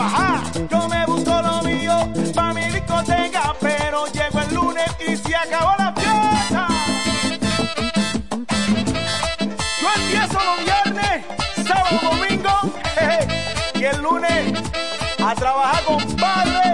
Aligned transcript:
Yo 0.00 0.88
me 0.88 1.04
busco 1.04 1.42
lo 1.42 1.62
mío 1.62 2.10
pa' 2.34 2.54
mi 2.54 2.64
discoteca, 2.64 3.54
pero 3.60 4.06
llego 4.06 4.40
el 4.40 4.54
lunes 4.54 4.86
y 4.98 5.14
se 5.14 5.36
acabó 5.36 5.74
la 5.76 5.92
fiesta. 5.92 6.68
Yo 9.82 9.88
empiezo 9.96 10.38
los 10.42 10.64
viernes, 10.64 11.24
sábado, 11.66 11.98
domingo, 12.02 12.72
y 13.74 13.84
el 13.84 14.00
lunes 14.00 14.54
a 15.22 15.34
trabajar, 15.34 15.84
compadre. 15.84 16.69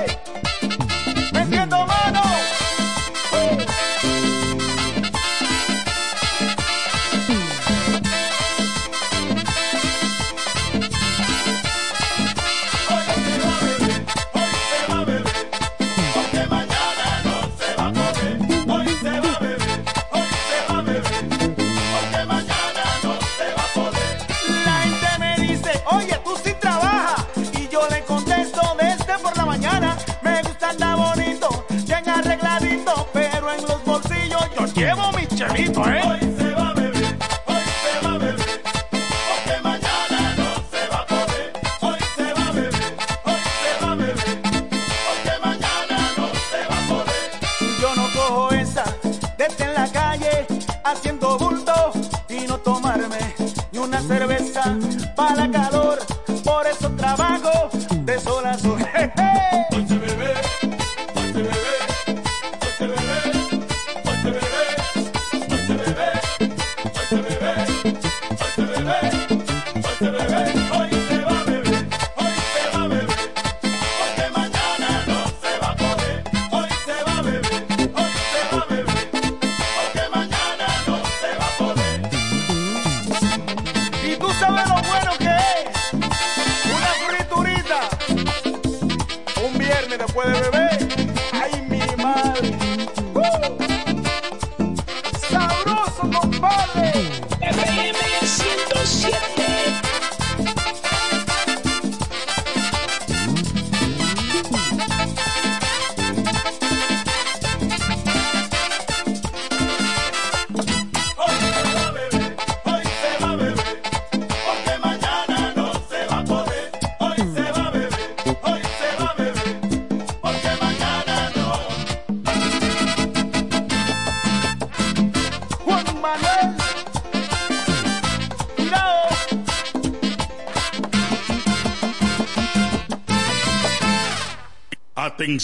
Chelito, 35.48 35.82
¿eh? 35.88 36.25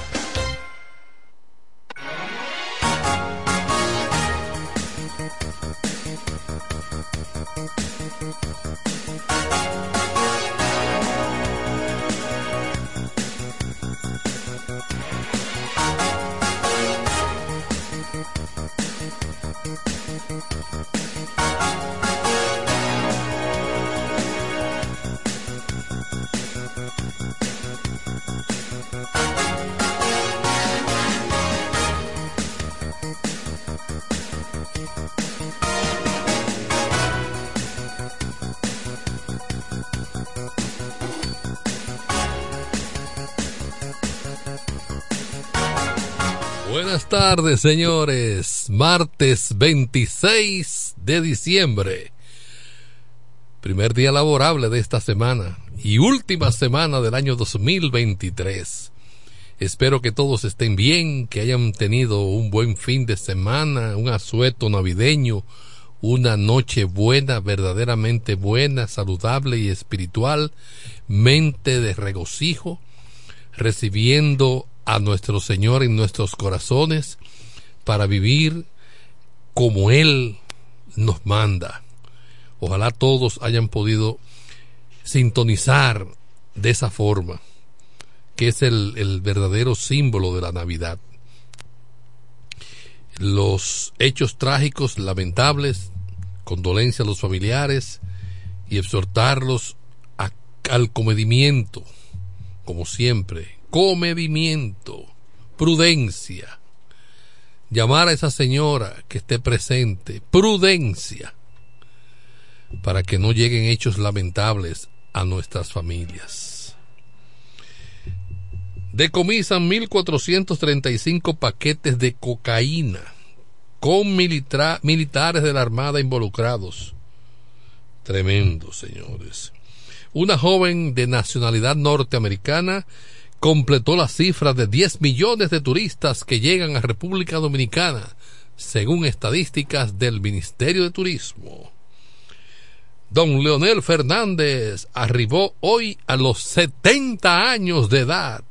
Buenas 46.91 47.07
tardes, 47.07 47.61
señores. 47.61 48.65
Martes 48.67 49.57
26 49.57 50.95
de 50.97 51.21
diciembre. 51.21 52.11
Primer 53.61 53.93
día 53.93 54.11
laborable 54.11 54.67
de 54.67 54.79
esta 54.79 54.99
semana 54.99 55.57
y 55.81 55.99
última 55.99 56.51
semana 56.51 56.99
del 56.99 57.13
año 57.13 57.37
2023. 57.37 58.91
Espero 59.59 60.01
que 60.01 60.11
todos 60.11 60.43
estén 60.43 60.75
bien, 60.75 61.27
que 61.27 61.39
hayan 61.39 61.71
tenido 61.71 62.23
un 62.23 62.51
buen 62.51 62.75
fin 62.75 63.05
de 63.05 63.15
semana, 63.15 63.95
un 63.95 64.09
asueto 64.09 64.69
navideño, 64.69 65.45
una 66.01 66.35
noche 66.35 66.83
buena, 66.83 67.39
verdaderamente 67.39 68.35
buena, 68.35 68.89
saludable 68.89 69.59
y 69.59 69.69
espiritual, 69.69 70.51
mente 71.07 71.79
de 71.79 71.93
regocijo, 71.93 72.81
recibiendo 73.53 74.67
a 74.85 74.99
nuestro 74.99 75.39
Señor 75.39 75.83
en 75.83 75.95
nuestros 75.95 76.35
corazones 76.35 77.17
para 77.83 78.07
vivir 78.07 78.65
como 79.53 79.91
Él 79.91 80.37
nos 80.95 81.25
manda. 81.25 81.83
Ojalá 82.59 82.91
todos 82.91 83.39
hayan 83.41 83.67
podido 83.69 84.19
sintonizar 85.03 86.07
de 86.55 86.69
esa 86.69 86.89
forma, 86.89 87.41
que 88.35 88.49
es 88.49 88.61
el, 88.61 89.19
verdadero 89.21 89.75
símbolo 89.75 90.35
de 90.35 90.41
la 90.41 90.51
Navidad. 90.51 90.99
los 93.17 93.93
hechos 93.99 94.37
trágicos, 94.37 94.97
lamentables, 94.97 95.91
condolencia 96.43 97.03
a 97.03 97.05
los 97.05 97.19
familiares 97.19 98.01
y 98.67 98.79
exhortarlos 98.79 99.75
a- 100.17 100.31
al 100.71 100.91
comedimiento, 100.91 101.83
como 102.65 102.85
siempre, 102.85 103.59
comedimiento, 103.71 105.07
prudencia. 105.57 106.59
Llamar 107.71 108.09
a 108.09 108.11
esa 108.11 108.29
señora 108.29 109.03
que 109.07 109.17
esté 109.17 109.39
presente, 109.39 110.21
prudencia, 110.29 111.33
para 112.83 113.01
que 113.01 113.17
no 113.17 113.31
lleguen 113.31 113.63
hechos 113.63 113.97
lamentables 113.97 114.89
a 115.13 115.23
nuestras 115.23 115.71
familias. 115.71 116.75
Decomisan 118.91 119.69
1.435 119.69 121.37
paquetes 121.37 121.97
de 121.97 122.13
cocaína 122.13 122.99
con 123.79 124.17
militares 124.17 125.43
de 125.43 125.53
la 125.53 125.61
Armada 125.61 126.01
involucrados. 126.01 126.93
Tremendo, 128.03 128.73
señores. 128.73 129.53
Una 130.11 130.37
joven 130.37 130.93
de 130.93 131.07
nacionalidad 131.07 131.77
norteamericana 131.77 132.85
completó 133.41 133.95
la 133.95 134.07
cifra 134.07 134.53
de 134.53 134.67
10 134.67 135.01
millones 135.01 135.49
de 135.49 135.61
turistas 135.61 136.23
que 136.23 136.39
llegan 136.39 136.75
a 136.75 136.81
República 136.81 137.37
Dominicana, 137.37 138.15
según 138.55 139.03
estadísticas 139.03 139.97
del 139.97 140.21
Ministerio 140.21 140.83
de 140.83 140.91
Turismo. 140.91 141.71
Don 143.09 143.43
Leonel 143.43 143.81
Fernández 143.81 144.87
arribó 144.93 145.55
hoy 145.59 145.97
a 146.05 146.17
los 146.17 146.37
70 146.37 147.49
años 147.49 147.89
de 147.89 148.01
edad. 148.01 148.43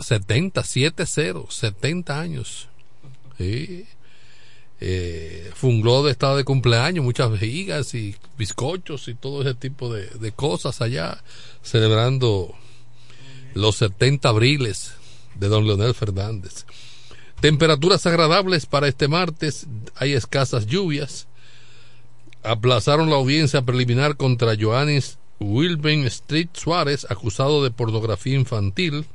70, 0.00 0.64
70, 0.64 1.06
70 1.48 2.20
años. 2.20 2.68
Sí. 3.38 3.86
Eh, 4.80 5.52
Fungló 5.54 6.02
de 6.02 6.10
estado 6.10 6.38
de 6.38 6.44
cumpleaños, 6.44 7.04
muchas 7.04 7.30
vejigas 7.30 7.94
y 7.94 8.16
bizcochos 8.36 9.06
y 9.06 9.14
todo 9.14 9.42
ese 9.42 9.54
tipo 9.54 9.94
de 9.94 10.32
cosas 10.32 10.80
allá, 10.80 11.22
celebrando 11.62 12.56
los 13.54 13.76
70 13.76 14.28
abriles 14.28 14.94
de 15.36 15.48
don 15.48 15.66
Leonel 15.66 15.94
Fernández. 15.94 16.66
Temperaturas 17.40 18.06
agradables 18.06 18.66
para 18.66 18.88
este 18.88 19.08
martes, 19.08 19.66
hay 19.96 20.12
escasas 20.12 20.66
lluvias. 20.66 21.26
Aplazaron 22.42 23.10
la 23.10 23.16
audiencia 23.16 23.62
preliminar 23.62 24.16
contra 24.16 24.56
Joannis 24.58 25.18
Wilben 25.40 26.04
Street 26.04 26.48
Suárez, 26.52 27.06
acusado 27.08 27.62
de 27.62 27.70
pornografía 27.70 28.34
infantil. 28.34 29.06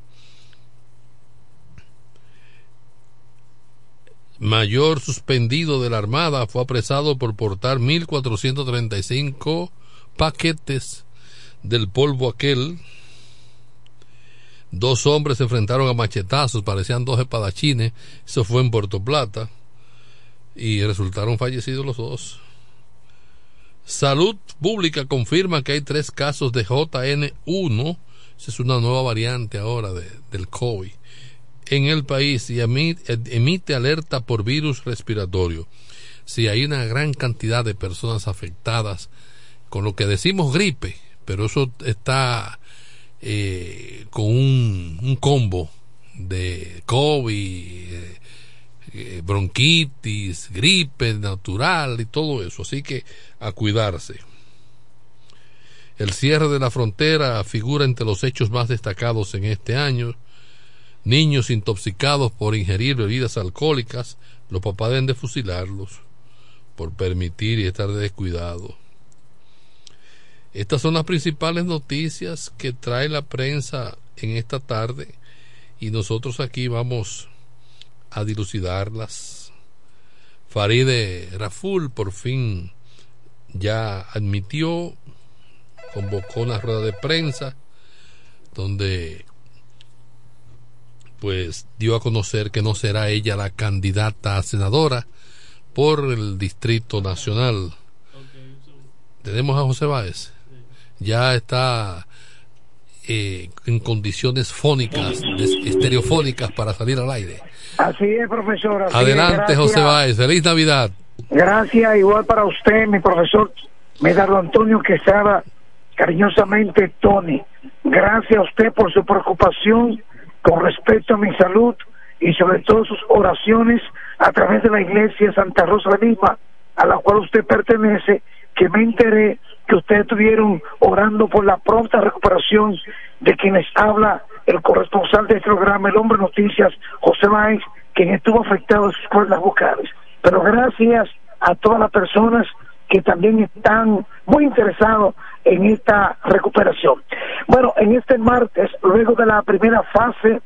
Mayor 4.39 5.01
suspendido 5.01 5.81
de 5.81 5.89
la 5.89 5.97
Armada 5.97 6.47
fue 6.47 6.61
apresado 6.61 7.17
por 7.17 7.35
portar 7.35 7.79
1.435 7.79 9.69
paquetes 10.15 11.05
del 11.63 11.89
polvo 11.89 12.29
aquel. 12.29 12.79
Dos 14.71 15.07
hombres 15.07 15.37
se 15.37 15.43
enfrentaron 15.43 15.87
a 15.89 15.93
machetazos, 15.93 16.63
parecían 16.63 17.05
dos 17.05 17.19
espadachines. 17.19 17.93
Eso 18.25 18.43
fue 18.43 18.61
en 18.61 18.71
Puerto 18.71 19.03
Plata. 19.03 19.49
Y 20.55 20.83
resultaron 20.83 21.37
fallecidos 21.37 21.85
los 21.85 21.97
dos. 21.97 22.39
Salud 23.85 24.35
Pública 24.61 25.05
confirma 25.05 25.63
que 25.63 25.71
hay 25.73 25.81
tres 25.81 26.11
casos 26.11 26.51
de 26.51 26.65
JN1. 26.65 27.97
Esa 28.37 28.51
es 28.51 28.59
una 28.59 28.79
nueva 28.79 29.01
variante 29.01 29.57
ahora 29.57 29.91
de, 29.91 30.07
del 30.31 30.47
COVID 30.47 30.91
en 31.71 31.85
el 31.85 32.03
país 32.03 32.49
y 32.49 32.55
emi- 32.57 32.97
emite 33.31 33.75
alerta 33.75 34.21
por 34.21 34.43
virus 34.43 34.85
respiratorio. 34.85 35.67
Si 36.25 36.47
hay 36.47 36.65
una 36.65 36.85
gran 36.85 37.13
cantidad 37.13 37.63
de 37.65 37.75
personas 37.75 38.27
afectadas 38.27 39.09
con 39.69 39.83
lo 39.83 39.95
que 39.95 40.05
decimos 40.07 40.53
gripe, 40.53 40.97
pero 41.25 41.45
eso 41.45 41.71
está 41.85 42.58
eh, 43.21 44.05
con 44.09 44.25
un, 44.25 45.17
combo 45.19 45.69
de 46.15 46.83
COVID, 46.85 47.93
eh, 47.93 48.17
eh, 48.93 49.21
bronquitis, 49.23 50.49
gripe 50.51 51.13
natural 51.13 51.99
y 51.99 52.05
todo 52.05 52.43
eso. 52.43 52.61
Así 52.61 52.81
que 52.81 53.03
a 53.39 53.51
cuidarse. 53.51 54.15
El 55.97 56.13
cierre 56.13 56.47
de 56.47 56.59
la 56.59 56.71
frontera 56.71 57.43
figura 57.43 57.83
entre 57.83 58.05
los 58.05 58.23
hechos 58.23 58.49
más 58.49 58.69
destacados 58.69 59.33
en 59.35 59.43
este 59.43 59.75
año. 59.75 60.15
Niños 61.03 61.49
intoxicados 61.49 62.31
por 62.31 62.55
ingerir 62.55 62.95
bebidas 62.95 63.37
alcohólicas, 63.37 64.17
los 64.49 64.61
papás 64.61 64.89
deben 64.89 65.05
de 65.05 65.15
fusilarlos 65.15 66.01
por 66.75 66.93
permitir 66.93 67.59
y 67.59 67.65
estar 67.65 67.89
descuidados. 67.89 68.75
Estas 70.53 70.81
son 70.81 70.95
las 70.95 71.03
principales 71.03 71.65
noticias 71.65 72.51
que 72.57 72.73
trae 72.73 73.07
la 73.07 73.21
prensa 73.21 73.97
en 74.17 74.31
esta 74.31 74.59
tarde 74.59 75.15
y 75.79 75.91
nosotros 75.91 76.39
aquí 76.39 76.67
vamos 76.67 77.29
a 78.09 78.23
dilucidarlas. 78.23 79.53
Faride 80.47 81.29
Raful 81.37 81.91
por 81.91 82.11
fin 82.11 82.71
ya 83.53 84.01
admitió, 84.01 84.95
convocó 85.93 86.41
una 86.41 86.59
rueda 86.59 86.81
de 86.81 86.93
prensa 86.93 87.55
donde 88.55 89.25
pues 91.19 91.67
dio 91.77 91.95
a 91.95 91.99
conocer 91.99 92.49
que 92.49 92.61
no 92.61 92.73
será 92.75 93.09
ella 93.09 93.35
la 93.35 93.49
candidata 93.49 94.37
a 94.37 94.43
senadora 94.43 95.05
por 95.73 96.11
el 96.11 96.37
Distrito 96.37 97.01
Nacional. 97.01 97.75
Tenemos 99.21 99.57
a 99.59 99.63
José 99.63 99.85
Báez. 99.85 100.31
Ya 100.99 101.33
está 101.33 102.05
eh, 103.07 103.49
en 103.65 103.79
condiciones 103.79 104.51
fónicas, 104.51 105.21
estereofónicas 105.65 106.51
para 106.51 106.73
salir 106.73 106.99
al 106.99 107.09
aire. 107.11 107.39
Así 107.77 108.05
es, 108.05 108.27
profesor. 108.27 108.83
así 108.83 108.95
es, 108.95 109.03
Adelante, 109.03 109.35
gracias. 109.35 109.57
José 109.57 109.81
Báez. 109.81 110.17
Feliz 110.17 110.43
Navidad. 110.43 110.91
Gracias, 111.29 111.97
igual 111.97 112.25
para 112.25 112.45
usted, 112.45 112.87
mi 112.87 112.99
profesor 112.99 113.51
Medardo 114.01 114.37
Antonio 114.37 114.79
Quesada, 114.79 115.43
cariñosamente 115.95 116.91
Tony. 116.99 117.41
Gracias 117.83 118.37
a 118.37 118.43
usted 118.43 118.71
por 118.73 118.91
su 118.93 119.03
preocupación 119.03 120.01
con 120.41 120.63
respecto 120.63 121.15
a 121.15 121.17
mi 121.17 121.35
salud 121.35 121.75
y 122.19 122.33
sobre 122.33 122.59
todo 122.59 122.85
sus 122.85 122.99
oraciones 123.09 123.81
a 124.17 124.31
través 124.31 124.63
de 124.63 124.69
la 124.69 124.81
iglesia 124.81 125.33
Santa 125.33 125.65
Rosa 125.65 125.89
de 125.91 126.07
Lima, 126.07 126.37
a 126.75 126.85
la 126.85 126.97
cual 126.97 127.19
usted 127.19 127.43
pertenece, 127.45 128.21
que 128.55 128.69
me 128.69 128.83
enteré 128.83 129.39
que 129.69 129.75
ustedes 129.75 130.01
estuvieron 130.01 130.61
orando 130.79 131.27
por 131.27 131.45
la 131.45 131.57
pronta 131.57 132.01
recuperación 132.01 132.75
de 133.19 133.35
quienes 133.35 133.67
habla 133.75 134.23
el 134.47 134.61
corresponsal 134.61 135.27
de 135.27 135.37
este 135.37 135.47
programa, 135.47 135.89
el 135.89 135.97
hombre 135.97 136.17
noticias, 136.17 136.73
José 137.01 137.27
Báez, 137.27 137.61
quien 137.93 138.15
estuvo 138.15 138.41
afectado 138.41 138.87
en 138.87 138.91
sus 138.93 139.07
cuerdas 139.09 139.39
vocales. 139.39 139.89
Pero 140.21 140.41
gracias 140.41 141.07
a 141.39 141.53
todas 141.55 141.79
las 141.79 141.91
personas 141.91 142.47
que 142.89 143.01
también 143.03 143.39
están 143.43 144.05
muy 144.25 144.45
interesados 144.45 145.13
en 145.45 145.65
esta 145.65 146.17
recuperación. 146.25 147.03
Bueno, 147.47 147.73
en 147.77 147.95
este 147.95 148.17
martes, 148.17 148.71
luego 148.81 149.13
de 149.13 149.27
la 149.27 149.43
primera 149.43 149.83
fase 149.83 150.41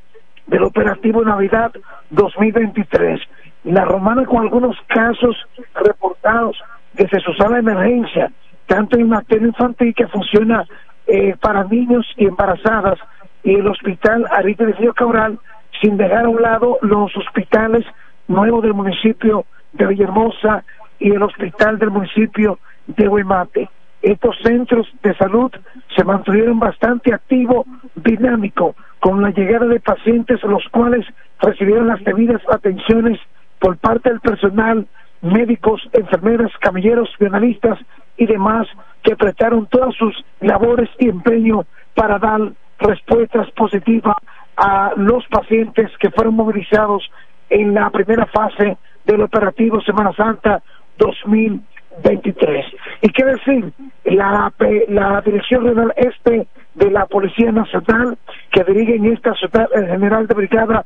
del 0.47 0.63
operativo 0.63 1.23
Navidad 1.23 1.71
2023, 2.09 3.21
la 3.63 3.85
romana 3.85 4.25
con 4.25 4.41
algunos 4.41 4.75
casos 4.87 5.37
reportados 5.75 6.57
desde 6.93 7.21
su 7.21 7.33
sala 7.35 7.55
de 7.55 7.71
emergencia, 7.71 8.29
tanto 8.67 8.97
en 8.97 9.09
materia 9.09 9.47
infantil 9.47 9.93
que 9.95 10.07
funciona 10.07 10.65
eh, 11.07 11.35
para 11.39 11.63
niños 11.65 12.05
y 12.17 12.25
embarazadas, 12.25 12.99
y 13.43 13.55
el 13.55 13.67
hospital 13.67 14.25
Arite 14.31 14.65
de 14.65 14.73
Río 14.73 14.93
Cabral, 14.93 15.37
sin 15.81 15.97
dejar 15.97 16.25
a 16.25 16.29
un 16.29 16.41
lado 16.41 16.77
los 16.81 17.15
hospitales 17.17 17.85
nuevos 18.27 18.63
del 18.63 18.73
municipio 18.73 19.45
de 19.73 19.87
Villahermosa 19.87 20.63
y 20.99 21.11
el 21.11 21.21
hospital 21.23 21.77
del 21.77 21.91
municipio 21.91 22.59
de 22.87 23.07
Huemate. 23.07 23.69
Estos 24.01 24.35
centros 24.43 24.87
de 25.01 25.15
salud 25.15 25.51
se 25.95 26.03
mantuvieron 26.03 26.59
bastante 26.59 27.13
activos, 27.13 27.65
dinámicos, 27.95 28.75
con 28.99 29.21
la 29.21 29.31
llegada 29.31 29.65
de 29.65 29.79
pacientes 29.79 30.41
los 30.43 30.63
cuales 30.69 31.05
recibieron 31.41 31.87
las 31.87 32.03
debidas 32.03 32.41
atenciones 32.49 33.19
por 33.59 33.77
parte 33.77 34.09
del 34.09 34.19
personal, 34.19 34.87
médicos, 35.23 35.81
enfermeras, 35.93 36.51
camilleros, 36.59 37.09
analistas 37.19 37.79
y 38.17 38.25
demás 38.25 38.67
que 39.01 39.15
prestaron 39.15 39.65
todas 39.67 39.95
sus 39.95 40.13
labores 40.41 40.89
y 40.99 41.09
empeño 41.09 41.65
para 41.95 42.19
dar 42.19 42.41
respuestas 42.79 43.49
positivas 43.51 44.15
a 44.57 44.91
los 44.97 45.25
pacientes 45.27 45.89
que 45.99 46.11
fueron 46.11 46.35
movilizados 46.35 47.09
en 47.49 47.73
la 47.73 47.89
primera 47.89 48.25
fase 48.27 48.77
del 49.05 49.21
operativo 49.21 49.81
Semana 49.81 50.13
Santa 50.13 50.61
2023. 50.97 52.65
¿Y 53.01 53.09
qué 53.09 53.25
decir? 53.25 53.73
La, 54.03 54.51
la 54.89 55.21
Dirección 55.21 55.63
Regional 55.63 55.93
Este 55.95 56.47
de 56.75 56.91
la 56.91 57.05
Policía 57.05 57.51
Nacional, 57.51 58.17
que 58.51 58.63
dirige 58.63 58.95
en 58.95 59.05
esta 59.05 59.33
ciudad 59.35 59.67
el 59.73 59.87
general 59.87 60.27
de 60.27 60.33
brigada 60.33 60.83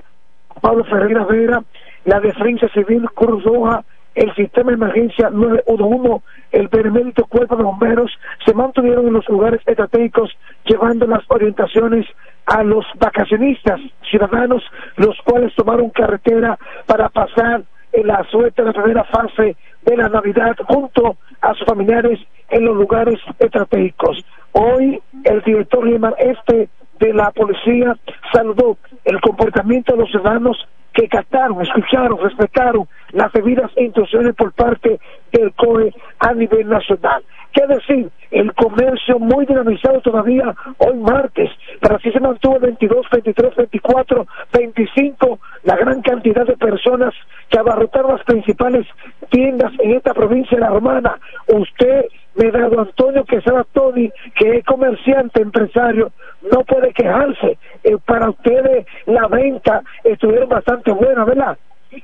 Pablo 0.62 0.84
Ferreira 0.86 1.26
Vera, 1.26 1.64
la 2.06 2.20
Defensa 2.20 2.68
Civil, 2.70 3.08
Cruz 3.16 3.44
Roja, 3.44 3.84
el 4.18 4.34
Sistema 4.34 4.72
de 4.72 4.78
Emergencia 4.78 5.30
911, 5.30 6.24
el 6.52 6.68
Benemérito 6.70 7.26
Cuerpo 7.26 7.56
de 7.56 7.64
Bomberos, 7.64 8.12
se 8.44 8.54
mantuvieron 8.54 9.08
en 9.08 9.14
los 9.14 9.30
lugares 9.30 9.62
estratégicos 9.68 10.36
llevando 10.66 11.06
las 11.06 11.24
orientaciones 11.28 12.08
a 12.48 12.64
los 12.64 12.84
vacacionistas, 13.00 13.80
ciudadanos, 14.10 14.64
los 14.96 15.16
cuales 15.24 15.54
tomaron 15.56 15.92
carretera 15.92 16.58
para 16.88 17.10
pasar 17.10 17.64
en 17.94 18.08
la 18.08 18.24
suerte 18.32 18.64
de 18.64 18.68
la 18.70 18.74
primera 18.74 19.04
fase 19.04 19.56
de 19.86 19.98
la 19.98 20.10
Navidad 20.10 20.56
junto 20.68 21.18
a 21.42 21.54
sus 21.54 21.68
familiares 21.68 22.20
en 22.50 22.66
los 22.66 22.76
lugares 22.76 23.20
estratégicos. 23.38 24.26
Hoy 24.54 25.00
el 25.26 25.42
director 25.44 25.86
general 25.86 26.16
este 26.18 26.70
de 27.00 27.14
la 27.14 27.30
policía 27.32 27.96
saludó 28.34 28.78
el 29.06 29.22
comportamiento 29.22 29.94
de 29.94 30.00
los 30.00 30.10
ciudadanos 30.10 30.58
que 30.98 31.08
captaron, 31.08 31.62
escucharon, 31.62 32.18
respetaron 32.18 32.88
las 33.12 33.32
debidas 33.32 33.70
instrucciones 33.78 34.34
por 34.36 34.52
parte 34.54 35.00
del 35.32 35.54
COE 35.54 35.94
a 36.20 36.34
nivel 36.34 36.68
nacional. 36.68 37.24
¿Qué 37.54 37.68
decir? 37.68 38.10
El 38.32 38.52
comercio 38.56 39.20
muy 39.20 39.46
dinamizado 39.46 40.02
todavía 40.02 40.56
hoy 40.80 40.98
martes, 40.98 41.52
pero 41.80 41.98
así 41.98 42.12
se 42.12 42.20
mantuvo 42.20 42.56
el 42.56 42.62
22, 42.64 43.06
23, 43.12 43.56
24, 43.56 44.28
25, 44.54 45.40
la 45.64 45.76
gran 45.76 46.02
cantidad 46.02 46.46
de 46.48 46.58
personas 46.58 47.14
que 47.50 47.60
abarrotaron 47.60 48.16
las 48.16 48.26
principales 48.26 48.88
tiendas 49.30 49.72
en 49.80 49.92
esta 49.92 50.16
provincia 50.16 50.58
de 50.58 50.62
la 50.62 50.70
Romana. 50.70 51.20
Usted, 51.48 52.06
Medrado 52.38 52.80
Antonio 52.80 53.26
Quesada 53.26 53.66
Tony, 53.74 54.12
que 54.36 54.58
es 54.58 54.66
comerciante, 54.66 55.42
empresario, 55.42 56.12
no 56.52 56.64
puede 56.64 56.94
quejarse. 56.94 57.58
Eh, 57.84 57.98
para 58.06 58.30
ustedes 58.30 58.86
la 59.08 59.28
venta 59.28 59.82
estuvieron 60.04 60.50
bastante 60.50 60.92
buena, 60.92 61.26
¿verdad? 61.26 61.58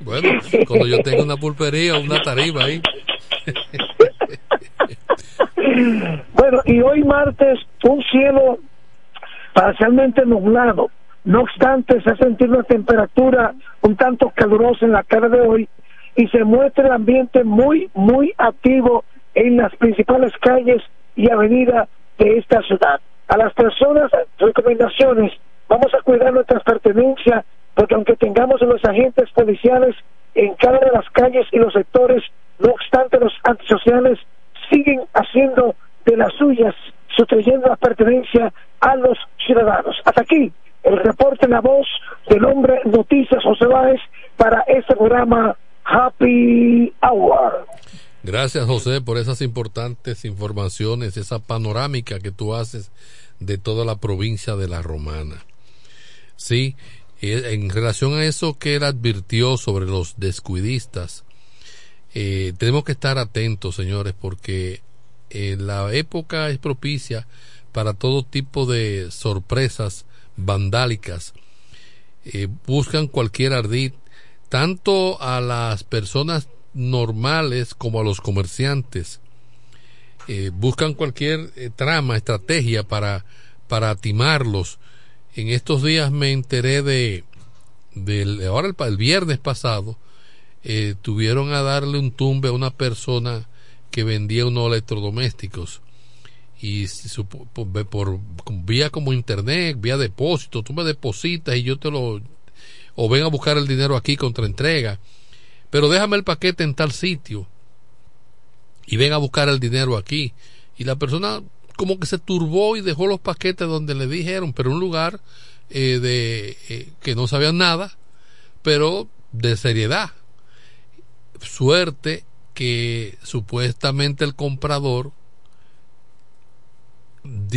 Bueno, 0.00 0.28
cuando 0.66 0.88
yo 0.88 0.98
tengo 1.04 1.22
una 1.22 1.36
pulpería 1.36 1.96
o 1.96 2.00
una 2.00 2.20
tarima 2.20 2.64
ahí. 2.64 2.82
Bueno, 6.32 6.62
y 6.64 6.80
hoy 6.80 7.04
martes 7.04 7.58
un 7.84 8.02
cielo 8.04 8.58
parcialmente 9.52 10.24
nublado. 10.24 10.90
No 11.24 11.42
obstante, 11.42 12.00
se 12.02 12.10
ha 12.10 12.16
sentido 12.16 12.54
una 12.54 12.62
temperatura 12.62 13.52
un 13.82 13.96
tanto 13.96 14.32
calurosa 14.34 14.86
en 14.86 14.92
la 14.92 15.02
tarde 15.02 15.28
de 15.28 15.40
hoy 15.40 15.68
y 16.16 16.26
se 16.28 16.44
muestra 16.44 16.86
el 16.86 16.92
ambiente 16.92 17.44
muy, 17.44 17.90
muy 17.94 18.32
activo 18.38 19.04
en 19.34 19.58
las 19.58 19.74
principales 19.76 20.32
calles 20.40 20.82
y 21.14 21.30
avenidas 21.30 21.88
de 22.18 22.38
esta 22.38 22.62
ciudad. 22.62 23.00
A 23.28 23.36
las 23.36 23.52
personas, 23.52 24.10
recomendaciones, 24.38 25.32
vamos 25.68 25.92
a 25.94 26.02
cuidar 26.02 26.32
nuestras 26.32 26.62
pertenencias, 26.62 27.44
porque 27.74 27.94
aunque 27.94 28.16
tengamos 28.16 28.62
a 28.62 28.66
los 28.66 28.82
agentes 28.84 29.30
policiales 29.30 29.94
en 30.34 30.54
cada 30.54 30.78
de 30.78 30.90
las 30.92 31.08
calles 31.10 31.46
y 31.52 31.58
los 31.58 31.72
sectores, 31.72 32.22
no 32.58 32.70
obstante 32.70 33.20
los 33.20 33.34
antisociales 33.44 34.18
siguen 34.70 35.02
haciendo 35.12 35.74
de 36.06 36.16
las 36.16 36.32
suyas, 36.34 36.74
sustrayendo 37.14 37.68
la 37.68 37.76
pertenencia 37.76 38.52
a 38.80 38.96
los 38.96 39.18
ciudadanos. 39.44 39.96
Hasta 40.04 40.22
aquí 40.22 40.50
el 40.82 40.96
reporte 40.98 41.46
en 41.46 41.50
la 41.50 41.60
voz 41.60 41.86
del 42.28 42.44
hombre 42.44 42.80
Noticias 42.84 43.42
José 43.42 43.66
Báez 43.66 44.00
para 44.36 44.60
este 44.68 44.94
programa 44.94 45.56
Happy 45.86 46.92
Hour. 47.02 47.66
Gracias 48.22 48.66
José 48.66 49.00
por 49.00 49.18
esas 49.18 49.40
importantes 49.40 50.24
informaciones, 50.24 51.16
esa 51.16 51.38
panorámica 51.38 52.18
que 52.18 52.32
tú 52.32 52.54
haces 52.54 52.90
de 53.38 53.56
toda 53.56 53.84
la 53.84 53.96
provincia 53.96 54.56
de 54.56 54.66
La 54.66 54.82
Romana. 54.82 55.44
Sí, 56.36 56.76
eh, 57.20 57.52
en 57.52 57.70
relación 57.70 58.14
a 58.14 58.24
eso 58.24 58.58
que 58.58 58.76
él 58.76 58.84
advirtió 58.84 59.56
sobre 59.56 59.86
los 59.86 60.18
descuidistas, 60.18 61.24
eh, 62.14 62.52
tenemos 62.58 62.84
que 62.84 62.92
estar 62.92 63.18
atentos, 63.18 63.76
señores, 63.76 64.14
porque 64.18 64.82
eh, 65.30 65.56
la 65.58 65.94
época 65.94 66.50
es 66.50 66.58
propicia 66.58 67.26
para 67.72 67.94
todo 67.94 68.24
tipo 68.24 68.66
de 68.66 69.10
sorpresas 69.10 70.04
vandálicas. 70.36 71.32
buscan 72.66 73.06
cualquier 73.06 73.52
ardid, 73.52 73.92
tanto 74.48 75.20
a 75.20 75.40
las 75.40 75.84
personas 75.84 76.48
normales 76.74 77.74
como 77.74 78.00
a 78.00 78.04
los 78.04 78.20
comerciantes. 78.20 79.20
buscan 80.54 80.94
cualquier 80.94 81.50
trama, 81.76 82.16
estrategia 82.16 82.82
para, 82.82 83.24
para 83.68 83.94
timarlos 83.94 84.78
en 85.36 85.48
estos 85.48 85.82
días 85.82 86.10
me 86.10 86.32
enteré 86.32 86.82
de, 86.82 87.22
ahora 88.48 88.74
el, 88.78 88.96
viernes 88.96 89.38
pasado, 89.38 89.98
eh, 90.64 90.94
tuvieron 91.02 91.52
a 91.52 91.60
darle 91.60 91.98
un 91.98 92.10
tumbe 92.10 92.48
a 92.48 92.52
una 92.52 92.70
persona 92.70 93.46
que 93.90 94.02
vendía 94.02 94.46
unos 94.46 94.68
electrodomésticos 94.68 95.82
y 96.60 96.86
por, 97.52 97.86
por, 97.86 98.20
vía 98.64 98.88
como 98.88 99.12
internet, 99.12 99.76
vía 99.78 99.98
depósito, 99.98 100.62
tú 100.62 100.72
me 100.72 100.84
depositas 100.84 101.54
y 101.56 101.62
yo 101.62 101.78
te 101.78 101.90
lo 101.90 102.22
o 102.96 103.08
ven 103.08 103.22
a 103.22 103.28
buscar 103.28 103.56
el 103.56 103.68
dinero 103.68 103.96
aquí 103.96 104.16
contra 104.16 104.46
entrega, 104.46 104.98
pero 105.70 105.88
déjame 105.88 106.16
el 106.16 106.24
paquete 106.24 106.64
en 106.64 106.74
tal 106.74 106.92
sitio 106.92 107.46
y 108.86 108.96
ven 108.96 109.12
a 109.12 109.18
buscar 109.18 109.48
el 109.48 109.60
dinero 109.60 109.96
aquí 109.96 110.32
y 110.76 110.84
la 110.84 110.96
persona 110.96 111.42
como 111.76 112.00
que 112.00 112.06
se 112.06 112.18
turbó 112.18 112.76
y 112.76 112.80
dejó 112.80 113.06
los 113.06 113.20
paquetes 113.20 113.68
donde 113.68 113.94
le 113.94 114.06
dijeron, 114.06 114.52
pero 114.52 114.70
un 114.70 114.80
lugar 114.80 115.20
eh, 115.70 115.98
de 116.00 116.56
eh, 116.68 116.88
que 117.02 117.14
no 117.14 117.26
sabían 117.26 117.58
nada, 117.58 117.96
pero 118.62 119.08
de 119.32 119.56
seriedad. 119.56 120.10
Suerte 121.40 122.24
que 122.54 123.18
supuestamente 123.22 124.24
el 124.24 124.34
comprador 124.34 125.12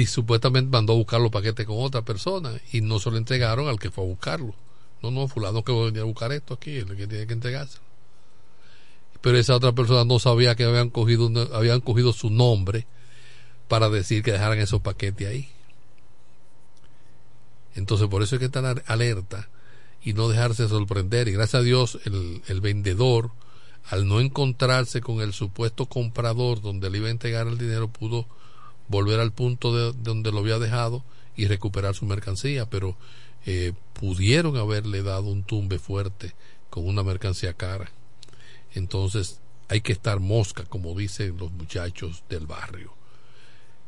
supuestamente 0.07 0.71
mandó 0.71 0.93
a 0.93 0.97
buscar 0.97 1.21
los 1.21 1.31
paquetes 1.31 1.65
con 1.65 1.77
otra 1.79 2.01
persona 2.01 2.51
y 2.71 2.81
no 2.81 2.99
se 2.99 3.11
lo 3.11 3.17
entregaron 3.17 3.67
al 3.67 3.79
que 3.79 3.91
fue 3.91 4.03
a 4.03 4.07
buscarlo. 4.07 4.53
No, 5.01 5.11
no, 5.11 5.27
fulano 5.27 5.63
que 5.63 5.71
venir 5.71 6.01
a 6.01 6.05
buscar 6.05 6.31
esto 6.31 6.53
aquí, 6.53 6.77
el 6.77 6.95
que 6.95 7.07
tiene 7.07 7.27
que 7.27 7.33
entregarse. 7.33 7.79
Pero 9.21 9.37
esa 9.37 9.55
otra 9.55 9.73
persona 9.73 10.05
no 10.05 10.19
sabía 10.19 10.55
que 10.55 10.63
habían 10.63 10.89
cogido, 10.89 11.29
habían 11.53 11.81
cogido 11.81 12.13
su 12.13 12.29
nombre 12.29 12.85
para 13.67 13.89
decir 13.89 14.23
que 14.23 14.31
dejaran 14.31 14.59
esos 14.59 14.81
paquetes 14.81 15.27
ahí. 15.27 15.49
Entonces 17.75 18.07
por 18.07 18.23
eso 18.23 18.35
hay 18.35 18.39
que 18.39 18.45
estar 18.45 18.83
alerta 18.87 19.49
y 20.03 20.13
no 20.13 20.29
dejarse 20.29 20.67
sorprender. 20.67 21.27
Y 21.27 21.33
gracias 21.33 21.61
a 21.61 21.63
Dios 21.63 21.99
el, 22.05 22.41
el 22.47 22.61
vendedor, 22.61 23.31
al 23.85 24.07
no 24.07 24.19
encontrarse 24.19 25.01
con 25.01 25.21
el 25.21 25.33
supuesto 25.33 25.85
comprador 25.85 26.61
donde 26.61 26.89
le 26.89 26.97
iba 26.99 27.07
a 27.07 27.11
entregar 27.11 27.47
el 27.47 27.57
dinero, 27.57 27.87
pudo 27.89 28.25
volver 28.87 29.19
al 29.19 29.31
punto 29.31 29.75
de, 29.75 29.93
donde 30.01 30.31
lo 30.31 30.39
había 30.39 30.59
dejado 30.59 31.03
y 31.35 31.47
recuperar 31.47 31.95
su 31.95 32.05
mercancía. 32.05 32.69
Pero 32.69 32.97
eh, 33.51 33.73
pudieron 33.93 34.57
haberle 34.57 35.01
dado 35.01 35.23
un 35.23 35.43
tumbe 35.43 35.79
fuerte 35.79 36.35
con 36.69 36.87
una 36.87 37.01
mercancía 37.01 37.53
cara. 37.53 37.91
Entonces 38.75 39.41
hay 39.69 39.81
que 39.81 39.91
estar 39.91 40.19
mosca, 40.19 40.65
como 40.65 40.95
dicen 40.95 41.35
los 41.37 41.51
muchachos 41.51 42.23
del 42.29 42.45
barrio. 42.45 42.93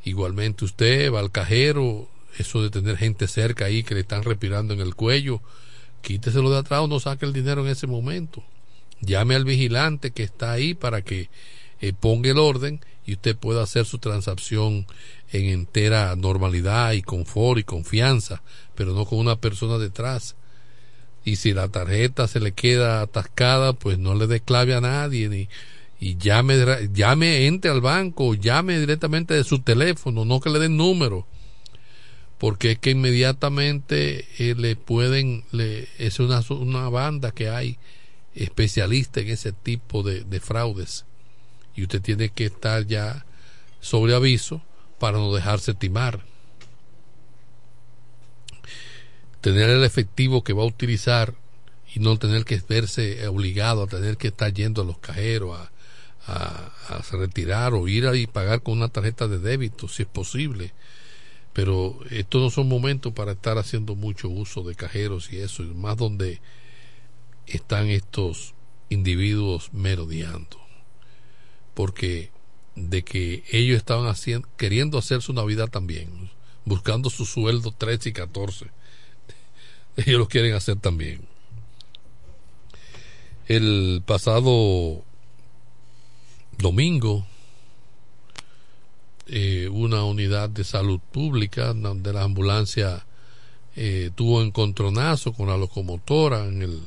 Igualmente 0.04 0.66
usted 0.66 1.14
va 1.14 1.20
al 1.20 1.32
cajero, 1.32 2.10
eso 2.40 2.64
de 2.64 2.72
tener 2.72 2.98
gente 2.98 3.28
cerca 3.28 3.66
ahí 3.66 3.84
que 3.84 3.94
le 3.94 4.02
están 4.02 4.24
respirando 4.24 4.74
en 4.74 4.80
el 4.80 4.96
cuello, 4.96 5.42
quíteselo 6.02 6.50
de 6.50 6.58
atrás 6.58 6.82
o 6.82 6.88
no 6.88 7.00
saque 7.00 7.28
el 7.28 7.34
dinero 7.34 7.62
en 7.62 7.68
ese 7.68 7.86
momento. 7.86 8.44
Llame 9.00 9.36
al 9.36 9.46
vigilante 9.46 10.10
que 10.10 10.24
está 10.24 10.54
ahí 10.54 10.74
para 10.74 11.04
que 11.04 11.30
eh, 11.82 11.94
ponga 11.94 12.32
el 12.32 12.40
orden 12.40 12.82
y 13.06 13.14
usted 13.14 13.38
pueda 13.38 13.62
hacer 13.62 13.86
su 13.86 14.00
transacción 14.00 14.88
en 15.32 15.46
entera 15.46 16.16
normalidad 16.16 16.94
y 16.94 17.02
confort 17.02 17.60
y 17.60 17.64
confianza, 17.64 18.42
pero 18.76 18.94
no 18.94 19.06
con 19.06 19.20
una 19.20 19.38
persona 19.38 19.78
detrás. 19.78 20.36
Y 21.24 21.36
si 21.38 21.54
la 21.54 21.70
tarjeta 21.70 22.28
se 22.28 22.40
le 22.40 22.52
queda 22.52 23.02
atascada, 23.02 23.74
pues 23.74 23.98
no 23.98 24.16
le 24.16 24.28
dé 24.28 24.42
clave 24.42 24.74
a 24.74 24.82
nadie 24.82 25.30
ni 25.30 25.48
y 26.02 26.18
llame, 26.18 26.56
llame, 26.92 27.46
entre 27.46 27.70
al 27.70 27.80
banco, 27.80 28.34
llame 28.34 28.80
directamente 28.80 29.36
de 29.36 29.44
su 29.44 29.60
teléfono, 29.60 30.26
no 30.26 30.40
que 30.40 30.50
le 30.50 30.58
den 30.58 30.76
número, 30.76 31.28
porque 32.40 32.72
es 32.72 32.80
que 32.80 32.90
inmediatamente 32.90 34.26
eh, 34.40 34.56
le 34.58 34.76
pueden, 34.76 35.44
le, 35.52 35.88
es 36.00 36.20
una, 36.20 36.42
una 36.50 36.90
banda 36.90 37.32
que 37.32 37.50
hay 37.50 37.78
especialista 38.34 39.20
en 39.20 39.30
ese 39.30 39.52
tipo 39.52 40.02
de, 40.02 40.24
de 40.24 40.40
fraudes, 40.40 41.06
y 41.76 41.84
usted 41.84 42.02
tiene 42.02 42.30
que 42.30 42.46
estar 42.46 42.88
ya 42.88 43.24
sobre 43.80 44.16
aviso 44.16 44.64
para 45.02 45.18
no 45.18 45.34
dejarse 45.34 45.74
timar. 45.74 46.24
Tener 49.42 49.72
el 49.72 49.84
efectivo 49.84 50.44
que 50.44 50.54
va 50.54 50.62
a 50.62 50.68
utilizar 50.68 51.34
y 51.92 52.00
no 52.02 52.20
tener 52.20 52.46
que 52.46 52.62
verse 52.70 53.28
obligado 53.28 53.82
a 53.82 53.88
tener 53.88 54.18
que 54.18 54.28
estar 54.28 54.54
yendo 54.54 54.84
a 54.84 54.86
los 54.86 55.00
cajeros, 55.00 55.60
a, 56.28 56.72
a, 56.88 57.02
retirar 57.14 57.74
o 57.74 57.88
ir 57.88 58.08
y 58.14 58.28
pagar 58.28 58.62
con 58.62 58.78
una 58.78 58.90
tarjeta 58.90 59.28
de 59.28 59.40
débito 59.40 59.88
si 59.88 60.04
es 60.04 60.08
posible. 60.08 60.72
Pero 61.52 61.98
estos 62.12 62.40
no 62.40 62.52
son 62.52 62.70
momentos 62.70 63.12
para 63.12 63.32
estar 63.32 63.58
haciendo 63.58 63.96
mucho 63.96 64.30
uso 64.30 64.62
de 64.62 64.76
cajeros 64.76 65.34
y 65.34 65.40
eso, 65.40 65.64
más 65.64 65.98
donde 65.98 66.42
están 67.48 67.90
estos 67.90 68.54
individuos 68.90 69.74
merodeando. 69.74 70.60
Porque 71.74 72.30
de 72.90 73.04
que 73.04 73.44
ellos 73.52 73.78
estaban 73.78 74.08
haciendo, 74.08 74.48
queriendo 74.58 74.98
hacer 74.98 75.22
su 75.22 75.34
Navidad 75.34 75.70
también, 75.70 76.30
buscando 76.66 77.10
su 77.10 77.26
sueldo 77.26 77.72
13 77.72 78.10
y 78.10 78.14
14. 78.14 78.66
Ellos 79.98 80.20
lo 80.20 80.28
quieren 80.28 80.54
hacer 80.54 80.78
también. 80.78 81.28
El 83.48 84.02
pasado 84.06 85.04
domingo, 86.58 87.26
eh, 89.28 89.68
una 89.70 90.04
unidad 90.04 90.50
de 90.50 90.64
salud 90.64 91.00
pública 91.12 91.74
de 91.74 92.14
la 92.14 92.24
ambulancia 92.24 93.06
eh, 93.76 94.12
tuvo 94.16 94.42
encontronazo 94.42 95.34
con 95.34 95.48
la 95.48 95.58
locomotora 95.58 96.46
en 96.48 96.62
el, 96.62 96.82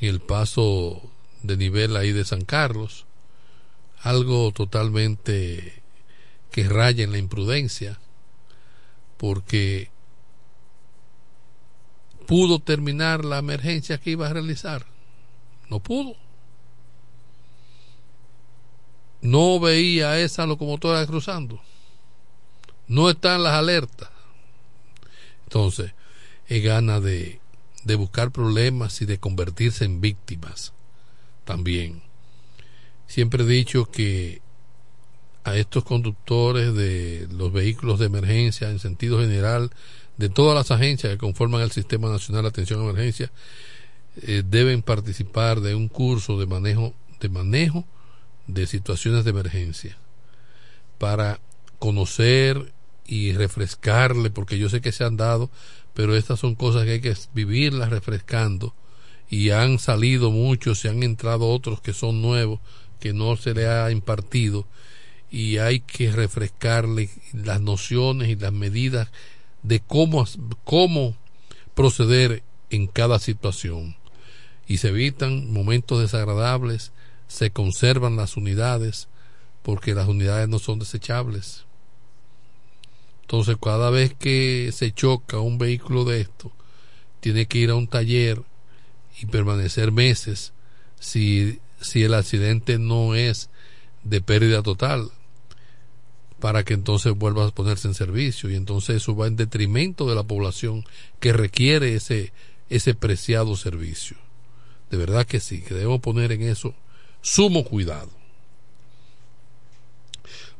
en 0.00 0.08
el 0.08 0.20
paso 0.20 1.00
de 1.42 1.56
nivel 1.56 1.96
ahí 1.96 2.12
de 2.12 2.24
San 2.24 2.44
Carlos. 2.44 3.06
Algo 4.02 4.52
totalmente 4.52 5.82
que 6.50 6.68
raya 6.68 7.04
en 7.04 7.12
la 7.12 7.18
imprudencia, 7.18 7.98
porque 9.16 9.90
pudo 12.26 12.58
terminar 12.58 13.24
la 13.24 13.38
emergencia 13.38 13.98
que 13.98 14.10
iba 14.10 14.26
a 14.26 14.32
realizar. 14.32 14.86
No 15.70 15.80
pudo. 15.80 16.16
No 19.20 19.60
veía 19.60 20.18
esa 20.18 20.46
locomotora 20.46 21.06
cruzando. 21.06 21.60
No 22.88 23.08
están 23.08 23.42
las 23.42 23.54
alertas. 23.54 24.10
Entonces, 25.44 25.94
es 26.48 26.62
gana 26.62 27.00
de, 27.00 27.40
de 27.84 27.94
buscar 27.94 28.32
problemas 28.32 29.00
y 29.00 29.06
de 29.06 29.18
convertirse 29.18 29.84
en 29.84 30.00
víctimas 30.00 30.72
también. 31.44 32.01
Siempre 33.12 33.44
he 33.44 33.46
dicho 33.46 33.90
que 33.90 34.40
a 35.44 35.58
estos 35.58 35.84
conductores 35.84 36.74
de 36.74 37.28
los 37.30 37.52
vehículos 37.52 37.98
de 37.98 38.06
emergencia 38.06 38.70
en 38.70 38.78
sentido 38.78 39.20
general, 39.20 39.70
de 40.16 40.30
todas 40.30 40.54
las 40.54 40.70
agencias 40.70 41.12
que 41.12 41.18
conforman 41.18 41.60
el 41.60 41.72
Sistema 41.72 42.08
Nacional 42.08 42.44
de 42.44 42.48
Atención 42.48 42.80
a 42.80 42.84
Emergencia, 42.84 43.30
eh, 44.22 44.42
deben 44.46 44.80
participar 44.80 45.60
de 45.60 45.74
un 45.74 45.88
curso 45.88 46.40
de 46.40 46.46
manejo, 46.46 46.94
de 47.20 47.28
manejo 47.28 47.84
de 48.46 48.66
situaciones 48.66 49.24
de 49.24 49.30
emergencia 49.32 49.98
para 50.96 51.38
conocer 51.78 52.72
y 53.06 53.32
refrescarle, 53.32 54.30
porque 54.30 54.56
yo 54.56 54.70
sé 54.70 54.80
que 54.80 54.90
se 54.90 55.04
han 55.04 55.18
dado, 55.18 55.50
pero 55.92 56.16
estas 56.16 56.40
son 56.40 56.54
cosas 56.54 56.84
que 56.84 56.92
hay 56.92 57.00
que 57.02 57.14
vivirlas 57.34 57.90
refrescando 57.90 58.74
y 59.28 59.50
han 59.50 59.78
salido 59.78 60.30
muchos, 60.30 60.82
y 60.86 60.88
han 60.88 61.02
entrado 61.02 61.50
otros 61.50 61.82
que 61.82 61.92
son 61.92 62.22
nuevos, 62.22 62.60
que 63.02 63.12
no 63.12 63.34
se 63.34 63.52
le 63.52 63.66
ha 63.66 63.90
impartido 63.90 64.64
y 65.28 65.58
hay 65.58 65.80
que 65.80 66.12
refrescarle 66.12 67.10
las 67.32 67.60
nociones 67.60 68.28
y 68.28 68.36
las 68.36 68.52
medidas 68.52 69.08
de 69.64 69.80
cómo, 69.80 70.24
cómo 70.62 71.16
proceder 71.74 72.44
en 72.70 72.86
cada 72.86 73.18
situación 73.18 73.96
y 74.68 74.76
se 74.76 74.90
evitan 74.90 75.52
momentos 75.52 76.00
desagradables, 76.00 76.92
se 77.26 77.50
conservan 77.50 78.14
las 78.14 78.36
unidades 78.36 79.08
porque 79.64 79.96
las 79.96 80.06
unidades 80.06 80.48
no 80.48 80.60
son 80.60 80.78
desechables. 80.78 81.64
Entonces 83.22 83.56
cada 83.60 83.90
vez 83.90 84.14
que 84.14 84.70
se 84.72 84.92
choca 84.92 85.40
un 85.40 85.58
vehículo 85.58 86.04
de 86.04 86.20
esto, 86.20 86.52
tiene 87.18 87.46
que 87.46 87.58
ir 87.58 87.70
a 87.70 87.74
un 87.74 87.88
taller 87.88 88.40
y 89.20 89.26
permanecer 89.26 89.90
meses 89.90 90.52
si, 91.00 91.58
si 91.82 92.02
el 92.02 92.14
accidente 92.14 92.78
no 92.78 93.14
es 93.14 93.50
de 94.04 94.20
pérdida 94.20 94.62
total 94.62 95.10
para 96.40 96.64
que 96.64 96.74
entonces 96.74 97.14
vuelva 97.14 97.46
a 97.46 97.50
ponerse 97.50 97.86
en 97.86 97.94
servicio 97.94 98.50
y 98.50 98.56
entonces 98.56 98.96
eso 98.96 99.14
va 99.14 99.28
en 99.28 99.36
detrimento 99.36 100.08
de 100.08 100.16
la 100.16 100.24
población 100.24 100.84
que 101.20 101.32
requiere 101.32 101.94
ese 101.94 102.32
ese 102.72 102.94
preciado 102.94 103.54
servicio. 103.54 104.16
De 104.90 104.96
verdad 104.96 105.26
que 105.26 105.40
sí, 105.40 105.60
que 105.60 105.74
debemos 105.74 106.00
poner 106.00 106.32
en 106.32 106.42
eso 106.42 106.74
sumo 107.20 107.64
cuidado. 107.64 108.10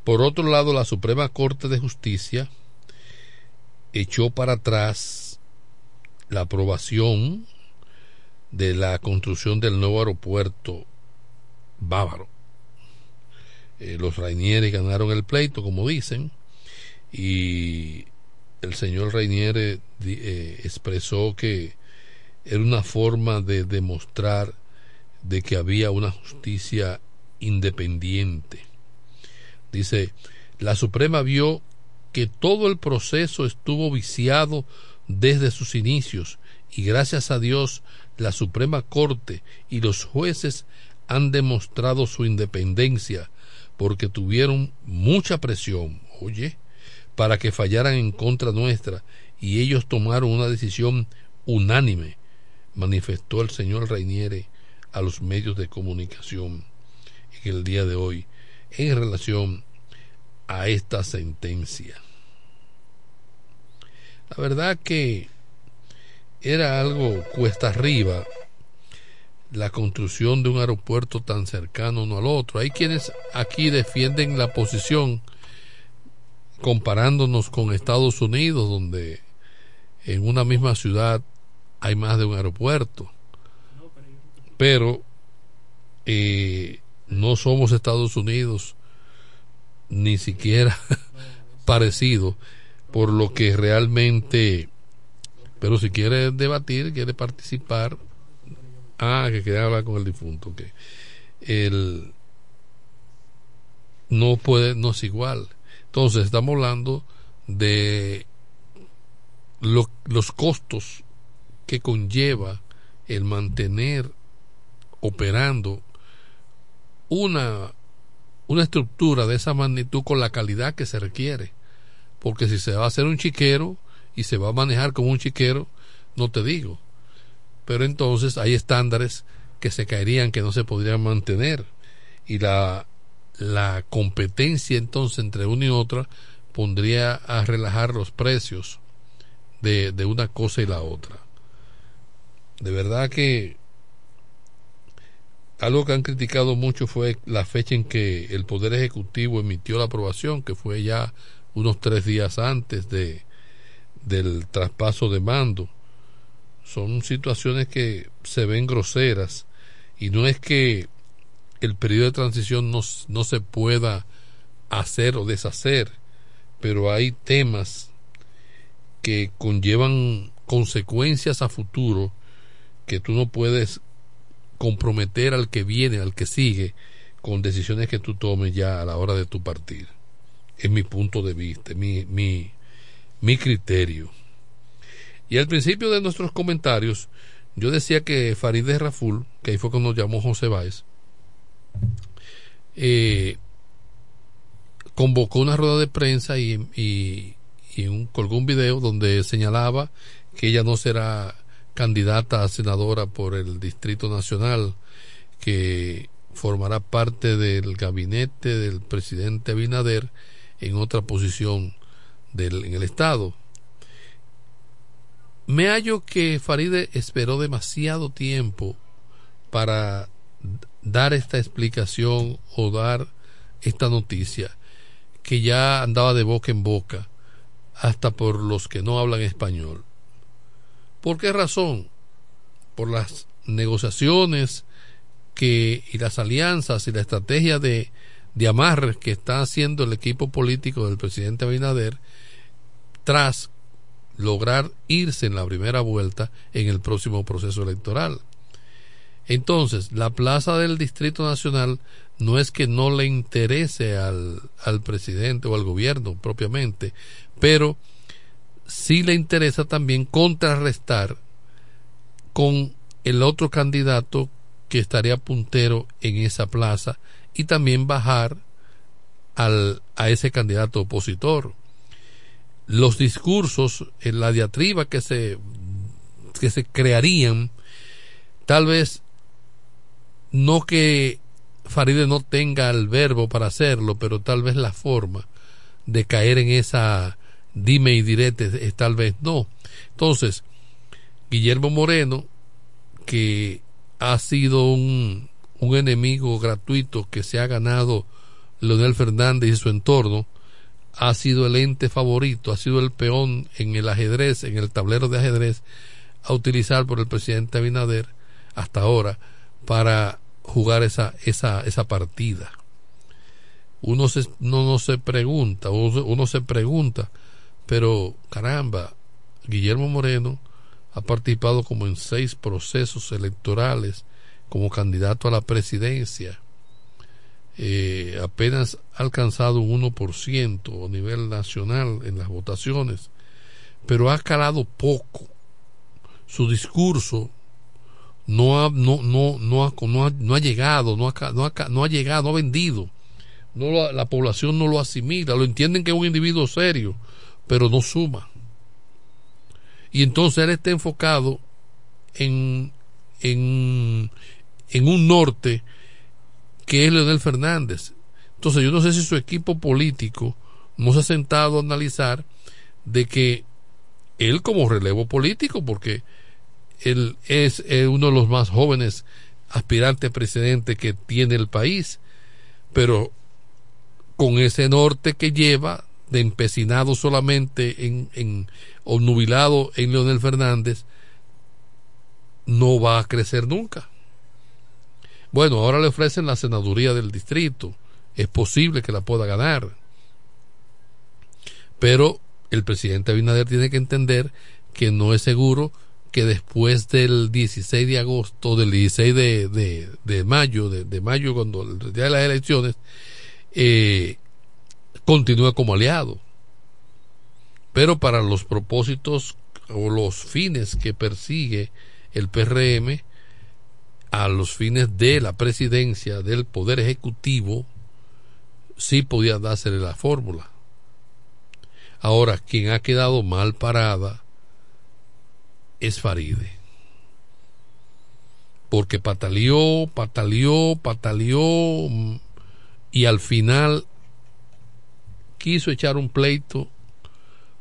Por 0.05 0.21
otro 0.21 0.45
lado, 0.45 0.73
la 0.73 0.85
Suprema 0.85 1.29
Corte 1.29 1.69
de 1.69 1.79
Justicia 1.79 2.51
echó 3.93 4.31
para 4.31 4.55
atrás 4.55 5.41
la 6.29 6.43
aprobación 6.43 7.47
de 8.51 8.75
la 8.75 8.99
construcción 8.99 9.61
del 9.61 9.81
nuevo 9.81 10.01
aeropuerto 10.01 10.85
bávaro. 11.89 12.29
Eh, 13.81 13.97
los 13.99 14.17
Rainieri 14.17 14.71
ganaron 14.71 15.11
el 15.11 15.25
pleito, 15.25 15.63
como 15.63 15.89
dicen, 15.89 16.31
y 17.13 18.07
el 18.63 18.75
señor 18.75 19.13
Rainieri 19.13 19.81
eh, 20.05 20.61
expresó 20.65 21.35
que 21.37 21.75
era 22.45 22.61
una 22.61 22.83
forma 22.83 23.41
de 23.41 23.65
demostrar 23.65 24.55
de 25.23 25.43
que 25.43 25.57
había 25.57 25.91
una 25.91 26.11
justicia 26.11 27.01
independiente. 27.41 28.65
Dice, 29.73 30.13
la 30.59 30.77
Suprema 30.77 31.23
vio 31.23 31.61
que 32.13 32.27
todo 32.27 32.69
el 32.69 32.79
proceso 32.79 33.47
estuvo 33.47 33.91
viciado 33.91 34.65
desde 35.09 35.51
sus 35.51 35.75
inicios 35.75 36.39
y 36.71 36.85
gracias 36.85 37.31
a 37.31 37.39
Dios 37.39 37.83
la 38.17 38.33
Suprema 38.33 38.83
Corte 38.83 39.43
y 39.69 39.81
los 39.81 40.05
jueces 40.05 40.67
han 41.15 41.31
demostrado 41.31 42.07
su 42.07 42.25
independencia 42.25 43.31
porque 43.77 44.09
tuvieron 44.09 44.73
mucha 44.85 45.39
presión, 45.39 46.01
oye, 46.21 46.57
para 47.15 47.39
que 47.39 47.53
fallaran 47.53 47.95
en 47.95 48.13
contra 48.13 48.53
nuestra 48.53 49.05
y 49.41 49.61
ellos 49.61 49.87
tomaron 49.87 50.31
una 50.31 50.49
decisión 50.49 51.07
unánime, 51.47 52.17
manifestó 52.75 53.43
el 53.43 53.51
señor 53.51 53.91
Reiniere 53.91 54.49
a 54.93 55.01
los 55.01 55.21
medios 55.21 55.57
de 55.57 55.69
comunicación 55.69 56.65
en 57.43 57.57
el 57.57 57.65
día 57.65 57.85
de 57.85 57.97
hoy 57.97 58.27
en 58.71 58.97
relación 58.97 59.65
a 60.47 60.69
esta 60.69 61.03
sentencia. 61.03 61.97
La 64.31 64.37
verdad 64.43 64.79
que 64.83 65.29
era 66.41 66.81
algo 66.81 67.23
cuesta 67.35 67.69
arriba 67.69 68.25
la 69.53 69.71
construcción 69.71 70.43
de 70.43 70.49
un 70.49 70.59
aeropuerto 70.59 71.21
tan 71.21 71.47
cercano 71.47 72.05
uno 72.05 72.19
al 72.19 72.27
otro. 72.27 72.61
Hay 72.61 72.71
quienes 72.71 73.13
aquí 73.35 73.71
defienden 73.71 74.39
la 74.39 74.53
posición 74.53 75.23
comparándonos 76.61 77.51
con 77.51 77.73
Estados 77.73 78.23
Unidos, 78.23 78.69
donde 78.71 79.21
en 80.05 80.27
una 80.27 80.45
misma 80.45 80.75
ciudad 80.75 81.23
hay 81.81 81.97
más 81.97 82.19
de 82.19 82.25
un 82.25 82.35
aeropuerto. 82.35 83.11
Pero 84.57 85.03
eh, 86.07 86.81
no 87.09 87.37
somos 87.37 87.73
Estados 87.73 88.17
Unidos, 88.17 88.77
ni 89.89 90.17
siquiera 90.17 90.79
parecido, 91.65 92.37
por 92.91 93.11
lo 93.11 93.35
que 93.35 93.57
realmente, 93.57 94.69
pero 95.59 95.79
si 95.79 95.91
quiere 95.91 96.31
debatir, 96.31 96.93
quiere 96.93 97.13
participar, 97.13 97.99
Ah, 98.99 99.29
que 99.31 99.43
quería 99.43 99.65
hablar 99.65 99.85
con 99.85 99.97
el 99.97 100.05
difunto. 100.05 100.55
Que 100.55 100.73
el 101.41 102.13
no 104.09 104.37
puede, 104.37 104.75
no 104.75 104.91
es 104.91 105.03
igual. 105.05 105.49
Entonces, 105.87 106.27
estamos 106.27 106.55
hablando 106.55 107.05
de 107.47 108.27
los 109.61 110.33
costos 110.33 111.05
que 111.67 111.81
conlleva 111.81 112.61
el 113.07 113.25
mantener 113.25 114.13
operando 115.01 115.83
una, 117.09 117.73
una 118.47 118.63
estructura 118.63 119.27
de 119.27 119.37
esa 119.37 119.55
magnitud 119.55 120.03
con 120.05 120.21
la 120.21 120.31
calidad 120.31 120.75
que 120.75 120.87
se 120.87 120.99
requiere. 120.99 121.53
Porque 122.19 122.49
si 122.49 122.59
se 122.59 122.73
va 122.73 122.85
a 122.85 122.89
hacer 122.89 123.05
un 123.05 123.19
chiquero 123.19 123.77
y 124.15 124.25
se 124.25 124.37
va 124.37 124.51
a 124.51 124.53
manejar 124.53 124.93
como 124.93 125.11
un 125.11 125.19
chiquero, 125.19 125.67
no 126.17 126.31
te 126.31 126.43
digo 126.43 126.79
pero 127.73 127.87
entonces 127.87 128.37
hay 128.37 128.53
estándares 128.53 129.25
que 129.59 129.71
se 129.71 129.87
caerían, 129.87 130.31
que 130.31 130.43
no 130.43 130.53
se 130.53 130.63
podrían 130.63 131.03
mantener. 131.03 131.65
Y 132.27 132.39
la, 132.39 132.87
la 133.39 133.83
competencia 133.89 134.77
entonces 134.77 135.21
entre 135.21 135.47
una 135.47 135.65
y 135.65 135.69
otra 135.71 136.07
pondría 136.53 137.15
a 137.15 137.47
relajar 137.47 137.95
los 137.95 138.11
precios 138.11 138.79
de, 139.63 139.91
de 139.91 140.05
una 140.05 140.29
cosa 140.29 140.61
y 140.61 140.67
la 140.67 140.83
otra. 140.83 141.17
De 142.61 142.73
verdad 142.73 143.09
que 143.09 143.57
algo 145.59 145.87
que 145.87 145.95
han 145.95 146.03
criticado 146.03 146.57
mucho 146.57 146.87
fue 146.87 147.17
la 147.25 147.47
fecha 147.47 147.75
en 147.75 147.85
que 147.85 148.27
el 148.35 148.45
Poder 148.45 148.75
Ejecutivo 148.75 149.41
emitió 149.41 149.79
la 149.79 149.85
aprobación, 149.85 150.43
que 150.43 150.55
fue 150.55 150.83
ya 150.83 151.15
unos 151.55 151.81
tres 151.81 152.05
días 152.05 152.39
antes 152.39 152.91
de, 152.91 153.23
del 154.05 154.47
traspaso 154.47 155.09
de 155.09 155.21
mando 155.21 155.71
son 156.65 157.03
situaciones 157.03 157.69
que 157.69 158.09
se 158.23 158.47
ven 158.47 158.67
groseras 158.67 159.47
y 159.99 160.11
no 160.11 160.27
es 160.27 160.39
que 160.39 160.89
el 161.61 161.77
periodo 161.77 162.07
de 162.07 162.13
transición 162.13 162.71
no, 162.71 162.81
no 163.09 163.25
se 163.25 163.41
pueda 163.41 164.07
hacer 164.69 165.17
o 165.17 165.25
deshacer, 165.25 165.93
pero 166.61 166.93
hay 166.93 167.13
temas 167.13 167.91
que 169.03 169.31
conllevan 169.39 170.33
consecuencias 170.47 171.43
a 171.43 171.49
futuro 171.49 172.13
que 172.87 173.01
tú 173.01 173.13
no 173.13 173.29
puedes 173.29 173.81
comprometer 174.59 175.35
al 175.35 175.49
que 175.49 175.65
viene, 175.65 175.99
al 175.99 176.15
que 176.15 176.27
sigue, 176.27 176.75
con 177.21 177.43
decisiones 177.43 177.89
que 177.89 177.99
tú 177.99 178.15
tomes 178.15 178.55
ya 178.55 178.81
a 178.81 178.85
la 178.85 178.97
hora 178.97 179.15
de 179.15 179.27
tu 179.27 179.43
partir. 179.43 179.89
Es 180.59 180.71
mi 180.71 180.83
punto 180.83 181.23
de 181.23 181.35
vista, 181.35 181.75
mi, 181.75 182.05
mi, 182.07 182.51
mi 183.21 183.37
criterio. 183.37 184.11
Y 185.33 185.39
al 185.39 185.49
principio 185.49 185.89
de 185.89 186.03
nuestros 186.03 186.31
comentarios, 186.31 187.09
yo 187.57 187.71
decía 187.71 188.05
que 188.05 188.37
Farideh 188.37 188.79
Raful, 188.79 189.25
que 189.43 189.53
ahí 189.53 189.57
fue 189.57 189.71
cuando 189.71 189.89
nos 189.89 189.99
llamó 189.99 190.21
José 190.21 190.47
Báez, 190.47 190.85
eh, 192.77 193.39
convocó 194.95 195.39
una 195.39 195.57
rueda 195.57 195.79
de 195.79 195.87
prensa 195.87 196.37
y, 196.37 196.69
y, 196.77 197.37
y 197.75 197.87
un, 197.87 198.05
colgó 198.09 198.37
un 198.37 198.45
video 198.45 198.79
donde 198.79 199.25
señalaba 199.25 199.91
que 200.37 200.49
ella 200.49 200.65
no 200.65 200.77
será 200.77 201.35
candidata 201.73 202.45
a 202.45 202.49
senadora 202.49 203.07
por 203.07 203.35
el 203.35 203.59
Distrito 203.59 204.11
Nacional, 204.11 204.75
que 205.41 206.11
formará 206.35 206.81
parte 206.81 207.39
del 207.39 207.75
gabinete 207.77 208.51
del 208.59 208.83
presidente 208.83 209.53
Abinader 209.53 210.11
en 210.61 210.77
otra 210.77 211.01
posición 211.01 211.75
del, 212.35 212.67
en 212.67 212.75
el 212.75 212.83
Estado. 212.83 213.33
Me 215.47 215.69
hallo 215.69 216.05
que 216.05 216.41
Faride 216.41 216.89
esperó 216.93 217.39
demasiado 217.39 218.11
tiempo 218.11 218.77
para 219.51 220.09
dar 220.83 221.13
esta 221.13 221.39
explicación 221.39 222.39
o 222.57 222.71
dar 222.71 223.07
esta 223.61 223.89
noticia 223.89 224.57
que 225.23 225.41
ya 225.41 225.83
andaba 225.83 226.15
de 226.15 226.23
boca 226.23 226.51
en 226.51 226.63
boca 226.63 227.09
hasta 227.75 228.11
por 228.11 228.37
los 228.41 228.69
que 228.69 228.83
no 228.83 228.99
hablan 228.99 229.21
español. 229.21 229.85
¿Por 231.01 231.19
qué 231.19 231.33
razón? 231.33 231.89
Por 232.75 232.91
las 232.91 233.27
negociaciones 233.45 234.65
que 235.35 235.85
y 235.93 235.99
las 235.99 236.19
alianzas 236.19 236.87
y 236.87 236.93
la 236.93 237.01
estrategia 237.01 237.59
de, 237.59 237.91
de 238.35 238.97
que 239.01 239.11
está 239.11 239.41
haciendo 239.41 239.85
el 239.85 239.93
equipo 239.93 240.31
político 240.31 240.87
del 240.87 240.99
presidente 240.99 241.45
Abinader 241.45 241.99
tras 243.05 243.51
lograr 244.17 244.71
irse 244.89 245.27
en 245.27 245.35
la 245.35 245.47
primera 245.47 245.81
vuelta 245.81 246.31
en 246.53 246.69
el 246.69 246.81
próximo 246.81 247.25
proceso 247.25 247.63
electoral. 247.63 248.21
Entonces, 249.27 249.93
la 249.93 250.11
plaza 250.11 250.59
del 250.59 250.79
Distrito 250.79 251.25
Nacional 251.25 251.79
no 252.19 252.39
es 252.39 252.51
que 252.51 252.67
no 252.67 252.91
le 252.91 253.07
interese 253.07 253.97
al, 253.97 254.43
al 254.65 254.81
presidente 254.81 255.49
o 255.49 255.55
al 255.55 255.65
gobierno 255.65 256.15
propiamente, 256.15 256.93
pero 257.41 257.77
sí 258.67 259.03
le 259.03 259.15
interesa 259.15 259.65
también 259.65 260.05
contrarrestar 260.05 261.17
con 262.33 262.75
el 263.05 263.23
otro 263.23 263.51
candidato 263.51 264.29
que 264.69 264.79
estaría 264.79 265.17
puntero 265.17 265.87
en 266.01 266.17
esa 266.17 266.47
plaza 266.47 266.99
y 267.35 267.45
también 267.45 267.87
bajar 267.87 268.37
al, 269.35 269.83
a 269.97 270.11
ese 270.11 270.31
candidato 270.31 270.81
opositor. 270.81 271.55
Los 272.67 272.99
discursos, 272.99 273.87
en 274.01 274.21
la 274.21 274.33
diatriba 274.33 274.85
que 274.85 275.01
se, 275.01 275.39
que 276.41 276.51
se 276.51 276.65
crearían, 276.65 277.51
tal 278.47 278.67
vez 278.67 279.03
no 280.31 280.63
que 280.63 281.21
Faride 281.65 282.07
no 282.07 282.21
tenga 282.21 282.71
el 282.71 282.89
verbo 282.89 283.29
para 283.29 283.47
hacerlo, 283.47 283.97
pero 283.97 284.21
tal 284.21 284.43
vez 284.43 284.57
la 284.57 284.73
forma 284.73 285.27
de 285.87 286.05
caer 286.05 286.39
en 286.39 286.49
esa 286.49 287.19
dime 287.55 287.95
y 287.95 288.03
direte 288.03 288.67
es 288.67 288.75
tal 288.75 288.95
vez 288.95 289.15
no. 289.21 289.47
Entonces, 289.91 290.45
Guillermo 291.31 291.71
Moreno, 291.71 292.25
que 293.07 293.63
ha 293.99 294.19
sido 294.19 294.73
un, 294.73 295.29
un 295.59 295.77
enemigo 295.77 296.39
gratuito 296.39 297.09
que 297.11 297.23
se 297.23 297.39
ha 297.39 297.47
ganado 297.47 298.07
Leonel 298.61 298.95
Fernández 298.95 299.51
y 299.51 299.57
su 299.57 299.69
entorno, 299.69 300.27
ha 300.95 301.15
sido 301.15 301.47
el 301.47 301.57
ente 301.57 301.89
favorito, 301.89 302.53
ha 302.53 302.57
sido 302.57 302.81
el 302.81 302.91
peón 302.91 303.49
en 303.57 303.77
el 303.77 303.89
ajedrez, 303.89 304.45
en 304.45 304.59
el 304.59 304.71
tablero 304.71 305.09
de 305.09 305.19
ajedrez, 305.19 305.63
a 306.23 306.33
utilizar 306.33 306.87
por 306.87 307.01
el 307.01 307.07
presidente 307.07 307.59
Abinader 307.59 308.09
hasta 308.55 308.81
ahora 308.81 309.19
para 309.65 310.19
jugar 310.43 310.83
esa, 310.83 311.15
esa, 311.25 311.63
esa 311.63 311.85
partida. 311.85 312.53
Uno 313.81 314.09
se, 314.09 314.29
no, 314.39 314.65
no 314.65 314.79
se 314.79 314.99
pregunta, 314.99 315.71
uno, 315.71 316.05
uno 316.05 316.27
se 316.27 316.41
pregunta, 316.41 317.11
pero 317.67 318.15
caramba, 318.31 318.95
Guillermo 319.47 319.89
Moreno 319.89 320.39
ha 320.93 321.01
participado 321.01 321.65
como 321.65 321.87
en 321.87 321.97
seis 321.97 322.35
procesos 322.35 323.11
electorales 323.13 324.05
como 324.49 324.71
candidato 324.71 325.27
a 325.27 325.31
la 325.31 325.41
presidencia. 325.41 326.39
Eh, 327.59 328.19
apenas 328.23 328.79
ha 328.95 329.03
alcanzado 329.03 329.61
un 329.61 329.83
1% 329.83 330.87
a 330.87 330.89
nivel 330.89 331.29
nacional 331.29 332.01
en 332.05 332.19
las 332.19 332.29
votaciones, 332.29 333.11
pero 333.87 334.11
ha 334.11 334.19
calado 334.19 334.65
poco. 334.65 335.29
Su 336.27 336.49
discurso 336.49 337.31
no 338.27 338.65
ha, 338.65 338.71
no, 338.71 339.03
no, 339.03 339.39
no, 339.39 339.65
ha, 339.67 339.73
no, 339.83 340.35
ha, 340.35 340.39
llegado, 340.39 340.97
no 340.97 341.09
ha, 341.09 341.33
no, 341.33 341.45
ha, 341.45 341.69
no 341.69 341.85
ha 341.85 341.89
llegado, 341.89 342.31
ha 342.31 342.33
vendido. 342.33 342.89
No 343.55 343.71
lo, 343.71 343.93
la 343.93 344.07
población 344.07 344.59
no 344.59 344.67
lo 344.67 344.81
asimila, 344.81 345.35
lo 345.35 345.45
entienden 345.45 345.85
que 345.85 345.91
es 345.91 345.97
un 345.97 346.07
individuo 346.07 346.47
serio, 346.47 346.95
pero 347.47 347.69
no 347.69 347.83
suma. 347.83 348.31
Y 349.91 350.03
entonces 350.03 350.45
él 350.45 350.51
está 350.51 350.71
enfocado 350.71 351.39
en, 352.15 352.73
en, 353.21 354.11
en 354.71 354.89
un 354.89 355.07
norte 355.07 355.63
que 356.67 356.87
es 356.87 356.93
Leonel 356.93 357.21
Fernández. 357.21 357.93
Entonces 358.37 358.63
yo 358.63 358.71
no 358.71 358.81
sé 358.81 358.93
si 358.93 359.03
su 359.03 359.17
equipo 359.17 359.59
político 359.59 360.37
no 360.77 360.93
se 360.93 361.01
ha 361.01 361.03
sentado 361.03 361.59
a 361.59 361.63
analizar 361.63 362.25
de 362.85 363.07
que 363.07 363.45
él 364.19 364.43
como 364.43 364.69
relevo 364.69 365.07
político, 365.07 365.65
porque 365.65 366.03
él 366.81 367.17
es 367.27 367.63
uno 367.89 368.07
de 368.07 368.13
los 368.13 368.29
más 368.29 368.51
jóvenes 368.51 369.05
aspirantes 369.49 370.11
presidente 370.11 370.77
que 370.77 370.93
tiene 370.93 371.35
el 371.35 371.47
país, 371.47 372.01
pero 372.73 373.13
con 374.17 374.39
ese 374.39 374.69
norte 374.69 375.15
que 375.15 375.33
lleva 375.33 375.85
de 376.11 376.21
empecinado 376.21 376.95
solamente 376.95 377.87
en, 377.87 378.09
en 378.15 378.51
o 378.85 379.01
nubilado 379.01 379.73
en 379.77 379.93
Leonel 379.93 380.21
Fernández, 380.21 380.85
no 382.47 382.81
va 382.81 382.99
a 382.99 383.05
crecer 383.05 383.47
nunca. 383.47 383.89
Bueno, 385.33 385.59
ahora 385.59 385.81
le 385.81 385.89
ofrecen 385.89 386.27
la 386.27 386.37
senaduría 386.37 386.95
del 386.95 387.11
distrito. 387.11 387.75
Es 388.15 388.29
posible 388.29 388.83
que 388.83 388.93
la 388.93 389.01
pueda 389.01 389.27
ganar. 389.27 389.75
Pero 391.79 392.21
el 392.51 392.65
presidente 392.65 393.13
Abinader 393.13 393.49
tiene 393.49 393.71
que 393.71 393.79
entender 393.79 394.31
que 394.75 394.93
no 394.93 395.15
es 395.15 395.23
seguro 395.23 395.73
que 396.13 396.27
después 396.27 396.89
del 396.89 397.33
16 397.33 397.89
de 397.89 397.99
agosto, 397.99 398.55
del 398.55 398.71
16 398.71 399.15
de, 399.15 399.49
de, 399.49 399.89
de 400.05 400.25
mayo, 400.25 400.69
de, 400.69 400.85
de, 400.85 401.01
mayo, 401.01 401.33
cuando 401.33 401.63
el 401.63 401.93
día 401.93 402.05
de 402.05 402.11
las 402.11 402.23
elecciones, 402.23 402.77
eh, 403.53 404.19
continúe 405.07 405.55
como 405.55 405.73
aliado. 405.73 406.21
Pero 407.73 407.99
para 407.99 408.21
los 408.21 408.45
propósitos 408.45 409.37
o 409.71 409.89
los 409.89 410.17
fines 410.17 410.77
que 410.77 410.93
persigue 410.93 411.71
el 412.13 412.29
PRM, 412.29 413.01
a 414.13 414.29
los 414.29 414.55
fines 414.55 414.99
de 414.99 415.21
la 415.21 415.33
presidencia 415.33 416.21
del 416.21 416.45
Poder 416.45 416.79
Ejecutivo, 416.79 417.65
sí 418.77 419.03
podía 419.03 419.39
dársele 419.39 419.79
la 419.79 419.95
fórmula. 419.95 420.51
Ahora, 421.99 422.37
quien 422.37 422.71
ha 422.71 422.81
quedado 422.81 423.23
mal 423.23 423.55
parada 423.55 424.23
es 425.81 426.01
Faride. 426.01 426.53
Porque 428.69 428.99
pataleó, 428.99 429.87
pataleó, 429.87 430.77
pataleó 430.77 431.89
y 432.91 433.07
al 433.07 433.19
final 433.19 433.87
quiso 435.39 435.71
echar 435.71 435.97
un 435.97 436.11
pleito 436.11 436.69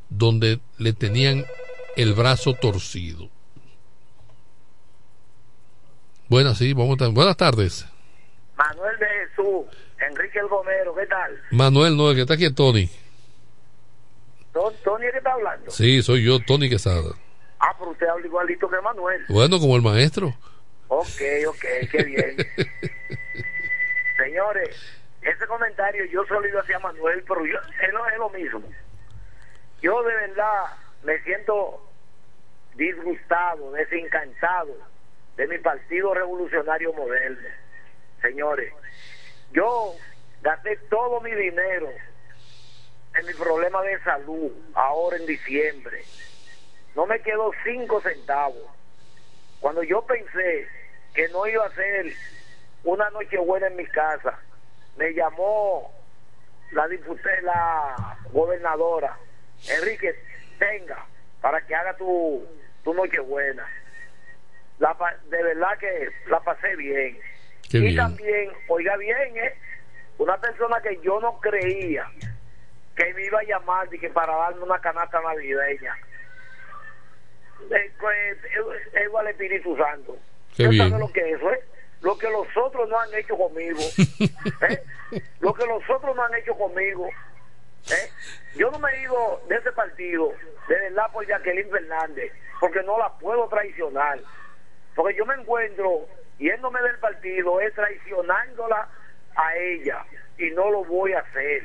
donde 0.09 0.59
le 0.77 0.91
tenían 0.91 1.45
el 1.95 2.13
brazo 2.13 2.53
torcido. 2.53 3.29
Buenas, 6.31 6.59
sí, 6.59 6.71
vamos 6.71 6.97
a... 7.01 7.09
Buenas 7.09 7.35
tardes. 7.35 7.85
Manuel 8.55 8.97
de 8.99 9.05
Jesús, 9.05 9.65
Enrique 9.99 10.39
el 10.39 10.47
Gomero, 10.47 10.95
¿qué 10.95 11.05
tal? 11.05 11.37
Manuel, 11.51 11.97
no, 11.97 12.15
que 12.15 12.21
está 12.21 12.35
aquí 12.35 12.45
es 12.45 12.55
Tony. 12.55 12.89
¿Tony 14.53 15.07
es 15.07 15.11
que 15.11 15.17
está 15.17 15.33
hablando? 15.33 15.69
Sí, 15.69 16.01
soy 16.01 16.23
yo, 16.23 16.39
Tony 16.39 16.69
Quesada. 16.69 17.15
Ah, 17.59 17.75
pero 17.77 17.91
usted 17.91 18.07
habla 18.07 18.25
igualito 18.25 18.69
que 18.69 18.79
Manuel. 18.79 19.25
Bueno, 19.27 19.59
como 19.59 19.75
el 19.75 19.81
maestro. 19.81 20.33
Ok, 20.87 21.21
ok, 21.49 21.65
qué 21.91 22.03
bien. 22.05 22.37
Señores, 24.15 24.69
ese 25.21 25.47
comentario 25.47 26.05
yo 26.05 26.23
solo 26.27 26.47
iba 26.47 26.61
hacia 26.61 26.79
Manuel, 26.79 27.25
pero 27.27 27.45
yo, 27.45 27.57
es, 27.85 27.91
lo, 27.91 28.07
es 28.07 28.17
lo 28.17 28.29
mismo. 28.29 28.63
Yo 29.81 30.01
de 30.03 30.15
verdad 30.15 30.77
me 31.03 31.21
siento 31.23 31.85
disgustado, 32.77 33.73
desencantado 33.73 34.90
de 35.37 35.47
mi 35.47 35.57
partido 35.59 36.13
revolucionario 36.13 36.93
moderno. 36.93 37.47
Señores, 38.21 38.73
yo 39.51 39.95
gasté 40.41 40.77
todo 40.89 41.21
mi 41.21 41.31
dinero 41.31 41.89
en 43.15 43.25
mi 43.25 43.33
problema 43.33 43.81
de 43.81 43.99
salud 44.03 44.51
ahora 44.73 45.17
en 45.17 45.25
diciembre. 45.25 46.03
No 46.95 47.05
me 47.05 47.19
quedó 47.21 47.51
cinco 47.63 48.01
centavos. 48.01 48.63
Cuando 49.59 49.83
yo 49.83 50.01
pensé 50.05 50.67
que 51.13 51.27
no 51.29 51.45
iba 51.45 51.65
a 51.65 51.75
ser 51.75 52.13
una 52.83 53.09
noche 53.11 53.37
buena 53.37 53.67
en 53.67 53.75
mi 53.75 53.85
casa, 53.85 54.39
me 54.97 55.13
llamó 55.13 55.91
la 56.71 56.87
diputada, 56.87 57.41
la 57.41 58.17
gobernadora, 58.31 59.17
Enrique, 59.67 60.15
tenga, 60.57 61.05
para 61.41 61.65
que 61.65 61.75
haga 61.75 61.95
tu, 61.97 62.45
tu 62.83 62.93
noche 62.93 63.19
buena. 63.19 63.67
La, 64.81 64.97
de 65.29 65.43
verdad 65.43 65.77
que 65.79 66.09
la 66.27 66.39
pasé 66.39 66.75
bien. 66.75 67.19
Qué 67.69 67.77
y 67.77 67.81
bien. 67.81 67.95
también, 67.97 68.51
oiga 68.67 68.97
bien, 68.97 69.37
¿eh? 69.37 69.53
una 70.17 70.37
persona 70.41 70.81
que 70.81 70.99
yo 71.03 71.19
no 71.19 71.39
creía 71.39 72.05
que 72.95 73.13
me 73.13 73.25
iba 73.25 73.39
a 73.39 73.43
llamar 73.43 73.87
y 73.93 73.99
que 73.99 74.09
para 74.09 74.35
darme 74.35 74.63
una 74.63 74.79
canasta 74.81 75.21
navideña. 75.21 75.95
Eh, 77.69 77.91
pues, 77.99 78.37
es- 78.43 78.93
es 78.95 79.03
igual 79.05 79.27
al 79.27 79.31
Espíritu 79.33 79.77
Santo. 79.77 80.17
Qué 80.55 80.63
¿Usted 80.63 80.69
bien. 80.71 80.89
sabe 80.89 80.99
lo 80.99 81.13
que 81.13 81.31
eso 81.31 81.51
es? 81.51 81.59
Lo 82.01 82.17
que 82.17 82.29
los 82.29 82.47
otros 82.57 82.89
no 82.89 82.99
han 82.99 83.13
hecho 83.13 83.37
conmigo. 83.37 83.79
¿eh? 84.67 84.83
Lo 85.41 85.53
que 85.53 85.65
los 85.67 85.87
otros 85.89 86.15
no 86.15 86.23
han 86.23 86.33
hecho 86.35 86.55
conmigo. 86.55 87.07
¿eh? 87.91 88.09
Yo 88.55 88.71
no 88.71 88.79
me 88.79 88.99
ido 89.01 89.41
de 89.47 89.55
ese 89.57 89.71
partido, 89.73 90.33
de 90.67 90.75
verdad, 90.75 91.11
por 91.13 91.25
Jacqueline 91.27 91.69
Fernández, 91.69 92.31
porque 92.59 92.81
no 92.83 92.97
la 92.97 93.09
puedo 93.19 93.47
traicionar. 93.47 94.19
Porque 94.95 95.15
yo 95.15 95.25
me 95.25 95.35
encuentro 95.35 96.07
yéndome 96.37 96.81
del 96.81 96.97
partido, 96.99 97.59
es 97.61 97.73
traicionándola 97.73 98.87
a 99.35 99.55
ella, 99.55 100.03
y 100.37 100.49
no 100.51 100.69
lo 100.71 100.83
voy 100.85 101.13
a 101.13 101.19
hacer. 101.19 101.63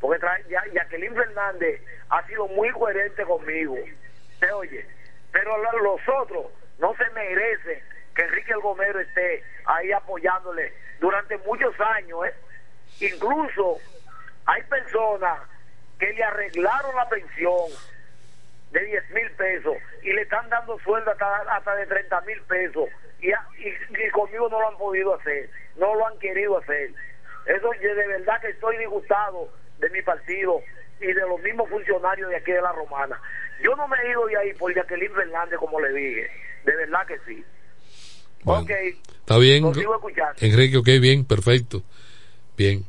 Porque 0.00 0.26
ya- 0.48 0.64
Jacqueline 0.72 1.14
Fernández 1.14 1.80
ha 2.10 2.26
sido 2.26 2.48
muy 2.48 2.70
coherente 2.70 3.22
conmigo. 3.24 3.76
¿Se 4.40 4.50
oye? 4.52 4.84
Pero 5.30 5.56
los 5.80 6.00
otros 6.20 6.46
no 6.78 6.94
se 6.96 7.08
merecen 7.10 7.80
que 8.14 8.22
Enrique 8.22 8.52
el 8.52 8.60
Gomero 8.60 8.98
esté 9.00 9.42
ahí 9.64 9.92
apoyándole 9.92 10.72
durante 11.00 11.38
muchos 11.38 11.74
años. 11.80 12.18
¿eh? 12.26 12.34
Incluso 13.00 13.78
hay 14.46 14.62
personas 14.64 15.38
que 15.98 16.12
le 16.12 16.24
arreglaron 16.24 16.94
la 16.96 17.08
pensión 17.08 17.68
de 18.72 18.84
10 18.84 19.10
mil 19.10 19.30
pesos 19.32 19.74
y 20.02 20.12
le 20.12 20.22
están 20.22 20.48
dando 20.48 20.78
sueldo 20.80 21.10
hasta, 21.10 21.36
hasta 21.56 21.74
de 21.76 21.86
30 21.86 22.20
mil 22.22 22.40
pesos 22.42 22.88
y, 23.20 23.28
y- 23.28 24.06
y 24.06 24.10
conmigo 24.10 24.48
no 24.48 24.60
lo 24.60 24.68
han 24.68 24.76
podido 24.78 25.14
hacer, 25.14 25.48
no 25.76 25.94
lo 25.94 26.06
han 26.06 26.18
querido 26.18 26.58
hacer. 26.58 26.90
Eso 27.46 27.70
yo 27.82 27.94
de 27.94 28.06
verdad 28.06 28.40
que 28.40 28.48
estoy 28.48 28.78
disgustado 28.78 29.48
de 29.78 29.90
mi 29.90 30.00
partido 30.02 30.60
y 31.00 31.06
de 31.06 31.14
los 31.26 31.40
mismos 31.40 31.68
funcionarios 31.68 32.30
de 32.30 32.36
aquí 32.36 32.52
de 32.52 32.62
la 32.62 32.72
Romana. 32.72 33.20
Yo 33.62 33.74
no 33.76 33.86
me 33.88 33.96
he 33.98 34.10
ido 34.10 34.26
de 34.26 34.36
ahí 34.38 34.52
por 34.54 34.74
Jacqueline 34.74 35.12
Fernández, 35.14 35.58
como 35.58 35.78
le 35.80 35.92
dije, 35.92 36.30
de 36.64 36.76
verdad 36.76 37.06
que 37.06 37.18
sí. 37.26 37.44
Bueno, 38.44 38.62
ok, 38.62 38.70
Está 39.20 39.38
bien. 39.38 39.62
lo 39.64 39.74
sigo 39.74 39.94
escuchando. 39.94 40.32
Enrique, 40.40 40.76
ok, 40.78 40.88
bien, 41.00 41.24
perfecto. 41.24 41.82
Bien. 42.56 42.84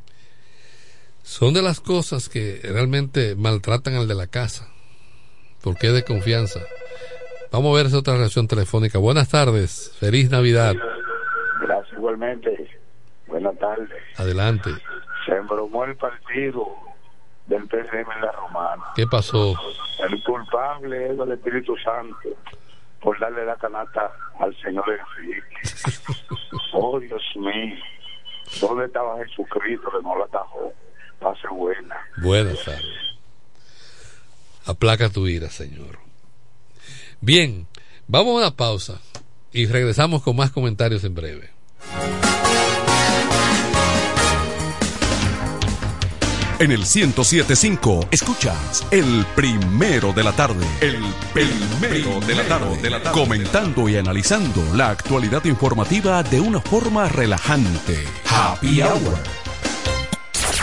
Son 1.22 1.54
de 1.54 1.62
las 1.62 1.80
cosas 1.80 2.28
que 2.28 2.60
realmente 2.64 3.34
maltratan 3.36 3.94
al 3.94 4.08
de 4.08 4.14
la 4.14 4.26
casa. 4.26 4.68
Porque 5.64 5.86
es 5.86 5.94
de 5.94 6.04
confianza. 6.04 6.60
Vamos 7.50 7.72
a 7.72 7.76
ver 7.78 7.86
esa 7.86 7.98
otra 7.98 8.18
reacción 8.18 8.46
telefónica. 8.46 8.98
Buenas 8.98 9.30
tardes. 9.30 9.96
Feliz 9.98 10.30
Navidad. 10.30 10.74
Gracias 11.62 11.96
igualmente. 11.96 12.68
Buenas 13.26 13.58
tardes. 13.58 13.88
Adelante. 14.18 14.70
Se 15.24 15.32
embromó 15.32 15.84
el 15.84 15.96
partido 15.96 16.66
del 17.46 17.66
PRM 17.66 18.12
en 18.12 18.20
la 18.20 18.32
Romana. 18.32 18.82
¿Qué 18.94 19.06
pasó? 19.06 19.54
El 20.06 20.22
culpable 20.22 21.12
es 21.12 21.18
el 21.18 21.32
Espíritu 21.32 21.74
Santo 21.78 22.28
por 23.00 23.18
darle 23.18 23.46
la 23.46 23.56
canasta 23.56 24.12
al 24.38 24.54
señor 24.60 24.84
Enrique. 24.90 25.56
Oh, 26.76 26.98
Dios 26.98 27.22
mío. 27.36 27.76
¿Dónde 28.60 28.86
estaba 28.86 29.16
Jesucristo 29.24 29.90
que 29.92 30.02
no 30.02 30.18
la 30.18 30.24
atajó? 30.24 30.72
Pase 31.20 31.46
buena. 31.48 31.96
Buenas 32.16 32.64
tardes. 32.64 33.13
Aplaca 34.64 35.08
tu 35.10 35.28
ira, 35.28 35.50
Señor. 35.50 35.98
Bien, 37.20 37.66
vamos 38.06 38.34
a 38.34 38.46
una 38.46 38.56
pausa 38.56 39.00
y 39.52 39.66
regresamos 39.66 40.22
con 40.22 40.36
más 40.36 40.50
comentarios 40.50 41.04
en 41.04 41.14
breve. 41.14 41.50
En 46.60 46.70
el 46.70 46.80
1075 46.80 48.08
escuchas 48.12 48.86
el 48.90 49.26
primero 49.34 50.12
de 50.12 50.22
la 50.22 50.32
tarde. 50.32 50.64
El 50.80 51.02
primero 51.32 52.20
de 52.20 52.34
la 52.36 52.44
tarde. 52.44 52.80
de 52.80 52.90
la 52.90 53.02
tarde. 53.02 53.20
Comentando 53.20 53.88
y 53.88 53.96
analizando 53.96 54.62
la 54.74 54.90
actualidad 54.90 55.44
informativa 55.44 56.22
de 56.22 56.40
una 56.40 56.60
forma 56.60 57.08
relajante. 57.08 58.04
Happy 58.30 58.80
Hour. 58.82 59.43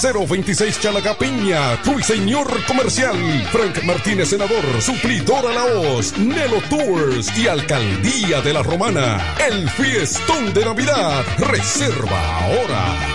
026 0.00 0.80
Chalaga 0.80 1.14
Piña, 1.14 1.76
Ruiseñor 1.84 2.64
Comercial, 2.66 3.16
Frank 3.50 3.82
Martínez 3.84 4.28
Senador, 4.28 4.64
Suplidora 4.80 5.52
La 5.52 5.64
Hoz, 5.64 6.16
Nelo 6.18 6.60
Tours 6.68 7.36
y 7.38 7.48
Alcaldía 7.48 8.40
de 8.40 8.52
la 8.52 8.62
Romana. 8.62 9.34
El 9.48 9.68
fiestón 9.70 10.52
de 10.52 10.64
Navidad. 10.64 11.24
Reserva 11.38 12.38
ahora. 12.38 13.14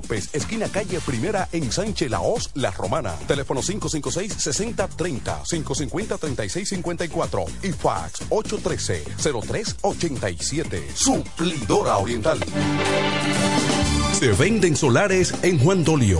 esquina 0.33 0.67
calle 0.67 0.99
Primera 0.99 1.47
en 1.51 1.71
Sánchez 1.71 2.09
Laos, 2.09 2.49
La 2.55 2.71
Romana. 2.71 3.13
Teléfono 3.27 3.61
556-6030, 3.61 5.43
550-3654 5.43 7.45
y 7.63 7.71
fax 7.71 8.29
813-0387. 8.29 10.93
Suplidora 10.93 11.97
Oriental. 11.97 12.39
Se 14.19 14.31
venden 14.33 14.75
solares 14.75 15.33
en 15.41 15.57
Juan 15.59 15.83
Dolio, 15.83 16.19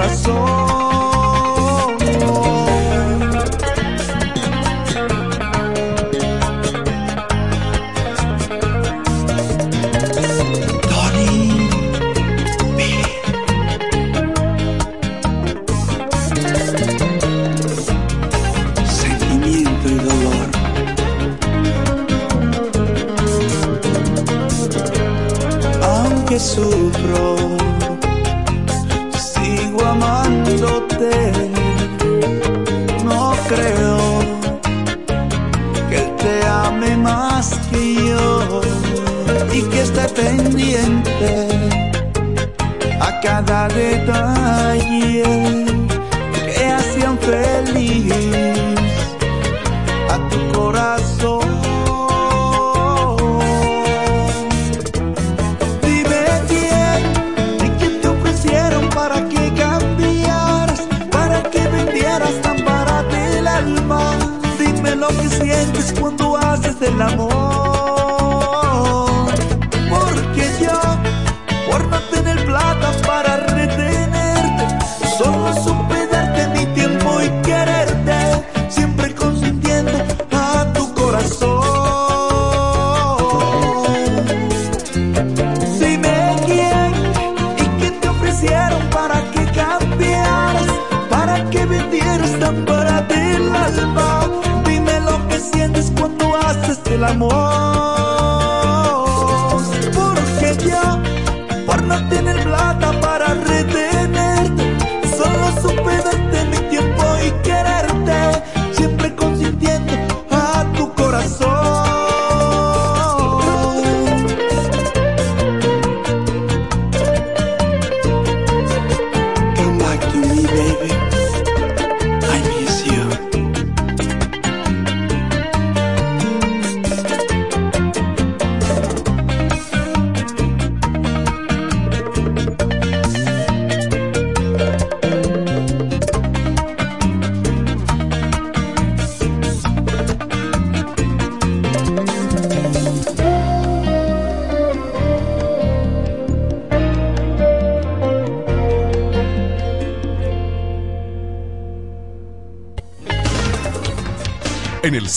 Corazón. 0.00 0.79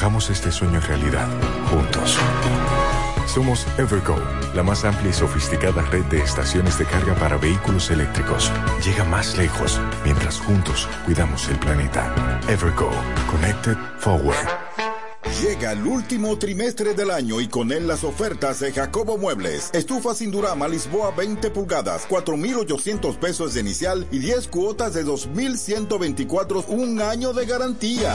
hagamos 0.00 0.30
este 0.30 0.50
sueño 0.50 0.80
realidad, 0.80 1.28
juntos. 1.68 2.16
Somos 3.26 3.66
Evergo, 3.76 4.16
la 4.54 4.62
más 4.62 4.82
amplia 4.86 5.10
y 5.10 5.12
sofisticada 5.12 5.82
red 5.82 6.04
de 6.06 6.22
estaciones 6.22 6.78
de 6.78 6.86
carga 6.86 7.14
para 7.16 7.36
vehículos 7.36 7.90
eléctricos. 7.90 8.50
Llega 8.82 9.04
más 9.04 9.36
lejos 9.36 9.78
mientras 10.02 10.40
juntos 10.40 10.88
cuidamos 11.04 11.46
el 11.50 11.58
planeta. 11.58 12.40
Evergo, 12.48 12.90
Connected 13.30 13.76
Forward. 13.98 14.48
Llega 15.42 15.72
el 15.72 15.86
último 15.86 16.38
trimestre 16.38 16.94
del 16.94 17.10
año 17.10 17.38
y 17.38 17.48
con 17.48 17.70
él 17.70 17.86
las 17.86 18.02
ofertas 18.02 18.60
de 18.60 18.72
Jacobo 18.72 19.18
Muebles. 19.18 19.68
Estufa 19.74 20.14
sin 20.14 20.30
Durama 20.30 20.66
Lisboa 20.66 21.10
20 21.10 21.50
pulgadas, 21.50 22.06
4,800 22.08 23.16
pesos 23.16 23.52
de 23.52 23.60
inicial 23.60 24.06
y 24.10 24.18
10 24.18 24.48
cuotas 24.48 24.94
de 24.94 25.04
2,124, 25.04 26.64
un 26.68 27.02
año 27.02 27.34
de 27.34 27.44
garantía. 27.44 28.14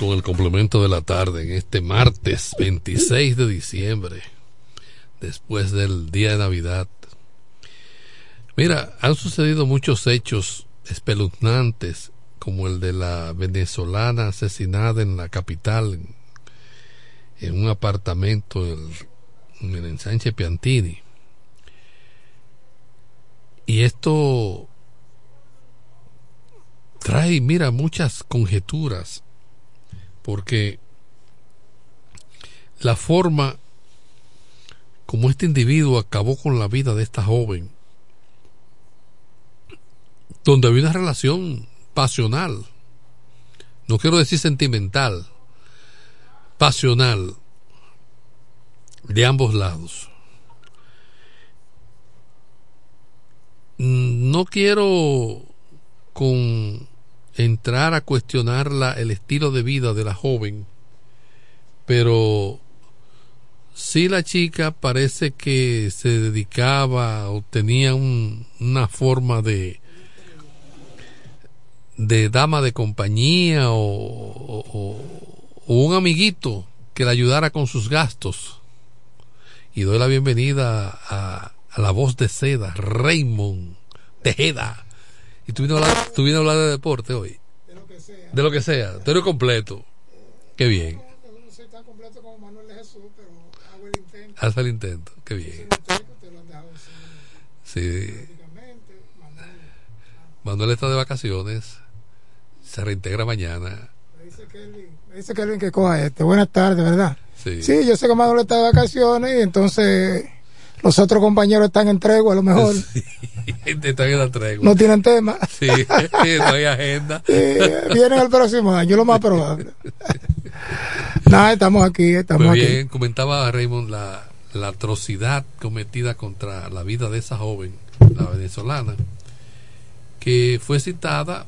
Con 0.00 0.12
el 0.12 0.22
complemento 0.22 0.82
de 0.82 0.88
la 0.88 1.02
tarde 1.02 1.42
en 1.42 1.52
este 1.52 1.82
martes 1.82 2.56
26 2.58 3.36
de 3.36 3.46
diciembre, 3.46 4.22
después 5.20 5.72
del 5.72 6.10
día 6.10 6.30
de 6.30 6.38
Navidad. 6.38 6.88
Mira, 8.56 8.96
han 9.02 9.14
sucedido 9.14 9.66
muchos 9.66 10.06
hechos 10.06 10.66
espeluznantes, 10.86 12.12
como 12.38 12.66
el 12.66 12.80
de 12.80 12.94
la 12.94 13.34
venezolana 13.34 14.28
asesinada 14.28 15.02
en 15.02 15.18
la 15.18 15.28
capital, 15.28 16.00
en, 17.38 17.62
un 17.62 17.68
apartamento 17.68 18.66
en 18.66 19.74
el 19.74 19.84
ensanche 19.84 20.32
Piantini. 20.32 21.00
Y 23.66 23.82
esto 23.82 24.66
trae, 27.00 27.42
mira, 27.42 27.70
muchas 27.70 28.24
conjeturas, 28.24 29.24
porque 30.30 30.78
la 32.78 32.94
forma 32.94 33.56
como 35.04 35.28
este 35.28 35.44
individuo 35.44 35.98
acabó 35.98 36.36
con 36.36 36.60
la 36.60 36.68
vida 36.68 36.94
de 36.94 37.02
esta 37.02 37.24
joven, 37.24 37.68
donde 40.44 40.68
había 40.68 40.82
una 40.82 40.92
relación 40.92 41.66
pasional, 41.94 42.64
no 43.88 43.98
quiero 43.98 44.18
decir 44.18 44.38
sentimental, 44.38 45.26
pasional, 46.58 47.34
de 49.02 49.26
ambos 49.26 49.52
lados. 49.52 50.10
No 53.78 54.44
quiero 54.44 55.42
con 56.12 56.89
entrar 57.44 57.94
a 57.94 58.00
cuestionar 58.00 58.70
la, 58.70 58.92
el 58.92 59.10
estilo 59.10 59.50
de 59.50 59.62
vida 59.62 59.94
de 59.94 60.04
la 60.04 60.14
joven, 60.14 60.66
pero 61.86 62.60
sí 63.74 64.08
la 64.08 64.22
chica 64.22 64.70
parece 64.72 65.32
que 65.32 65.90
se 65.90 66.08
dedicaba 66.08 67.30
o 67.30 67.42
tenía 67.42 67.94
un, 67.94 68.46
una 68.60 68.88
forma 68.88 69.42
de 69.42 69.80
de 71.96 72.30
dama 72.30 72.62
de 72.62 72.72
compañía 72.72 73.70
o, 73.70 73.76
o, 73.76 74.96
o, 75.66 75.74
un 75.74 75.94
amiguito 75.94 76.66
que 76.94 77.04
la 77.04 77.10
ayudara 77.10 77.50
con 77.50 77.66
sus 77.66 77.90
gastos. 77.90 78.60
Y 79.74 79.82
doy 79.82 79.98
la 79.98 80.06
bienvenida 80.06 80.98
a, 81.08 81.52
a 81.70 81.80
la 81.80 81.90
voz 81.90 82.16
de 82.16 82.28
seda, 82.28 82.72
Raymond 82.74 83.76
Tejeda. 84.22 84.86
Y 85.50 85.52
tú 85.52 85.64
vienes 85.64 85.82
a 85.82 85.88
hablar, 85.90 86.10
tú 86.14 86.22
vienes 86.22 86.36
a 86.36 86.38
hablar 86.38 86.56
de 86.58 86.70
deporte 86.70 87.12
hoy. 87.12 87.40
De 87.66 87.74
lo 87.74 87.84
que 87.84 87.98
sea. 87.98 88.30
De 88.32 88.42
lo 88.44 88.50
que 88.52 88.60
sea. 88.62 88.98
Tú 89.00 89.10
eres 89.10 89.24
completo. 89.24 89.84
Qué 90.54 90.68
bien. 90.68 91.02
No, 91.24 91.40
no 91.44 91.50
soy 91.50 91.66
tan 91.66 91.82
completo 91.82 92.22
como 92.22 92.38
Manuel 92.38 92.68
de 92.68 92.74
Jesús, 92.76 93.02
pero 93.16 93.30
hago 93.74 93.88
el 93.88 93.98
intento. 93.98 94.46
Haz 94.46 94.56
el 94.56 94.68
intento. 94.68 95.12
Qué 95.24 95.34
bien. 95.34 95.68
Sí. 97.64 98.28
Manuel 100.44 100.70
está 100.70 100.88
de 100.88 100.94
vacaciones. 100.94 101.78
Se 102.64 102.84
reintegra 102.84 103.24
mañana. 103.24 103.90
Me 104.18 104.26
dice 104.26 104.46
Kelvin, 104.46 104.86
me 105.08 105.16
dice 105.16 105.34
Kelvin 105.34 105.58
que 105.58 105.72
coja 105.72 106.00
este. 106.06 106.22
Buenas 106.22 106.48
tardes, 106.50 106.84
¿verdad? 106.84 107.16
Sí. 107.34 107.60
Sí, 107.64 107.84
yo 107.84 107.96
sé 107.96 108.06
que 108.06 108.14
Manuel 108.14 108.42
está 108.42 108.54
de 108.58 108.62
vacaciones 108.62 109.36
y 109.36 109.40
entonces 109.40 110.30
los 110.82 110.98
otros 110.98 111.20
compañeros 111.20 111.66
están 111.66 111.88
en 111.88 111.98
tregua, 111.98 112.32
a 112.32 112.36
lo 112.36 112.42
mejor. 112.42 112.74
Sí, 113.46 113.54
están 113.82 114.30
tregua. 114.30 114.64
No 114.64 114.76
tienen 114.76 115.02
tema. 115.02 115.36
Sí, 115.58 115.66
no 116.38 116.46
hay 116.46 116.64
agenda. 116.64 117.22
Sí, 117.26 117.32
vienen 117.92 118.20
el 118.20 118.28
próximo 118.28 118.72
año, 118.72 118.96
lo 118.96 119.04
más 119.04 119.18
probable. 119.18 119.66
Nada, 121.24 121.52
estamos 121.52 121.88
aquí, 121.88 122.14
estamos 122.14 122.46
Muy 122.46 122.58
bien, 122.58 122.80
aquí. 122.80 122.88
comentaba 122.88 123.50
Raymond 123.50 123.90
la, 123.90 124.24
la 124.52 124.68
atrocidad 124.68 125.44
cometida 125.60 126.14
contra 126.14 126.68
la 126.70 126.82
vida 126.82 127.08
de 127.10 127.18
esa 127.18 127.36
joven, 127.36 127.72
la 128.16 128.26
venezolana, 128.26 128.94
que 130.18 130.60
fue 130.62 130.80
citada 130.80 131.46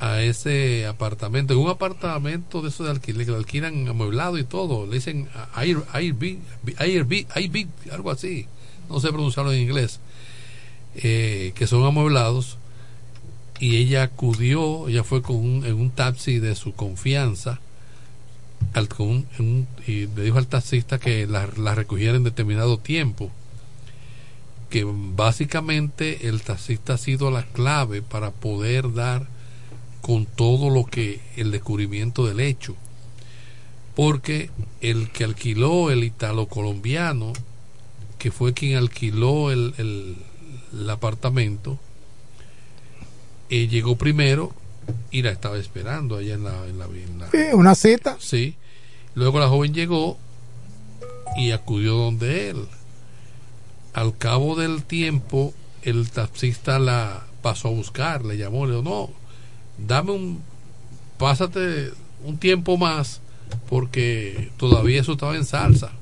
a 0.00 0.20
ese 0.20 0.86
apartamento, 0.86 1.54
en 1.54 1.60
un 1.60 1.70
apartamento 1.70 2.60
de 2.62 2.68
esos 2.68 2.86
de 2.86 2.92
alquiler, 2.92 3.24
que 3.24 3.32
lo 3.32 3.38
alquilan 3.38 3.88
amueblado 3.88 4.38
y 4.38 4.44
todo, 4.44 4.86
le 4.86 4.94
dicen 4.94 5.28
Air, 5.56 5.78
Airbnb, 5.92 6.38
Airbnb, 6.78 7.26
Airbnb, 7.34 7.92
algo 7.92 8.10
así, 8.10 8.46
no 8.88 9.00
sé 9.00 9.08
pronunciarlo 9.08 9.52
en 9.52 9.62
inglés, 9.62 10.00
eh, 10.96 11.52
que 11.54 11.66
son 11.66 11.84
amueblados, 11.84 12.58
y 13.58 13.76
ella 13.76 14.02
acudió, 14.02 14.88
ella 14.88 15.04
fue 15.04 15.22
con 15.22 15.36
un, 15.36 15.64
en 15.64 15.74
un 15.74 15.90
taxi 15.90 16.38
de 16.38 16.54
su 16.54 16.74
confianza, 16.74 17.60
al, 18.72 18.88
con 18.88 19.26
un, 19.38 19.66
y 19.86 20.06
le 20.06 20.24
dijo 20.24 20.38
al 20.38 20.46
taxista 20.46 20.98
que 20.98 21.26
la, 21.26 21.48
la 21.56 21.74
recogiera 21.74 22.16
en 22.16 22.24
determinado 22.24 22.78
tiempo, 22.78 23.30
que 24.70 24.84
básicamente 24.84 26.28
el 26.28 26.42
taxista 26.42 26.94
ha 26.94 26.98
sido 26.98 27.30
la 27.30 27.44
clave 27.44 28.02
para 28.02 28.30
poder 28.30 28.92
dar 28.92 29.26
con 30.00 30.26
todo 30.26 30.70
lo 30.70 30.84
que 30.84 31.20
el 31.36 31.50
descubrimiento 31.50 32.26
del 32.26 32.40
hecho. 32.40 32.76
Porque 33.94 34.50
el 34.80 35.10
que 35.10 35.24
alquiló 35.24 35.90
el 35.90 36.04
italo 36.04 36.46
colombiano 36.46 37.32
que 38.18 38.30
fue 38.30 38.52
quien 38.54 38.76
alquiló 38.76 39.50
el, 39.50 39.74
el- 39.78 40.16
el 40.72 40.90
apartamento 40.90 41.78
eh, 43.50 43.68
llegó 43.68 43.96
primero 43.96 44.52
y 45.10 45.22
la 45.22 45.30
estaba 45.30 45.56
esperando 45.58 46.16
allá 46.16 46.34
en 46.34 46.44
la, 46.44 46.66
en 46.66 46.78
la, 46.78 46.84
en 46.86 47.18
la- 47.18 47.30
Sí, 47.30 47.38
una 47.52 47.74
cita. 47.74 48.16
Sí. 48.20 48.56
Luego 49.14 49.38
la 49.40 49.48
joven 49.48 49.72
llegó 49.74 50.18
y 51.36 51.50
acudió 51.52 51.94
donde 51.94 52.50
él. 52.50 52.66
Al 53.94 54.16
cabo 54.18 54.56
del 54.56 54.82
tiempo, 54.84 55.54
el 55.82 56.10
taxista 56.10 56.78
la 56.78 57.24
pasó 57.42 57.68
a 57.68 57.70
buscar, 57.70 58.24
le 58.24 58.36
llamó, 58.36 58.66
le 58.66 58.72
dijo, 58.76 58.82
no, 58.84 59.10
dame 59.86 60.12
un, 60.12 60.42
pásate 61.18 61.92
un 62.24 62.36
tiempo 62.38 62.76
más 62.76 63.20
porque 63.68 64.50
todavía 64.56 65.00
eso 65.00 65.12
estaba 65.12 65.36
en 65.36 65.44
salsa. 65.46 65.92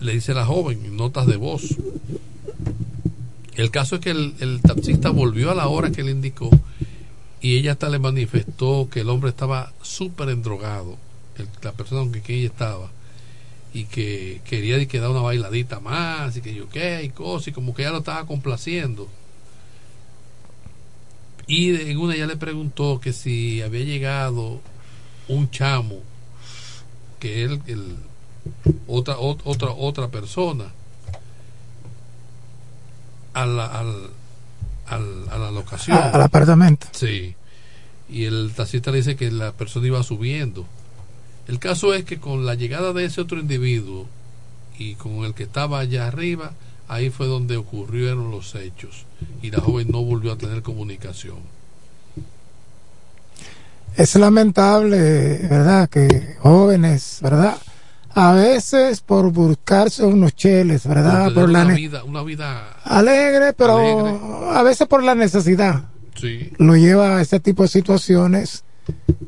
Le 0.00 0.12
dice 0.12 0.34
la 0.34 0.44
joven, 0.44 0.84
en 0.84 0.96
notas 0.96 1.26
de 1.26 1.36
voz. 1.36 1.76
El 3.54 3.70
caso 3.70 3.96
es 3.96 4.00
que 4.02 4.10
el, 4.10 4.34
el 4.40 4.60
taxista 4.60 5.10
volvió 5.10 5.50
a 5.50 5.54
la 5.54 5.68
hora 5.68 5.90
que 5.90 6.02
le 6.02 6.10
indicó 6.10 6.50
y 7.40 7.56
ella 7.56 7.72
hasta 7.72 7.88
le 7.88 7.98
manifestó 7.98 8.88
que 8.90 9.00
el 9.00 9.08
hombre 9.08 9.30
estaba 9.30 9.72
súper 9.80 10.30
endrogado, 10.30 10.98
la 11.62 11.72
persona 11.72 12.00
con 12.00 12.12
que 12.20 12.34
ella 12.34 12.48
estaba, 12.48 12.90
y 13.72 13.84
que 13.84 14.40
quería 14.44 14.84
que 14.86 14.98
dar 14.98 15.10
una 15.10 15.20
bailadita 15.20 15.80
más, 15.80 16.36
y 16.36 16.40
que 16.40 16.54
yo 16.54 16.68
qué, 16.68 17.04
y 17.04 17.10
cosas, 17.10 17.48
y 17.48 17.52
como 17.52 17.74
que 17.74 17.82
ella 17.82 17.92
lo 17.92 17.98
estaba 17.98 18.26
complaciendo. 18.26 19.08
Y 21.46 21.76
en 21.76 21.98
una 21.98 22.14
ella 22.14 22.26
le 22.26 22.36
preguntó 22.36 23.00
que 23.00 23.12
si 23.12 23.62
había 23.62 23.84
llegado 23.84 24.60
un 25.28 25.50
chamo, 25.50 26.00
que 27.20 27.44
él, 27.44 27.60
otra, 28.86 29.16
ot- 29.16 29.40
otra, 29.44 29.70
otra 29.70 30.08
persona, 30.08 30.64
a 33.34 33.46
la, 33.46 33.66
al, 33.66 34.10
al- 34.86 35.28
a 35.30 35.38
la 35.38 35.50
locación. 35.50 35.96
A- 35.96 36.10
al 36.10 36.22
apartamento. 36.22 36.86
Sí. 36.92 37.34
Y 38.08 38.24
el 38.24 38.52
taxista 38.54 38.90
le 38.90 38.98
dice 38.98 39.16
que 39.16 39.30
la 39.30 39.52
persona 39.52 39.86
iba 39.86 40.02
subiendo. 40.02 40.66
El 41.48 41.58
caso 41.58 41.92
es 41.94 42.04
que 42.04 42.18
con 42.18 42.46
la 42.46 42.54
llegada 42.54 42.92
de 42.92 43.04
ese 43.04 43.20
otro 43.20 43.38
individuo 43.38 44.06
y 44.78 44.94
con 44.94 45.24
el 45.24 45.34
que 45.34 45.44
estaba 45.44 45.78
allá 45.80 46.06
arriba, 46.06 46.52
ahí 46.88 47.10
fue 47.10 47.26
donde 47.26 47.56
ocurrieron 47.56 48.30
los 48.30 48.54
hechos. 48.54 49.04
Y 49.42 49.50
la 49.50 49.60
joven 49.60 49.88
no 49.90 50.02
volvió 50.02 50.32
a 50.32 50.38
tener 50.38 50.62
comunicación. 50.62 51.38
Es 53.96 54.14
lamentable, 54.14 55.38
¿verdad? 55.48 55.88
Que 55.88 56.36
jóvenes, 56.40 57.18
¿verdad? 57.22 57.56
A 58.18 58.32
veces 58.32 59.02
por 59.02 59.30
buscarse 59.30 60.02
unos 60.04 60.34
cheles, 60.34 60.86
¿verdad? 60.86 61.32
Por 61.34 61.50
la 61.50 61.64
una 61.66 61.74
vida, 61.74 62.02
una 62.04 62.22
vida 62.22 62.76
alegre, 62.82 63.52
pero 63.52 63.76
Alegre. 63.78 64.18
a 64.58 64.62
veces 64.62 64.86
por 64.88 65.02
la 65.04 65.14
necesidad. 65.14 65.84
sí. 66.14 66.50
Lo 66.56 66.74
lleva 66.76 67.18
a 67.18 67.20
ese 67.20 67.40
tipo 67.40 67.62
de 67.62 67.68
situaciones 67.68 68.64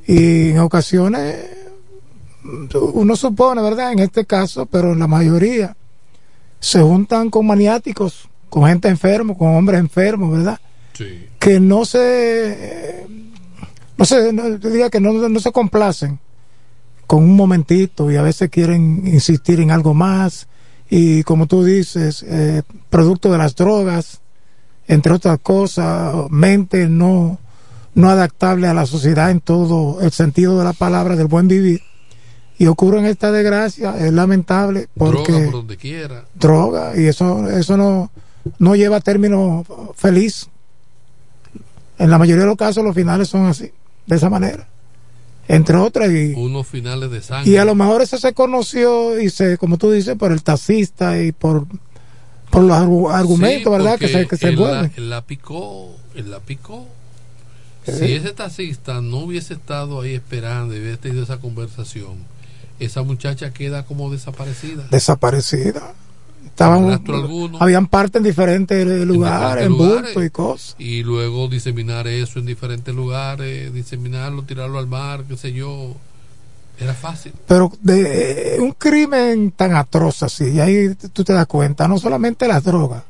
y 0.07 0.51
en 0.51 0.59
ocasiones 0.61 1.37
uno 2.95 3.15
supone, 3.15 3.61
¿verdad? 3.61 3.93
En 3.93 3.99
este 3.99 4.25
caso, 4.25 4.65
pero 4.65 4.93
en 4.95 5.01
la 5.01 5.07
mayoría 5.07 5.77
se 6.61 6.81
juntan 6.81 7.29
con 7.29 7.47
maniáticos, 7.47 8.27
con 8.49 8.65
gente 8.67 8.89
enferma, 8.89 9.35
con 9.37 9.55
hombres 9.55 9.81
enfermos, 9.81 10.33
¿verdad? 10.33 10.59
Sí. 10.95 11.29
que 11.39 11.61
no 11.61 11.85
se 11.85 13.07
no 13.99 14.05
se 14.07 14.33
no, 14.33 14.49
diría 14.59 14.89
que 14.91 14.99
no, 14.99 15.13
no 15.29 15.41
se 15.41 15.53
complacen 15.53 16.19
con 17.09 17.25
un 17.25 17.37
momentito 17.37 18.11
y 18.11 18.17
a 18.17 18.23
veces 18.23 18.51
quieren 18.51 19.03
insistir 19.07 19.61
en 19.61 19.71
algo 19.71 19.95
más. 19.95 20.47
Y 20.91 21.23
como 21.23 21.47
tú 21.47 21.65
dices 21.65 22.23
eh, 22.29 22.63
producto 22.91 23.33
de 23.33 23.39
las 23.39 23.57
drogas 23.57 24.21
entre 24.87 25.13
otras 25.13 25.39
cosas 25.41 26.15
mente 26.31 26.89
no 26.89 27.39
no 27.95 28.11
adaptable 28.11 28.69
a 28.69 28.75
la 28.75 28.87
sociedad 28.87 29.31
en 29.31 29.41
todo 29.41 30.03
el 30.03 30.13
sentido 30.13 30.59
de 30.59 30.65
la 30.65 30.75
palabra 30.75 31.17
del 31.17 31.27
buen 31.27 31.49
vivir. 31.49 31.81
Y 32.59 32.67
ocurre 32.67 32.99
en 32.99 33.07
esta 33.07 33.33
desgracia 33.33 33.97
es 33.99 34.13
lamentable 34.13 34.89
porque 34.95 35.33
Droga 35.33 35.45
por 35.47 35.53
donde 35.53 35.77
quiera. 35.79 36.25
droga 36.35 36.93
y 36.95 37.07
eso 37.07 37.49
eso 37.49 37.79
no 37.79 38.11
no 38.59 38.77
lleva 38.77 38.99
a 38.99 39.01
término 39.01 39.65
feliz. 39.97 40.47
En 41.99 42.11
la 42.11 42.19
mayoría 42.19 42.43
de 42.43 42.49
los 42.49 42.59
casos 42.59 42.85
los 42.85 42.95
finales 42.95 43.29
son 43.29 43.47
así 43.47 43.73
de 44.07 44.17
esa 44.17 44.29
manera 44.29 44.69
entre 45.49 45.77
otras 45.77 46.11
y, 46.11 46.35
Unos 46.35 46.67
finales 46.67 47.11
de 47.11 47.23
sangre. 47.23 47.51
y 47.51 47.57
a 47.57 47.65
lo 47.65 47.75
mejor 47.75 48.03
eso 48.03 48.19
se 48.19 48.33
conoció 48.35 49.19
y 49.21 49.31
se 49.31 49.57
como 49.59 49.79
tú 49.79 49.91
dices 49.91 50.15
por 50.17 50.31
el 50.33 50.43
taxista 50.43 51.21
y 51.23 51.33
por 51.33 51.67
por 52.51 52.63
los 52.63 52.77
argu- 52.77 53.13
argumentos 53.13 53.65
Sí, 53.65 53.71
verdad 53.71 53.99
que 53.99 54.09
se 54.09 54.27
que 54.27 54.37
se 54.37 54.49
él 54.49 54.57
la, 54.61 54.91
él 54.97 55.11
la 55.11 55.23
picó, 55.23 55.95
él 56.15 56.31
la 56.31 56.41
picó. 56.41 56.87
Si 57.85 58.13
ese 58.13 58.33
taxista 58.33 59.01
no 59.01 59.19
hubiese 59.19 59.55
estado 59.55 60.01
ahí 60.03 60.15
esperando 60.15 60.75
y 60.77 60.81
hubiese 60.81 60.99
tenido 60.99 61.23
esa 61.23 61.39
conversación, 61.39 62.17
esa 62.81 63.03
muchacha 63.03 63.53
queda 63.53 63.85
como 63.87 64.11
desaparecida. 64.11 64.87
desaparecida 64.91 65.95
estaban 66.49 67.03
habían 67.61 67.87
parte 67.87 68.19
en 68.19 68.25
diferentes 68.25 68.87
lugares 69.07 69.67
en 69.67 69.77
bulto 69.77 70.23
y 70.23 70.31
cosas 70.31 70.75
Y 70.79 71.03
luego 71.03 71.49
diseminar 71.49 72.07
eso 72.07 72.39
en 72.39 72.47
diferentes 72.47 72.95
lugares, 72.95 73.73
diseminarlo, 73.73 74.43
tirarlo 74.43 74.79
al 74.79 74.87
mar, 74.87 75.25
qué 75.29 75.37
sé 75.37 75.53
yo. 75.53 75.95
Era 76.81 76.95
fácil. 76.95 77.33
pero 77.49 77.73
de 77.81 78.55
eh, 78.55 78.61
un 78.61 78.71
crimen 78.71 79.51
tan 79.51 79.75
atroz 79.75 80.23
así, 80.23 80.45
y 80.51 80.61
ahí 80.61 80.95
tú 81.13 81.25
te 81.25 81.33
das 81.33 81.47
cuenta, 81.47 81.89
no 81.89 81.99
solamente 81.99 82.47
las 82.47 82.63
drogas, 82.63 83.03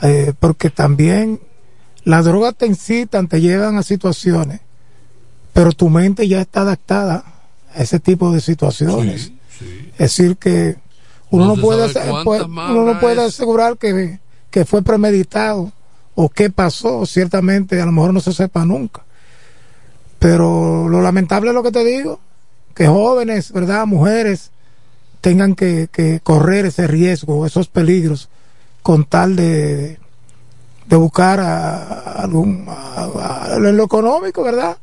eh, 0.00 0.32
porque 0.40 0.70
también 0.70 1.40
las 2.04 2.24
drogas 2.24 2.54
te 2.54 2.66
incitan, 2.66 3.28
te 3.28 3.42
llevan 3.42 3.76
a 3.76 3.82
situaciones, 3.82 4.60
pero 5.52 5.72
tu 5.72 5.90
mente 5.90 6.26
ya 6.26 6.40
está 6.40 6.62
adaptada 6.62 7.24
a 7.74 7.82
ese 7.82 8.00
tipo 8.00 8.32
de 8.32 8.40
situaciones. 8.40 9.32
Es 9.92 10.16
decir, 10.16 10.38
que 10.38 10.76
uno 11.30 11.46
No 12.06 12.12
puede, 12.24 12.42
uno 12.72 12.84
no 12.84 13.00
puede 13.00 13.24
asegurar 13.24 13.76
que, 13.78 14.18
que 14.50 14.64
fue 14.64 14.82
premeditado 14.82 15.72
o 16.14 16.28
qué 16.28 16.50
pasó, 16.50 17.06
ciertamente 17.06 17.80
a 17.80 17.86
lo 17.86 17.92
mejor 17.92 18.12
no 18.12 18.20
se 18.20 18.32
sepa 18.32 18.64
nunca. 18.64 19.02
Pero 20.18 20.88
lo 20.88 21.00
lamentable 21.00 21.50
es 21.50 21.54
lo 21.54 21.62
que 21.62 21.72
te 21.72 21.84
digo, 21.84 22.20
que 22.74 22.86
jóvenes, 22.86 23.52
¿verdad? 23.52 23.86
Mujeres 23.86 24.50
tengan 25.20 25.54
que, 25.54 25.88
que 25.90 26.20
correr 26.20 26.66
ese 26.66 26.86
riesgo, 26.86 27.46
esos 27.46 27.68
peligros, 27.68 28.28
con 28.82 29.04
tal 29.04 29.36
de, 29.36 29.98
de 30.86 30.96
buscar 30.96 31.40
a, 31.40 32.22
algún, 32.22 32.66
a- 32.68 33.46
a- 33.52 33.56
en 33.56 33.76
lo 33.76 33.84
económico, 33.84 34.42
¿verdad? 34.42 34.76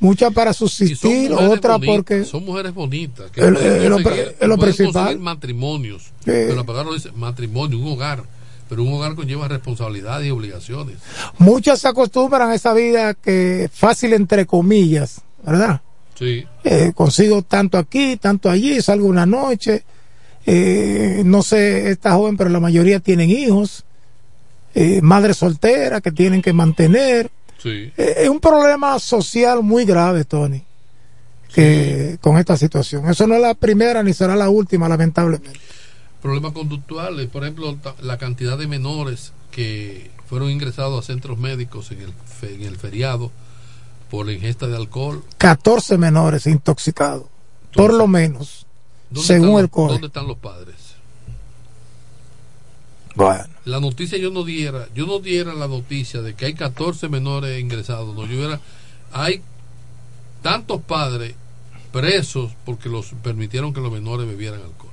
Muchas 0.00 0.32
para 0.32 0.52
subsistir, 0.52 1.30
mujeres 1.30 1.58
otra 1.58 1.72
bonitas, 1.72 1.96
porque... 1.96 2.24
son 2.24 2.44
mujeres 2.44 2.72
bonitas 2.74 3.30
que 3.32 3.40
El- 3.40 3.54
pueden 3.54 3.82
el- 3.82 3.88
lo 3.88 3.96
conseguir- 3.98 4.60
principal. 4.60 5.18
matrimonios 5.18 6.10
pero 6.24 6.54
la 6.54 6.64
palabra 6.64 6.92
dice 6.94 7.10
matrimonio 7.16 7.78
un 7.78 7.88
hogar 7.92 8.22
pero 8.68 8.82
un 8.84 8.92
hogar 8.92 9.14
conlleva 9.14 9.48
responsabilidades 9.48 10.28
y 10.28 10.30
obligaciones 10.30 10.96
Muchas 11.38 11.80
se 11.80 11.88
acostumbran 11.88 12.50
a 12.50 12.54
esa 12.54 12.74
vida 12.74 13.14
que 13.14 13.68
fácil 13.72 14.12
entre 14.12 14.46
comillas, 14.46 15.22
¿verdad? 15.44 15.80
sí 16.18 16.44
Eh, 16.64 16.92
consigo 16.94 17.42
tanto 17.42 17.78
aquí, 17.78 18.16
tanto 18.18 18.50
allí, 18.50 18.80
salgo 18.82 19.06
una 19.06 19.24
noche, 19.26 19.84
eh, 20.46 21.22
no 21.24 21.42
sé, 21.42 21.90
esta 21.90 22.12
joven, 22.12 22.36
pero 22.36 22.50
la 22.50 22.60
mayoría 22.60 23.00
tienen 23.00 23.30
hijos, 23.30 23.84
eh, 24.74 25.00
madres 25.02 25.38
solteras 25.38 26.00
que 26.02 26.12
tienen 26.12 26.40
que 26.42 26.52
mantener. 26.52 27.30
Sí 27.58 27.92
Eh, 27.96 28.14
es 28.18 28.28
un 28.28 28.40
problema 28.40 28.98
social 28.98 29.62
muy 29.62 29.84
grave, 29.84 30.24
Tony, 30.24 30.62
que 31.52 32.18
con 32.20 32.38
esta 32.38 32.56
situación. 32.56 33.08
Eso 33.08 33.26
no 33.26 33.34
es 33.34 33.40
la 33.40 33.54
primera 33.54 34.02
ni 34.02 34.12
será 34.12 34.36
la 34.36 34.48
última, 34.48 34.88
lamentablemente. 34.88 35.60
problemas 36.22 36.52
conductuales 36.52 37.28
por 37.28 37.44
ejemplo 37.44 37.76
la 38.02 38.18
cantidad 38.18 38.58
de 38.58 38.66
menores 38.66 39.32
que 39.52 40.10
fueron 40.28 40.50
ingresados 40.50 40.98
a 40.98 41.06
centros 41.06 41.38
médicos 41.38 41.90
en 41.92 42.00
el, 42.00 42.12
en 42.42 42.62
el 42.62 42.76
feriado 42.76 43.30
por 44.10 44.26
la 44.26 44.32
ingesta 44.32 44.66
de 44.66 44.76
alcohol 44.76 45.22
14 45.38 45.96
menores 45.98 46.46
intoxicados, 46.46 47.26
por 47.74 47.94
lo 47.94 48.06
menos, 48.06 48.66
¿Dónde 49.10 49.26
según 49.26 49.48
están 49.48 49.64
el 49.64 49.70
COE. 49.70 49.92
¿Dónde 49.92 50.06
están 50.08 50.26
los 50.26 50.38
padres? 50.38 50.76
Bueno. 53.14 53.57
La 53.68 53.80
noticia 53.80 54.16
yo 54.16 54.30
no 54.30 54.44
diera, 54.44 54.88
yo 54.94 55.06
no 55.06 55.18
diera 55.18 55.52
la 55.52 55.68
noticia 55.68 56.22
de 56.22 56.34
que 56.34 56.46
hay 56.46 56.54
14 56.54 57.10
menores 57.10 57.60
ingresados, 57.60 58.16
no, 58.16 58.24
yo 58.24 58.42
era, 58.42 58.60
hay 59.12 59.42
tantos 60.42 60.80
padres 60.80 61.34
presos 61.92 62.52
porque 62.64 62.88
los 62.88 63.12
permitieron 63.22 63.74
que 63.74 63.82
los 63.82 63.92
menores 63.92 64.26
bebieran 64.26 64.60
alcohol. 64.60 64.90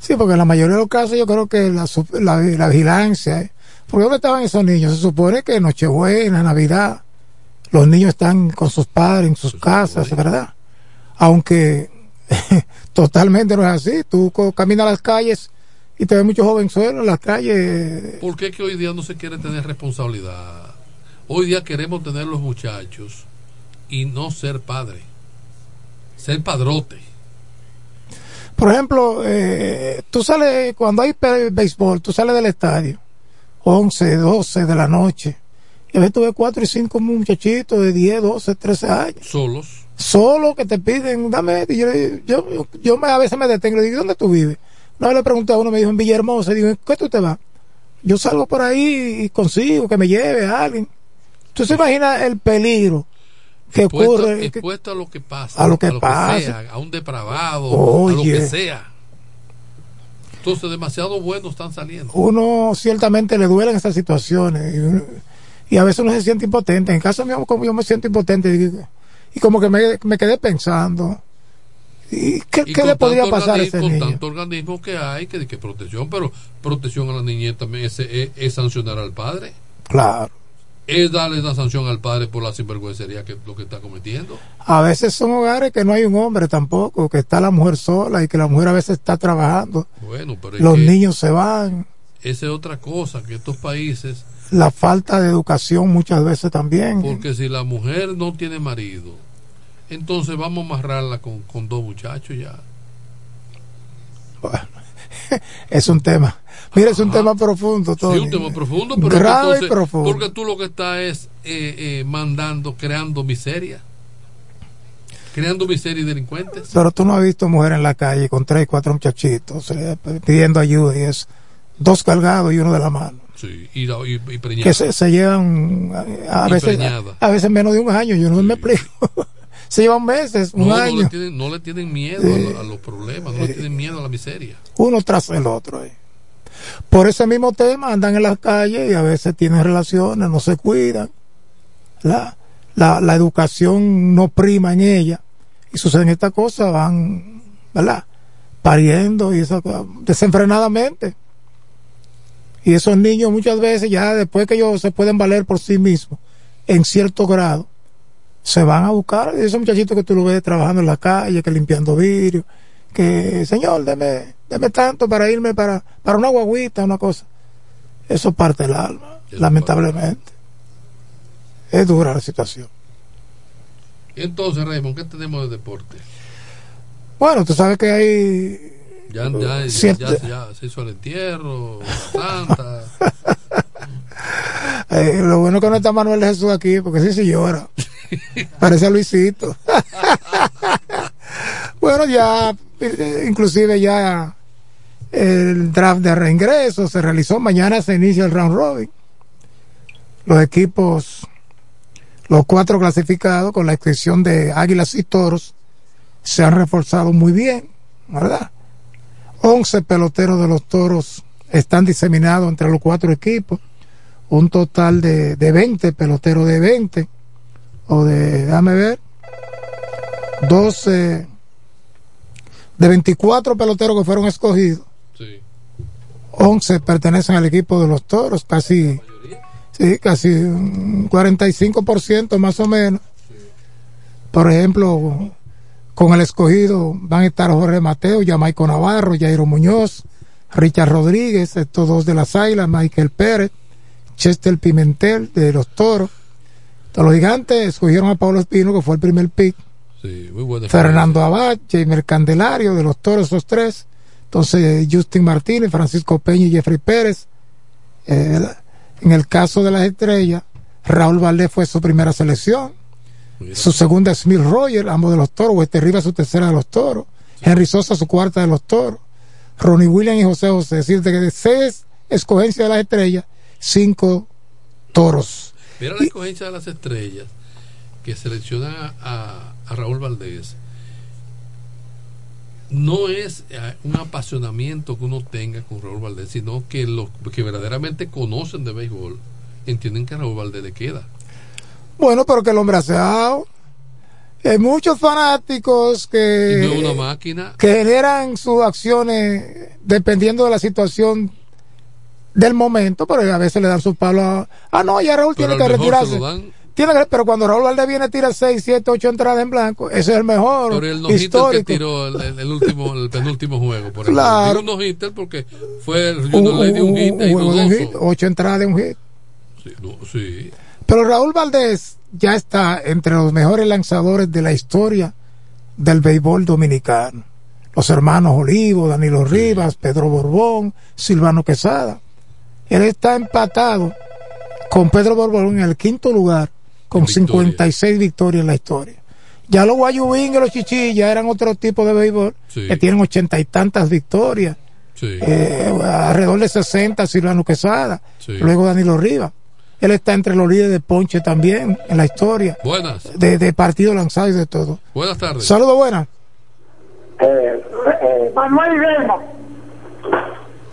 Sí, 0.00 0.14
porque 0.16 0.32
en 0.32 0.38
la 0.38 0.46
mayoría 0.46 0.76
de 0.76 0.80
los 0.80 0.88
casos 0.88 1.18
yo 1.18 1.26
creo 1.26 1.48
que 1.48 1.68
la, 1.68 1.86
la, 2.12 2.36
la 2.40 2.68
vigilancia, 2.68 3.42
¿eh? 3.42 3.52
porque 3.88 4.04
¿dónde 4.04 4.16
estaban 4.16 4.42
esos 4.42 4.64
niños? 4.64 4.94
Se 4.94 5.02
supone 5.02 5.42
que 5.42 5.60
Nochebuena, 5.60 6.42
Navidad, 6.42 7.02
los 7.72 7.86
niños 7.86 8.10
están 8.10 8.48
con 8.48 8.70
sus 8.70 8.86
padres 8.86 9.28
en 9.28 9.36
sus 9.36 9.54
casas, 9.56 10.08
¿verdad? 10.16 10.54
Aunque 11.18 11.90
totalmente 12.94 13.54
no 13.54 13.62
es 13.64 13.86
así. 13.86 14.02
Tú 14.08 14.32
caminas 14.54 14.86
las 14.86 15.02
calles 15.02 15.50
y 15.98 16.06
te 16.06 16.14
ves 16.14 16.24
muchos 16.24 16.46
jovenzuelos 16.46 17.00
en 17.00 17.06
las 17.06 17.18
calles. 17.18 18.16
¿Por 18.20 18.36
qué 18.36 18.50
que 18.50 18.62
hoy 18.62 18.76
día 18.76 18.92
no 18.92 19.02
se 19.02 19.16
quiere 19.16 19.38
tener 19.38 19.66
responsabilidad? 19.66 20.74
Hoy 21.26 21.46
día 21.46 21.64
queremos 21.64 22.02
tener 22.02 22.26
los 22.26 22.40
muchachos 22.40 23.24
y 23.88 24.04
no 24.04 24.30
ser 24.30 24.60
padre, 24.60 25.00
ser 26.16 26.42
padrote. 26.42 26.98
Por 28.54 28.72
ejemplo, 28.72 29.22
eh, 29.24 30.02
tú 30.10 30.22
sales, 30.22 30.74
cuando 30.74 31.02
hay 31.02 31.14
béisbol, 31.50 32.00
tú 32.00 32.12
sales 32.12 32.34
del 32.34 32.46
estadio, 32.46 32.98
11, 33.64 34.16
12 34.16 34.64
de 34.66 34.74
la 34.74 34.88
noche, 34.88 35.36
y 35.92 35.96
a 35.96 36.00
veces 36.00 36.12
tú 36.12 36.20
ves 36.22 36.32
4 36.34 36.62
y 36.62 36.66
5 36.66 37.00
muchachitos 37.00 37.80
de 37.80 37.92
10, 37.92 38.22
12, 38.22 38.54
13 38.54 38.86
años, 38.88 39.26
Solos. 39.26 39.86
solo 39.96 40.54
que 40.54 40.64
te 40.64 40.78
piden, 40.78 41.30
dame, 41.30 41.66
y 41.68 41.76
yo, 41.76 41.86
yo, 42.26 42.66
yo 42.82 42.98
me, 42.98 43.08
a 43.08 43.18
veces 43.18 43.38
me 43.38 43.46
detengo 43.46 43.80
y 43.80 43.86
digo, 43.86 43.98
¿dónde 43.98 44.16
tú 44.16 44.28
vives? 44.28 44.58
Una 44.98 45.08
vez 45.08 45.16
le 45.16 45.22
pregunté 45.22 45.52
a 45.52 45.58
uno, 45.58 45.70
me 45.70 45.78
dijo, 45.78 45.90
en 45.90 45.96
Villahermosa, 45.96 46.52
digo, 46.54 46.68
¿en 46.68 46.78
qué 46.84 46.96
tú 46.96 47.08
te 47.08 47.20
vas? 47.20 47.38
Yo 48.02 48.18
salgo 48.18 48.46
por 48.46 48.62
ahí 48.62 49.22
y 49.24 49.28
consigo 49.30 49.88
que 49.88 49.96
me 49.96 50.08
lleve 50.08 50.46
a 50.46 50.62
alguien. 50.62 50.88
¿Tú 51.52 51.64
se 51.64 51.74
imaginas 51.74 52.22
el 52.22 52.38
peligro 52.38 53.06
que 53.72 53.82
Expuesto, 53.82 54.12
ocurre? 54.14 54.44
expuesto 54.46 54.90
a 54.92 54.94
lo 54.94 55.08
que 55.10 55.20
pasa, 55.20 55.62
a 55.64 55.68
lo 55.68 55.78
que 55.78 55.92
pasa. 55.92 56.40
sea, 56.40 56.70
a 56.70 56.78
un 56.78 56.90
depravado, 56.90 58.08
a 58.08 58.12
lo 58.12 58.22
que 58.22 58.46
sea. 58.46 58.92
Entonces, 60.38 60.70
demasiado 60.70 61.20
buenos 61.20 61.50
están 61.50 61.72
saliendo. 61.72 62.12
uno 62.14 62.72
ciertamente 62.74 63.36
le 63.36 63.46
duelen 63.46 63.76
esas 63.76 63.94
situaciones 63.94 64.74
y, 65.68 65.76
a 65.76 65.84
veces 65.84 65.98
uno 65.98 66.12
se 66.12 66.22
siente 66.22 66.44
impotente. 66.46 66.94
En 66.94 67.00
caso 67.00 67.24
mío, 67.26 67.44
como 67.44 67.64
yo 67.64 67.74
me 67.74 67.82
siento 67.82 68.06
impotente 68.06 68.54
y, 68.54 69.36
y 69.36 69.40
como 69.40 69.60
que 69.60 69.68
me, 69.68 69.98
me 70.04 70.16
quedé 70.16 70.38
pensando, 70.38 71.20
¿y 72.10 72.40
qué, 72.50 72.62
Y 72.66 72.72
qué 72.72 72.80
con 72.80 72.86
le 72.86 72.96
podría 72.96 73.26
pasar 73.30 73.58
a 73.60 73.62
ese 73.62 73.80
con 73.80 73.92
niño? 73.92 74.06
tanto 74.06 74.26
organismo 74.26 74.80
que 74.80 74.96
hay, 74.96 75.26
que, 75.26 75.46
que 75.46 75.58
protección, 75.58 76.08
pero 76.08 76.32
protección 76.62 77.08
a 77.10 77.12
la 77.12 77.22
niñez 77.22 77.56
también 77.56 77.84
es, 77.84 77.98
es- 78.00 78.30
es 78.36 78.54
sancionar 78.54 78.98
al 78.98 79.12
padre. 79.12 79.52
Claro. 79.84 80.30
Es 80.86 81.12
darle 81.12 81.40
una 81.40 81.54
sanción 81.54 81.86
al 81.86 82.00
padre 82.00 82.28
por 82.28 82.42
la 82.42 82.50
sinvergüencería 82.54 83.22
que 83.22 83.36
lo 83.46 83.54
que 83.54 83.64
está 83.64 83.78
cometiendo. 83.80 84.38
A 84.60 84.80
veces 84.80 85.14
son 85.14 85.32
hogares 85.32 85.70
que 85.70 85.84
no 85.84 85.92
hay 85.92 86.04
un 86.04 86.14
hombre 86.16 86.48
tampoco, 86.48 87.10
que 87.10 87.18
está 87.18 87.42
la 87.42 87.50
mujer 87.50 87.76
sola 87.76 88.22
y 88.24 88.28
que 88.28 88.38
la 88.38 88.46
mujer 88.46 88.68
a 88.68 88.72
veces 88.72 88.96
está 88.98 89.18
trabajando. 89.18 89.86
Bueno, 90.00 90.36
pero 90.40 90.56
es 90.56 90.62
Los 90.62 90.76
que 90.76 90.80
niños 90.86 91.18
se 91.18 91.30
van. 91.30 91.86
esa 92.22 92.46
es 92.46 92.52
otra 92.52 92.78
cosa, 92.78 93.22
que 93.22 93.34
estos 93.34 93.58
países, 93.58 94.24
La 94.50 94.70
falta 94.70 95.20
de 95.20 95.28
educación 95.28 95.90
muchas 95.90 96.24
veces 96.24 96.50
también. 96.50 97.02
porque 97.02 97.34
si 97.34 97.50
la 97.50 97.64
mujer 97.64 98.16
no 98.16 98.32
tiene 98.32 98.58
marido, 98.58 99.12
entonces 99.90 100.36
vamos 100.36 100.64
a 100.64 100.74
amarrarla 100.74 101.18
con, 101.18 101.40
con 101.42 101.68
dos 101.68 101.82
muchachos 101.82 102.36
ya. 102.36 102.56
Es 105.70 105.88
un 105.88 106.00
tema. 106.00 106.36
Mira, 106.74 106.90
es 106.90 106.98
un 106.98 107.10
tema 107.10 107.34
profundo. 107.34 107.94
Sí, 107.94 108.00
Tony. 108.00 108.18
un 108.20 108.30
tema 108.30 108.50
profundo, 108.50 108.94
pero 108.96 109.08
grave 109.08 109.40
entonces- 109.42 109.64
y 109.66 109.68
profundo. 109.68 110.10
porque 110.10 110.30
tú 110.30 110.44
lo 110.44 110.56
que 110.56 110.64
estás 110.66 110.98
es 110.98 111.24
eh, 111.44 111.74
eh, 112.00 112.04
mandando, 112.06 112.74
creando 112.76 113.24
miseria, 113.24 113.80
creando 115.34 115.66
miseria 115.66 116.02
y 116.02 116.04
delincuentes. 116.06 116.70
Pero 116.72 116.90
tú 116.90 117.04
no 117.04 117.14
has 117.14 117.22
visto 117.22 117.48
mujeres 117.48 117.76
en 117.76 117.82
la 117.82 117.94
calle 117.94 118.28
con 118.28 118.44
tres, 118.44 118.66
cuatro 118.66 118.92
muchachitos 118.92 119.70
eh, 119.70 119.96
pidiendo 120.24 120.60
ayuda 120.60 120.96
y 120.96 121.02
es 121.02 121.26
dos 121.78 122.02
cargados 122.04 122.52
y 122.52 122.58
uno 122.58 122.72
de 122.72 122.78
la 122.78 122.90
mano. 122.90 123.18
Sí, 123.34 123.68
y, 123.74 123.84
y. 123.90 124.62
Que 124.62 124.74
se, 124.74 124.92
se 124.92 125.10
llevan 125.10 125.92
eh, 125.94 126.26
a 126.30 126.48
Y 126.48 126.52
veces, 126.52 126.78
a 127.20 127.28
veces 127.30 127.50
menos 127.50 127.72
de 127.72 127.80
un 127.80 127.90
año, 127.90 128.14
yo 128.16 128.30
no 128.30 128.42
me 128.42 128.54
explico. 128.54 129.10
se 129.68 129.82
llevan 129.82 130.04
meses, 130.04 130.52
un 130.54 130.68
no, 130.68 130.76
no 130.76 130.82
año, 130.82 131.02
le 131.02 131.08
tienen, 131.08 131.36
no 131.36 131.50
le 131.50 131.60
tienen 131.60 131.92
miedo 131.92 132.22
a, 132.34 132.38
lo- 132.38 132.60
a 132.60 132.62
los 132.62 132.78
problemas, 132.78 133.34
no 133.34 133.40
le 133.46 133.52
tienen 133.52 133.76
miedo 133.76 133.98
a 133.98 134.02
la 134.02 134.08
miseria. 134.08 134.56
uno 134.76 135.00
tras 135.02 135.28
el 135.30 135.46
otro. 135.46 135.84
eh. 135.84 135.92
Por 136.88 137.06
ese 137.08 137.26
mismo 137.26 137.52
tema 137.52 137.92
andan 137.92 138.16
en 138.16 138.22
las 138.22 138.38
calles 138.38 138.90
y 138.90 138.94
a 138.94 139.02
veces 139.02 139.36
tienen 139.36 139.62
relaciones, 139.62 140.28
no 140.28 140.40
se 140.40 140.56
cuidan. 140.56 141.10
La, 142.02 142.36
la, 142.74 143.00
la 143.00 143.14
educación 143.14 144.14
no 144.14 144.28
prima 144.28 144.72
en 144.72 144.80
ella 144.80 145.20
y 145.72 145.78
suceden 145.78 146.08
estas 146.08 146.32
cosas, 146.32 146.72
van, 146.72 147.42
¿verdad? 147.74 148.04
Pariendo 148.62 149.34
y 149.34 149.40
eso 149.40 149.62
desenfrenadamente. 150.02 151.14
Y 152.64 152.74
esos 152.74 152.96
niños 152.96 153.30
muchas 153.30 153.60
veces 153.60 153.90
ya 153.90 154.14
después 154.14 154.46
que 154.46 154.54
ellos 154.54 154.80
se 154.80 154.90
pueden 154.90 155.16
valer 155.18 155.44
por 155.44 155.58
sí 155.58 155.78
mismos, 155.78 156.18
en 156.66 156.84
cierto 156.84 157.26
grado, 157.26 157.66
se 158.48 158.62
van 158.62 158.84
a 158.84 158.90
buscar 158.90 159.34
esos 159.34 159.60
muchachitos 159.60 159.94
que 159.94 160.02
tú 160.04 160.14
lo 160.14 160.24
ves 160.24 160.42
trabajando 160.42 160.80
en 160.80 160.86
la 160.86 160.96
calle, 160.96 161.42
que 161.42 161.50
limpiando 161.50 161.94
vidrio, 161.96 162.46
que 162.94 163.44
señor, 163.44 163.84
deme, 163.84 164.34
deme 164.48 164.70
tanto 164.70 165.06
para 165.06 165.30
irme 165.30 165.52
para, 165.54 165.84
para 166.02 166.16
una 166.16 166.28
guaguita, 166.28 166.82
una 166.84 166.96
cosa. 166.96 167.26
Eso 168.08 168.32
parte 168.32 168.62
del 168.62 168.74
alma, 168.74 169.20
lamentablemente. 169.42 170.32
Es 171.70 171.86
dura 171.86 172.14
la 172.14 172.20
situación. 172.20 172.68
Entonces, 174.16 174.64
Raymond, 174.64 174.96
¿qué 174.96 175.04
tenemos 175.04 175.42
de 175.42 175.56
deporte? 175.58 175.98
Bueno, 177.18 177.44
tú 177.44 177.52
sabes 177.52 177.76
que 177.76 177.90
hay 177.90 178.72
Ya, 179.12 179.24
ya, 179.28 179.66
ya- 179.98 180.28
ya 180.28 180.48
se 180.58 180.66
hizo 180.66 180.80
el 180.82 180.88
entierro, 180.88 181.80
Santa. 182.12 182.84
Eh, 184.90 185.20
lo 185.22 185.40
bueno 185.40 185.60
que 185.60 185.68
no 185.68 185.76
está 185.76 185.92
Manuel 185.92 186.24
Jesús 186.24 186.50
aquí, 186.50 186.80
porque 186.80 187.00
sí 187.00 187.12
se 187.12 187.26
llora. 187.26 187.68
Parece 188.58 188.86
a 188.86 188.90
Luisito. 188.90 189.54
bueno, 191.80 192.06
ya, 192.06 192.56
eh, 192.80 193.26
inclusive 193.28 193.80
ya 193.80 194.34
el 195.12 195.72
draft 195.72 196.00
de 196.00 196.14
reingreso 196.14 196.88
se 196.88 197.02
realizó. 197.02 197.38
Mañana 197.38 197.82
se 197.82 197.96
inicia 197.96 198.24
el 198.24 198.30
round 198.30 198.54
robin. 198.54 198.90
Los 200.24 200.42
equipos, 200.42 201.26
los 202.28 202.46
cuatro 202.46 202.78
clasificados, 202.78 203.52
con 203.52 203.66
la 203.66 203.74
excepción 203.74 204.22
de 204.22 204.52
Águilas 204.52 204.94
y 204.94 205.02
Toros, 205.02 205.54
se 206.22 206.44
han 206.44 206.54
reforzado 206.54 207.12
muy 207.12 207.32
bien, 207.32 207.68
¿verdad? 208.08 208.50
11 209.42 209.82
peloteros 209.82 210.40
de 210.40 210.48
los 210.48 210.64
Toros 210.64 211.24
están 211.50 211.84
diseminados 211.84 212.48
entre 212.48 212.70
los 212.70 212.80
cuatro 212.80 213.12
equipos 213.12 213.60
un 214.30 214.50
total 214.50 215.00
de, 215.00 215.36
de 215.36 215.52
20 215.52 215.92
peloteros 215.92 216.46
de 216.46 216.60
20 216.60 217.08
o 217.88 218.04
de, 218.04 218.46
déjame 218.46 218.74
ver. 218.74 219.00
12 220.48 221.26
de 222.78 222.88
24 222.88 223.56
peloteros 223.56 223.98
que 223.98 224.04
fueron 224.04 224.26
escogidos. 224.26 224.82
11 226.40 226.80
pertenecen 226.80 227.34
al 227.34 227.46
equipo 227.46 227.80
de 227.80 227.88
los 227.88 228.04
toros 228.04 228.44
casi 228.44 229.00
sí, 229.72 229.98
casi 229.98 230.28
un 230.28 231.08
45% 231.08 232.38
más 232.38 232.60
o 232.60 232.68
menos. 232.68 233.00
Por 234.30 234.50
ejemplo 234.50 235.32
con 235.94 236.12
el 236.12 236.20
escogido 236.20 236.92
van 236.94 237.22
a 237.22 237.26
estar 237.26 237.50
Jorge 237.50 237.80
Mateo, 237.80 238.20
Jamaico 238.24 238.68
Navarro, 238.68 239.14
Jairo 239.18 239.46
Muñoz, 239.46 240.04
Richard 240.52 240.90
Rodríguez, 240.90 241.56
estos 241.56 241.88
dos 241.88 242.06
de 242.06 242.14
las 242.14 242.36
Águilas, 242.36 242.68
Michael 242.68 243.10
Pérez, 243.10 243.50
Chester 244.18 244.58
Pimentel 244.58 245.30
de 245.32 245.52
los 245.52 245.68
Toros. 245.68 246.10
Entonces, 246.88 247.04
los 247.04 247.14
gigantes 247.14 247.68
escogieron 247.68 248.10
a 248.10 248.16
Pablo 248.16 248.40
Espino, 248.40 248.74
que 248.74 248.82
fue 248.82 248.96
el 248.96 249.00
primer 249.00 249.30
pick. 249.30 249.56
Sí, 250.02 250.28
muy 250.32 250.42
buena. 250.42 250.68
Fernando 250.68 251.22
Abad, 251.22 251.58
Jamer 251.70 252.04
Candelario 252.04 252.74
de 252.74 252.82
los 252.82 252.98
Toros, 252.98 253.28
esos 253.28 253.46
tres. 253.46 253.86
Entonces, 254.24 254.86
Justin 254.90 255.24
Martínez, 255.24 255.70
Francisco 255.70 256.18
Peña 256.18 256.46
y 256.46 256.50
Jeffrey 256.50 256.78
Pérez. 256.78 257.26
Eh, 258.06 258.40
en 259.00 259.12
el 259.12 259.26
caso 259.26 259.62
de 259.62 259.70
las 259.70 259.82
estrellas, 259.82 260.42
Raúl 260.84 261.18
Valdés 261.18 261.50
fue 261.50 261.64
su 261.64 261.80
primera 261.80 262.12
selección. 262.12 262.72
Su 263.54 263.70
segunda 263.70 264.12
es 264.12 264.18
Smith 264.18 264.40
Roger, 264.40 264.88
ambos 264.88 265.12
de 265.12 265.16
los 265.16 265.30
toros. 265.30 265.56
Wester 265.56 265.82
Rivas 265.84 266.02
su 266.02 266.12
tercera 266.12 266.48
de 266.48 266.52
los 266.52 266.66
toros. 266.66 267.06
Henry 267.40 267.66
Sosa 267.66 267.94
su 267.94 268.06
cuarta 268.06 268.40
de 268.40 268.48
los 268.48 268.62
toros. 268.62 268.98
Ronnie 269.58 269.86
Williams 269.86 270.20
y 270.20 270.24
José 270.24 270.48
José. 270.48 270.80
Es 270.80 270.86
decir, 270.86 271.02
de 271.02 271.20
de 271.20 271.30
seis 271.30 271.84
escogencias 272.08 272.68
de 272.68 272.68
las 272.68 272.82
estrellas, 272.82 273.24
cinco 273.58 274.26
toros. 274.92 275.54
Mira 275.80 275.94
la 275.98 276.04
escogencia 276.04 276.46
de 276.46 276.52
las 276.52 276.66
estrellas 276.66 277.26
que 278.04 278.16
seleccionan 278.16 278.74
a, 278.74 278.94
a- 279.00 279.52
a 279.66 279.74
Raúl 279.76 279.98
Valdés. 279.98 280.56
No 282.70 283.08
es 283.08 283.44
eh, 283.50 283.74
un 283.84 283.96
apasionamiento 283.96 284.98
que 284.98 285.04
uno 285.04 285.22
tenga 285.22 285.62
con 285.62 285.80
Raúl 285.80 286.00
Valdés, 286.00 286.28
sino 286.30 286.64
que 286.68 286.86
los 286.86 287.08
que 287.32 287.42
verdaderamente 287.42 288.08
conocen 288.08 288.64
de 288.64 288.72
béisbol 288.72 289.18
entienden 289.66 290.04
que 290.04 290.14
a 290.14 290.18
Raúl 290.18 290.36
Valdés 290.36 290.62
le 290.62 290.72
queda. 290.72 291.06
Bueno, 291.98 292.26
pero 292.26 292.42
que 292.42 292.50
el 292.50 292.58
hombre 292.58 292.76
hace. 292.76 292.94
Hay 292.96 294.58
muchos 294.58 294.98
fanáticos 295.00 296.06
que, 296.06 296.60
Y 296.62 296.66
no 296.66 296.72
es 296.74 296.78
una 296.84 296.94
máquina. 296.94 297.54
que 297.58 297.72
generan 297.72 298.36
sus 298.36 298.62
acciones 298.62 299.70
dependiendo 299.82 300.44
de 300.44 300.50
la 300.50 300.58
situación 300.58 301.30
del 302.38 302.54
momento, 302.54 303.06
pero 303.06 303.22
a 303.34 303.38
veces 303.38 303.60
le 303.60 303.68
dan 303.68 303.80
sus 303.80 303.96
palos 303.96 304.22
a, 304.24 304.48
ah 304.70 304.84
no, 304.84 305.00
ya 305.00 305.16
Raúl 305.16 305.34
Pero 305.36 305.48
tiene 305.56 305.62
que 305.62 305.76
retirarse. 305.76 306.20
Tiene 306.74 306.92
que, 306.92 307.06
pero 307.10 307.24
cuando 307.24 307.48
Raúl 307.48 307.64
Valdés 307.64 307.88
viene 307.88 308.04
a 308.04 308.08
tirar 308.08 308.32
6, 308.32 308.62
7, 308.64 308.88
8 308.92 309.08
entradas 309.08 309.42
en 309.42 309.50
blanco, 309.50 309.90
ese 309.90 310.12
es 310.12 310.18
el 310.18 310.22
mejor 310.22 310.74
Pero 310.74 310.86
el 310.86 311.02
no 311.02 311.08
hitter 311.08 311.18
que 311.18 311.24
histórico. 311.24 311.64
tiró 311.72 312.06
el, 312.06 312.46
último, 312.52 312.94
el 312.94 313.10
penúltimo 313.10 313.58
juego, 313.58 313.92
por 313.92 314.04
ejemplo. 314.04 314.22
Claro. 314.22 314.60
Digo 314.60 314.76
no 314.76 315.14
porque 315.14 315.44
fue 315.84 316.10
el 316.10 316.18
Un- 316.18 316.30
de 316.30 316.80
un 316.82 316.90
un- 316.90 316.96
hit 316.96 317.12
un 317.14 317.18
juego 317.32 317.52
de 317.54 317.60
un 317.62 317.68
dudoso. 317.68 317.78
hit, 317.80 317.90
ocho 317.98 318.26
entradas 318.26 318.60
de 318.60 318.66
un 318.66 318.78
hit. 318.78 318.96
Sí, 319.64 319.70
no, 319.82 319.96
sí. 320.10 320.50
Pero 320.86 321.02
Raúl 321.04 321.32
Valdés 321.32 321.96
ya 322.12 322.36
está 322.36 322.80
entre 322.84 323.14
los 323.14 323.32
mejores 323.32 323.66
lanzadores 323.66 324.30
de 324.30 324.40
la 324.42 324.52
historia 324.52 325.12
del 325.76 326.00
béisbol 326.00 326.44
dominicano. 326.44 327.24
Los 327.74 327.90
hermanos 327.90 328.34
Olivo, 328.36 328.86
Danilo 328.86 329.24
Rivas, 329.24 329.74
Pedro 329.74 330.08
Borbón, 330.08 330.72
Silvano 330.94 331.42
Quesada. 331.42 332.00
Él 332.70 332.82
está 332.82 333.16
empatado 333.16 333.94
con 334.70 334.90
Pedro 334.90 335.14
Borbón 335.14 335.58
en 335.58 335.60
el 335.64 335.76
quinto 335.76 336.12
lugar 336.12 336.50
con 336.88 337.06
56 337.06 337.98
victorias 337.98 338.40
en 338.42 338.46
la 338.46 338.54
historia. 338.54 338.94
Ya 339.48 339.64
los 339.64 339.76
Guayubín 339.76 340.34
y 340.34 340.38
los 340.38 340.50
Chichis 340.50 340.94
ya 340.94 341.10
eran 341.10 341.26
otro 341.28 341.54
tipo 341.54 341.84
de 341.86 341.92
béisbol 341.94 342.34
Sí. 342.48 342.68
que 342.68 342.76
tienen 342.76 343.00
ochenta 343.00 343.38
y 343.38 343.44
tantas 343.46 343.88
victorias. 343.88 344.56
Sí. 344.94 345.18
Eh, 345.22 345.72
alrededor 345.82 346.38
de 346.40 346.48
60 346.48 347.06
Silvano 347.06 347.44
Quesada, 347.44 348.02
Sí. 348.18 348.32
luego 348.38 348.66
Danilo 348.66 348.98
Rivas. 348.98 349.32
Él 349.80 349.92
está 349.92 350.12
entre 350.12 350.34
los 350.34 350.48
líderes 350.48 350.72
de 350.72 350.80
Ponche 350.80 351.20
también 351.20 351.78
en 351.88 351.96
la 351.96 352.04
historia, 352.04 352.58
Buenas. 352.64 353.08
de, 353.18 353.38
de 353.38 353.52
partido 353.52 353.94
lanzado 353.94 354.28
y 354.28 354.32
de 354.32 354.44
todo. 354.44 354.80
Buenas 354.92 355.16
tardes. 355.16 355.46
Saludos 355.46 355.76
buenas. 355.76 356.08
Eh, 357.20 357.62
eh, 358.02 358.32
Manuel 358.34 358.72
Guillermo. 358.72 359.22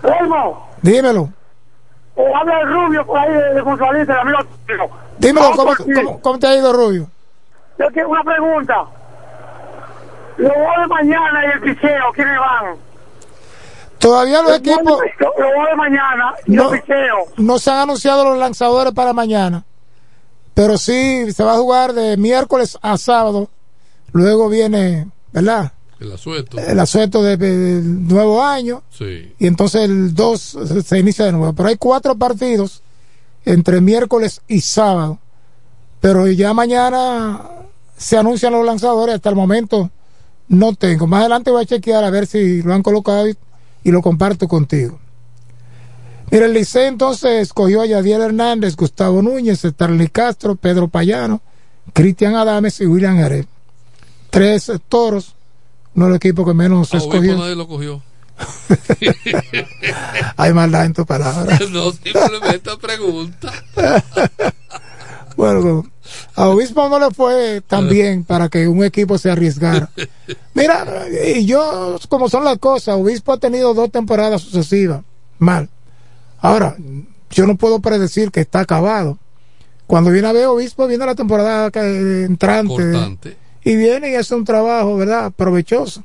Guillermo, 0.04 0.70
Dímelo, 0.82 1.30
eh, 2.18 2.32
habla 2.34 2.62
el 2.62 2.74
rubio 2.74 3.06
por 3.06 3.18
ahí 3.20 3.34
de, 3.34 3.54
de 3.56 3.62
González, 3.62 4.08
el 4.08 4.16
amigo. 4.16 4.40
dímelo, 5.18 5.52
¿cómo, 6.22 6.40
te 6.40 6.48
ha 6.48 6.56
ido 6.56 6.72
Rubio? 6.72 7.10
Yo 7.78 7.86
quiero 7.92 8.10
una 8.10 8.24
pregunta. 8.24 8.86
Los 10.38 10.52
juegos 10.52 10.76
de 10.82 10.88
mañana 10.88 11.46
y 11.46 11.52
el 11.52 11.62
picheo, 11.62 12.12
¿quiénes 12.14 12.40
van? 12.40 12.76
Todavía 14.00 14.42
los 14.42 14.52
Los 14.52 14.60
equipos 14.60 15.02
los 15.20 15.70
de 15.70 15.76
mañana 15.76 16.34
y 16.46 16.52
no, 16.52 16.74
el 16.74 16.82
picheo. 16.82 17.18
no 17.38 17.60
se 17.60 17.72
han 17.72 17.78
anunciado 17.80 18.24
los 18.26 18.38
lanzadores 18.38 18.94
para 18.94 19.14
mañana, 19.14 19.64
pero 20.54 20.78
sí 20.78 21.32
se 21.32 21.44
va 21.44 21.54
a 21.54 21.58
jugar 21.58 21.94
de 21.94 22.18
miércoles 22.18 22.78
a 22.82 22.98
sábado. 22.98 23.50
Luego 24.12 24.48
viene, 24.48 25.08
¿verdad? 25.32 25.72
El 26.00 26.12
asueto. 26.12 26.60
El 26.60 26.80
asueto 26.80 27.24
de- 27.24 27.38
de- 27.38 27.58
del 27.58 28.08
nuevo 28.08 28.44
año. 28.44 28.84
Sí. 28.92 29.34
y 29.40 29.48
entonces 29.48 29.84
el 29.84 30.14
2 30.14 30.58
se- 30.86 31.00
inicia 31.00 31.26
de 31.26 31.32
nuevo. 31.32 31.54
Pero 31.54 31.70
hay 31.70 31.78
cuatro 31.78 32.16
partidos 32.16 32.82
entre 33.46 33.80
miércoles 33.82 34.42
y 34.48 34.62
sábado. 34.62 35.20
Pero 36.02 36.28
ya 36.28 36.54
mañana 36.54 37.42
se 37.98 38.18
anuncian 38.18 38.54
los 38.54 38.66
lanzadores. 38.66 39.16
Hasta 39.16 39.30
el 39.30 39.36
momento 39.36 39.90
no 40.50 40.74
tengo. 40.76 41.08
Más 41.08 41.22
adelante 41.22 41.50
voy 41.52 41.64
a 41.64 41.66
chequear 41.66 42.04
a 42.04 42.10
ver 42.10 42.28
si 42.28 42.62
lo 42.62 42.74
han 42.74 42.84
colocado 42.84 43.28
y, 43.30 43.38
y 43.84 43.92
lo 43.92 44.02
comparto 44.02 44.48
contigo. 44.48 45.00
Mira, 46.32 46.46
el 46.48 46.54
Licey 46.54 46.88
entonces 46.88 47.42
escogió 47.44 47.82
a 47.82 47.86
Yadiel 47.86 48.22
Hernández, 48.22 48.76
Gustavo 48.76 49.22
Núñez, 49.22 49.62
Starly 49.62 50.10
Castro, 50.10 50.56
Pedro 50.56 50.88
Payano, 50.88 51.42
Cristian 51.94 52.36
Adames 52.36 52.82
y 52.82 52.86
William 52.88 53.16
Jerez. 53.18 53.46
Tres 54.32 54.72
toros, 54.90 55.35
uno 55.96 56.06
de 56.06 56.10
los 56.10 56.18
equipos 56.18 56.46
que 56.46 56.54
menos 56.54 56.90
se 56.90 56.98
escogió. 56.98 57.38
nadie 57.38 57.56
lo 57.56 57.68
cogió. 57.68 58.02
Hay 60.38 60.54
maldad 60.54 60.86
en 60.86 60.94
tu 60.94 61.06
palabra. 61.06 61.58
no, 61.72 61.92
simplemente 61.92 62.78
pregunta. 62.82 63.52
Bueno, 65.38 65.86
a 66.36 66.48
Obispo 66.48 66.88
no 66.88 66.98
le 66.98 67.12
fue 67.12 67.60
tan 67.60 67.90
bien 67.90 68.24
para 68.24 68.48
que 68.48 68.70
un 68.70 68.86
equipo 68.86 69.18
se 69.18 69.30
arriesgara. 69.30 69.90
Mira, 70.54 71.08
y 71.36 71.46
yo, 71.46 72.00
como 72.08 72.30
son 72.30 72.46
las 72.46 72.58
cosas, 72.58 72.96
Obispo 72.96 73.34
ha 73.34 73.38
tenido 73.38 73.74
dos 73.74 73.92
temporadas 73.92 74.42
sucesivas 74.42 75.02
mal. 75.40 75.70
Ahora, 76.40 76.76
yo 77.30 77.48
no 77.48 77.56
puedo 77.56 77.80
predecir 77.80 78.32
que 78.32 78.42
está 78.42 78.62
acabado. 78.62 79.18
Cuando 79.88 80.12
viene 80.12 80.28
a 80.28 80.34
ver 80.34 80.48
Obispo, 80.48 80.88
viene 80.88 81.06
la 81.06 81.16
temporada 81.16 81.70
entrante. 81.74 82.74
Cortante. 82.74 83.38
Y 83.66 83.76
viene 83.76 84.12
y 84.12 84.16
hace 84.16 84.34
un 84.36 84.46
trabajo, 84.46 84.96
¿verdad? 84.96 85.34
Provechoso. 85.36 86.04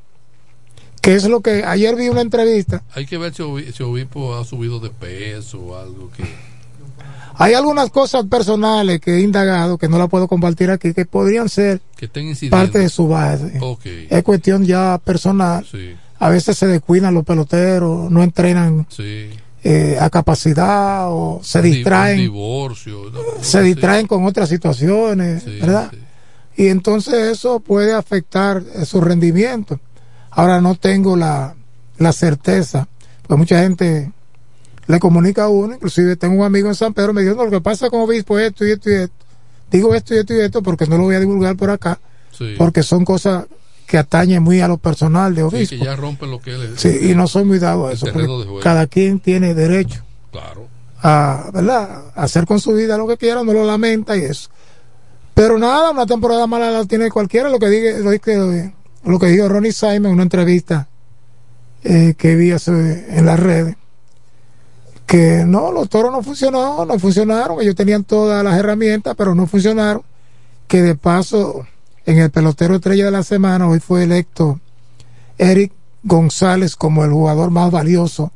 Que 0.99 1.15
es 1.15 1.27
lo 1.27 1.41
que 1.41 1.63
ayer 1.63 1.95
vi 1.95 2.09
una 2.09 2.21
entrevista. 2.21 2.83
Hay 2.93 3.05
que 3.05 3.17
ver 3.17 3.33
si, 3.33 3.43
si 3.71 3.83
Obispo 3.83 4.35
ha 4.35 4.43
subido 4.43 4.79
de 4.79 4.89
peso 4.89 5.59
o 5.59 5.77
algo 5.77 6.09
que. 6.17 6.23
Hay 7.35 7.53
algunas 7.53 7.89
cosas 7.89 8.25
personales 8.25 8.99
que 8.99 9.15
he 9.15 9.21
indagado 9.21 9.77
que 9.77 9.87
no 9.87 9.97
la 9.97 10.07
puedo 10.07 10.27
compartir 10.27 10.69
aquí 10.69 10.93
que 10.93 11.05
podrían 11.05 11.49
ser 11.49 11.81
que 11.95 12.05
estén 12.05 12.35
parte 12.49 12.79
de 12.79 12.89
su 12.89 13.07
base. 13.07 13.57
Ok. 13.61 13.85
Es 14.09 14.23
cuestión 14.23 14.65
ya 14.65 14.99
personal. 15.03 15.65
Sí. 15.71 15.95
A 16.19 16.29
veces 16.29 16.55
se 16.57 16.67
descuidan 16.67 17.13
los 17.15 17.23
peloteros, 17.23 18.11
no 18.11 18.21
entrenan 18.21 18.85
Sí. 18.89 19.29
eh, 19.63 19.97
a 19.99 20.09
capacidad 20.11 21.07
o 21.09 21.39
se 21.43 21.61
distraen, 21.63 22.17
Un 22.19 22.25
divorcio. 22.25 23.09
¿no? 23.11 23.19
se 23.41 23.61
distraen 23.63 24.05
con 24.05 24.25
otras 24.25 24.49
situaciones, 24.49 25.41
Sí, 25.43 25.57
¿verdad? 25.61 25.91
Y 26.57 26.67
entonces 26.67 27.13
eso 27.13 27.59
puede 27.59 27.93
afectar 27.93 28.61
eh, 28.75 28.85
su 28.85 29.01
rendimiento. 29.01 29.79
Ahora 30.29 30.61
no 30.61 30.75
tengo 30.75 31.15
la, 31.15 31.55
la 31.97 32.13
certeza, 32.13 32.87
porque 33.23 33.37
mucha 33.37 33.59
gente 33.61 34.11
le 34.87 34.99
comunica 34.99 35.43
a 35.45 35.49
uno, 35.49 35.75
inclusive 35.75 36.15
tengo 36.15 36.35
un 36.39 36.45
amigo 36.45 36.67
en 36.67 36.75
San 36.75 36.93
Pedro, 36.93 37.13
me 37.13 37.21
dijo, 37.21 37.35
no, 37.35 37.45
lo 37.45 37.51
que 37.51 37.61
pasa 37.61 37.89
con 37.89 38.01
Obispo 38.01 38.37
es 38.39 38.47
esto 38.49 38.65
y 38.65 38.71
esto 38.71 38.89
y 38.89 38.93
esto. 38.93 39.15
Digo 39.71 39.95
esto 39.95 40.13
y 40.13 40.17
esto 40.17 40.33
y 40.33 40.39
esto 40.41 40.61
porque 40.61 40.85
no 40.85 40.97
lo 40.97 41.03
voy 41.03 41.15
a 41.15 41.19
divulgar 41.19 41.55
por 41.55 41.69
acá, 41.69 41.99
Sí. 42.31 42.55
porque 42.57 42.83
son 42.83 43.05
cosas 43.05 43.45
que 43.87 43.97
atañen 43.97 44.41
muy 44.43 44.61
a 44.61 44.67
lo 44.67 44.77
personal 44.77 45.33
de 45.35 45.41
Sí, 45.41 45.47
Obispo. 45.47 45.75
que 45.77 45.83
ya 45.85 45.95
rompen 45.95 46.31
lo 46.31 46.39
que 46.39 46.51
él 46.55 46.61
es. 46.73 46.81
Sí, 46.81 47.09
y 47.09 47.15
no 47.15 47.27
soy 47.27 47.43
muy 47.45 47.59
dado 47.59 47.87
a 47.87 47.93
eso, 47.93 48.07
cada 48.63 48.87
quien 48.87 49.19
tiene 49.19 49.53
derecho 49.53 50.01
Claro. 50.31 50.67
a, 51.03 51.49
¿verdad? 51.53 52.03
a 52.15 52.23
hacer 52.23 52.45
con 52.45 52.59
su 52.59 52.73
vida 52.73 52.97
lo 52.97 53.07
que 53.07 53.17
quiera, 53.17 53.43
no 53.43 53.51
lo 53.53 53.65
lamenta 53.65 54.15
y 54.17 54.21
eso. 54.21 54.49
Pero 55.33 55.57
nada, 55.57 55.91
una 55.91 56.05
temporada 56.05 56.45
mala 56.47 56.71
la 56.71 56.85
tiene 56.85 57.09
cualquiera, 57.09 57.49
lo 57.49 57.59
que 57.59 57.67
diga, 57.69 57.97
lo 57.99 58.11
que, 58.19 58.73
lo 59.03 59.19
que 59.19 59.27
dijo 59.27 59.47
Ronnie 59.47 59.71
Simon 59.71 60.07
en 60.07 60.11
una 60.13 60.23
entrevista 60.23 60.87
eh, 61.83 62.13
que 62.17 62.35
vi 62.35 62.51
hace- 62.51 63.17
en 63.17 63.25
las 63.25 63.39
redes, 63.39 63.75
que 65.07 65.43
no, 65.47 65.71
los 65.71 65.89
toros 65.89 66.11
no 66.11 66.21
funcionaron, 66.21 66.87
no 66.87 66.99
funcionaron, 66.99 67.61
ellos 67.61 67.75
tenían 67.75 68.03
todas 68.03 68.43
las 68.43 68.57
herramientas, 68.57 69.15
pero 69.17 69.33
no 69.35 69.47
funcionaron, 69.47 70.03
que 70.67 70.81
de 70.81 70.95
paso 70.95 71.65
en 72.05 72.19
el 72.19 72.29
pelotero 72.31 72.75
estrella 72.75 73.05
de 73.05 73.11
la 73.11 73.23
semana 73.23 73.67
hoy 73.67 73.79
fue 73.79 74.03
electo 74.03 74.59
Eric 75.37 75.73
González 76.03 76.75
como 76.75 77.03
el 77.03 77.11
jugador 77.11 77.49
más 77.51 77.71
valioso 77.71 78.31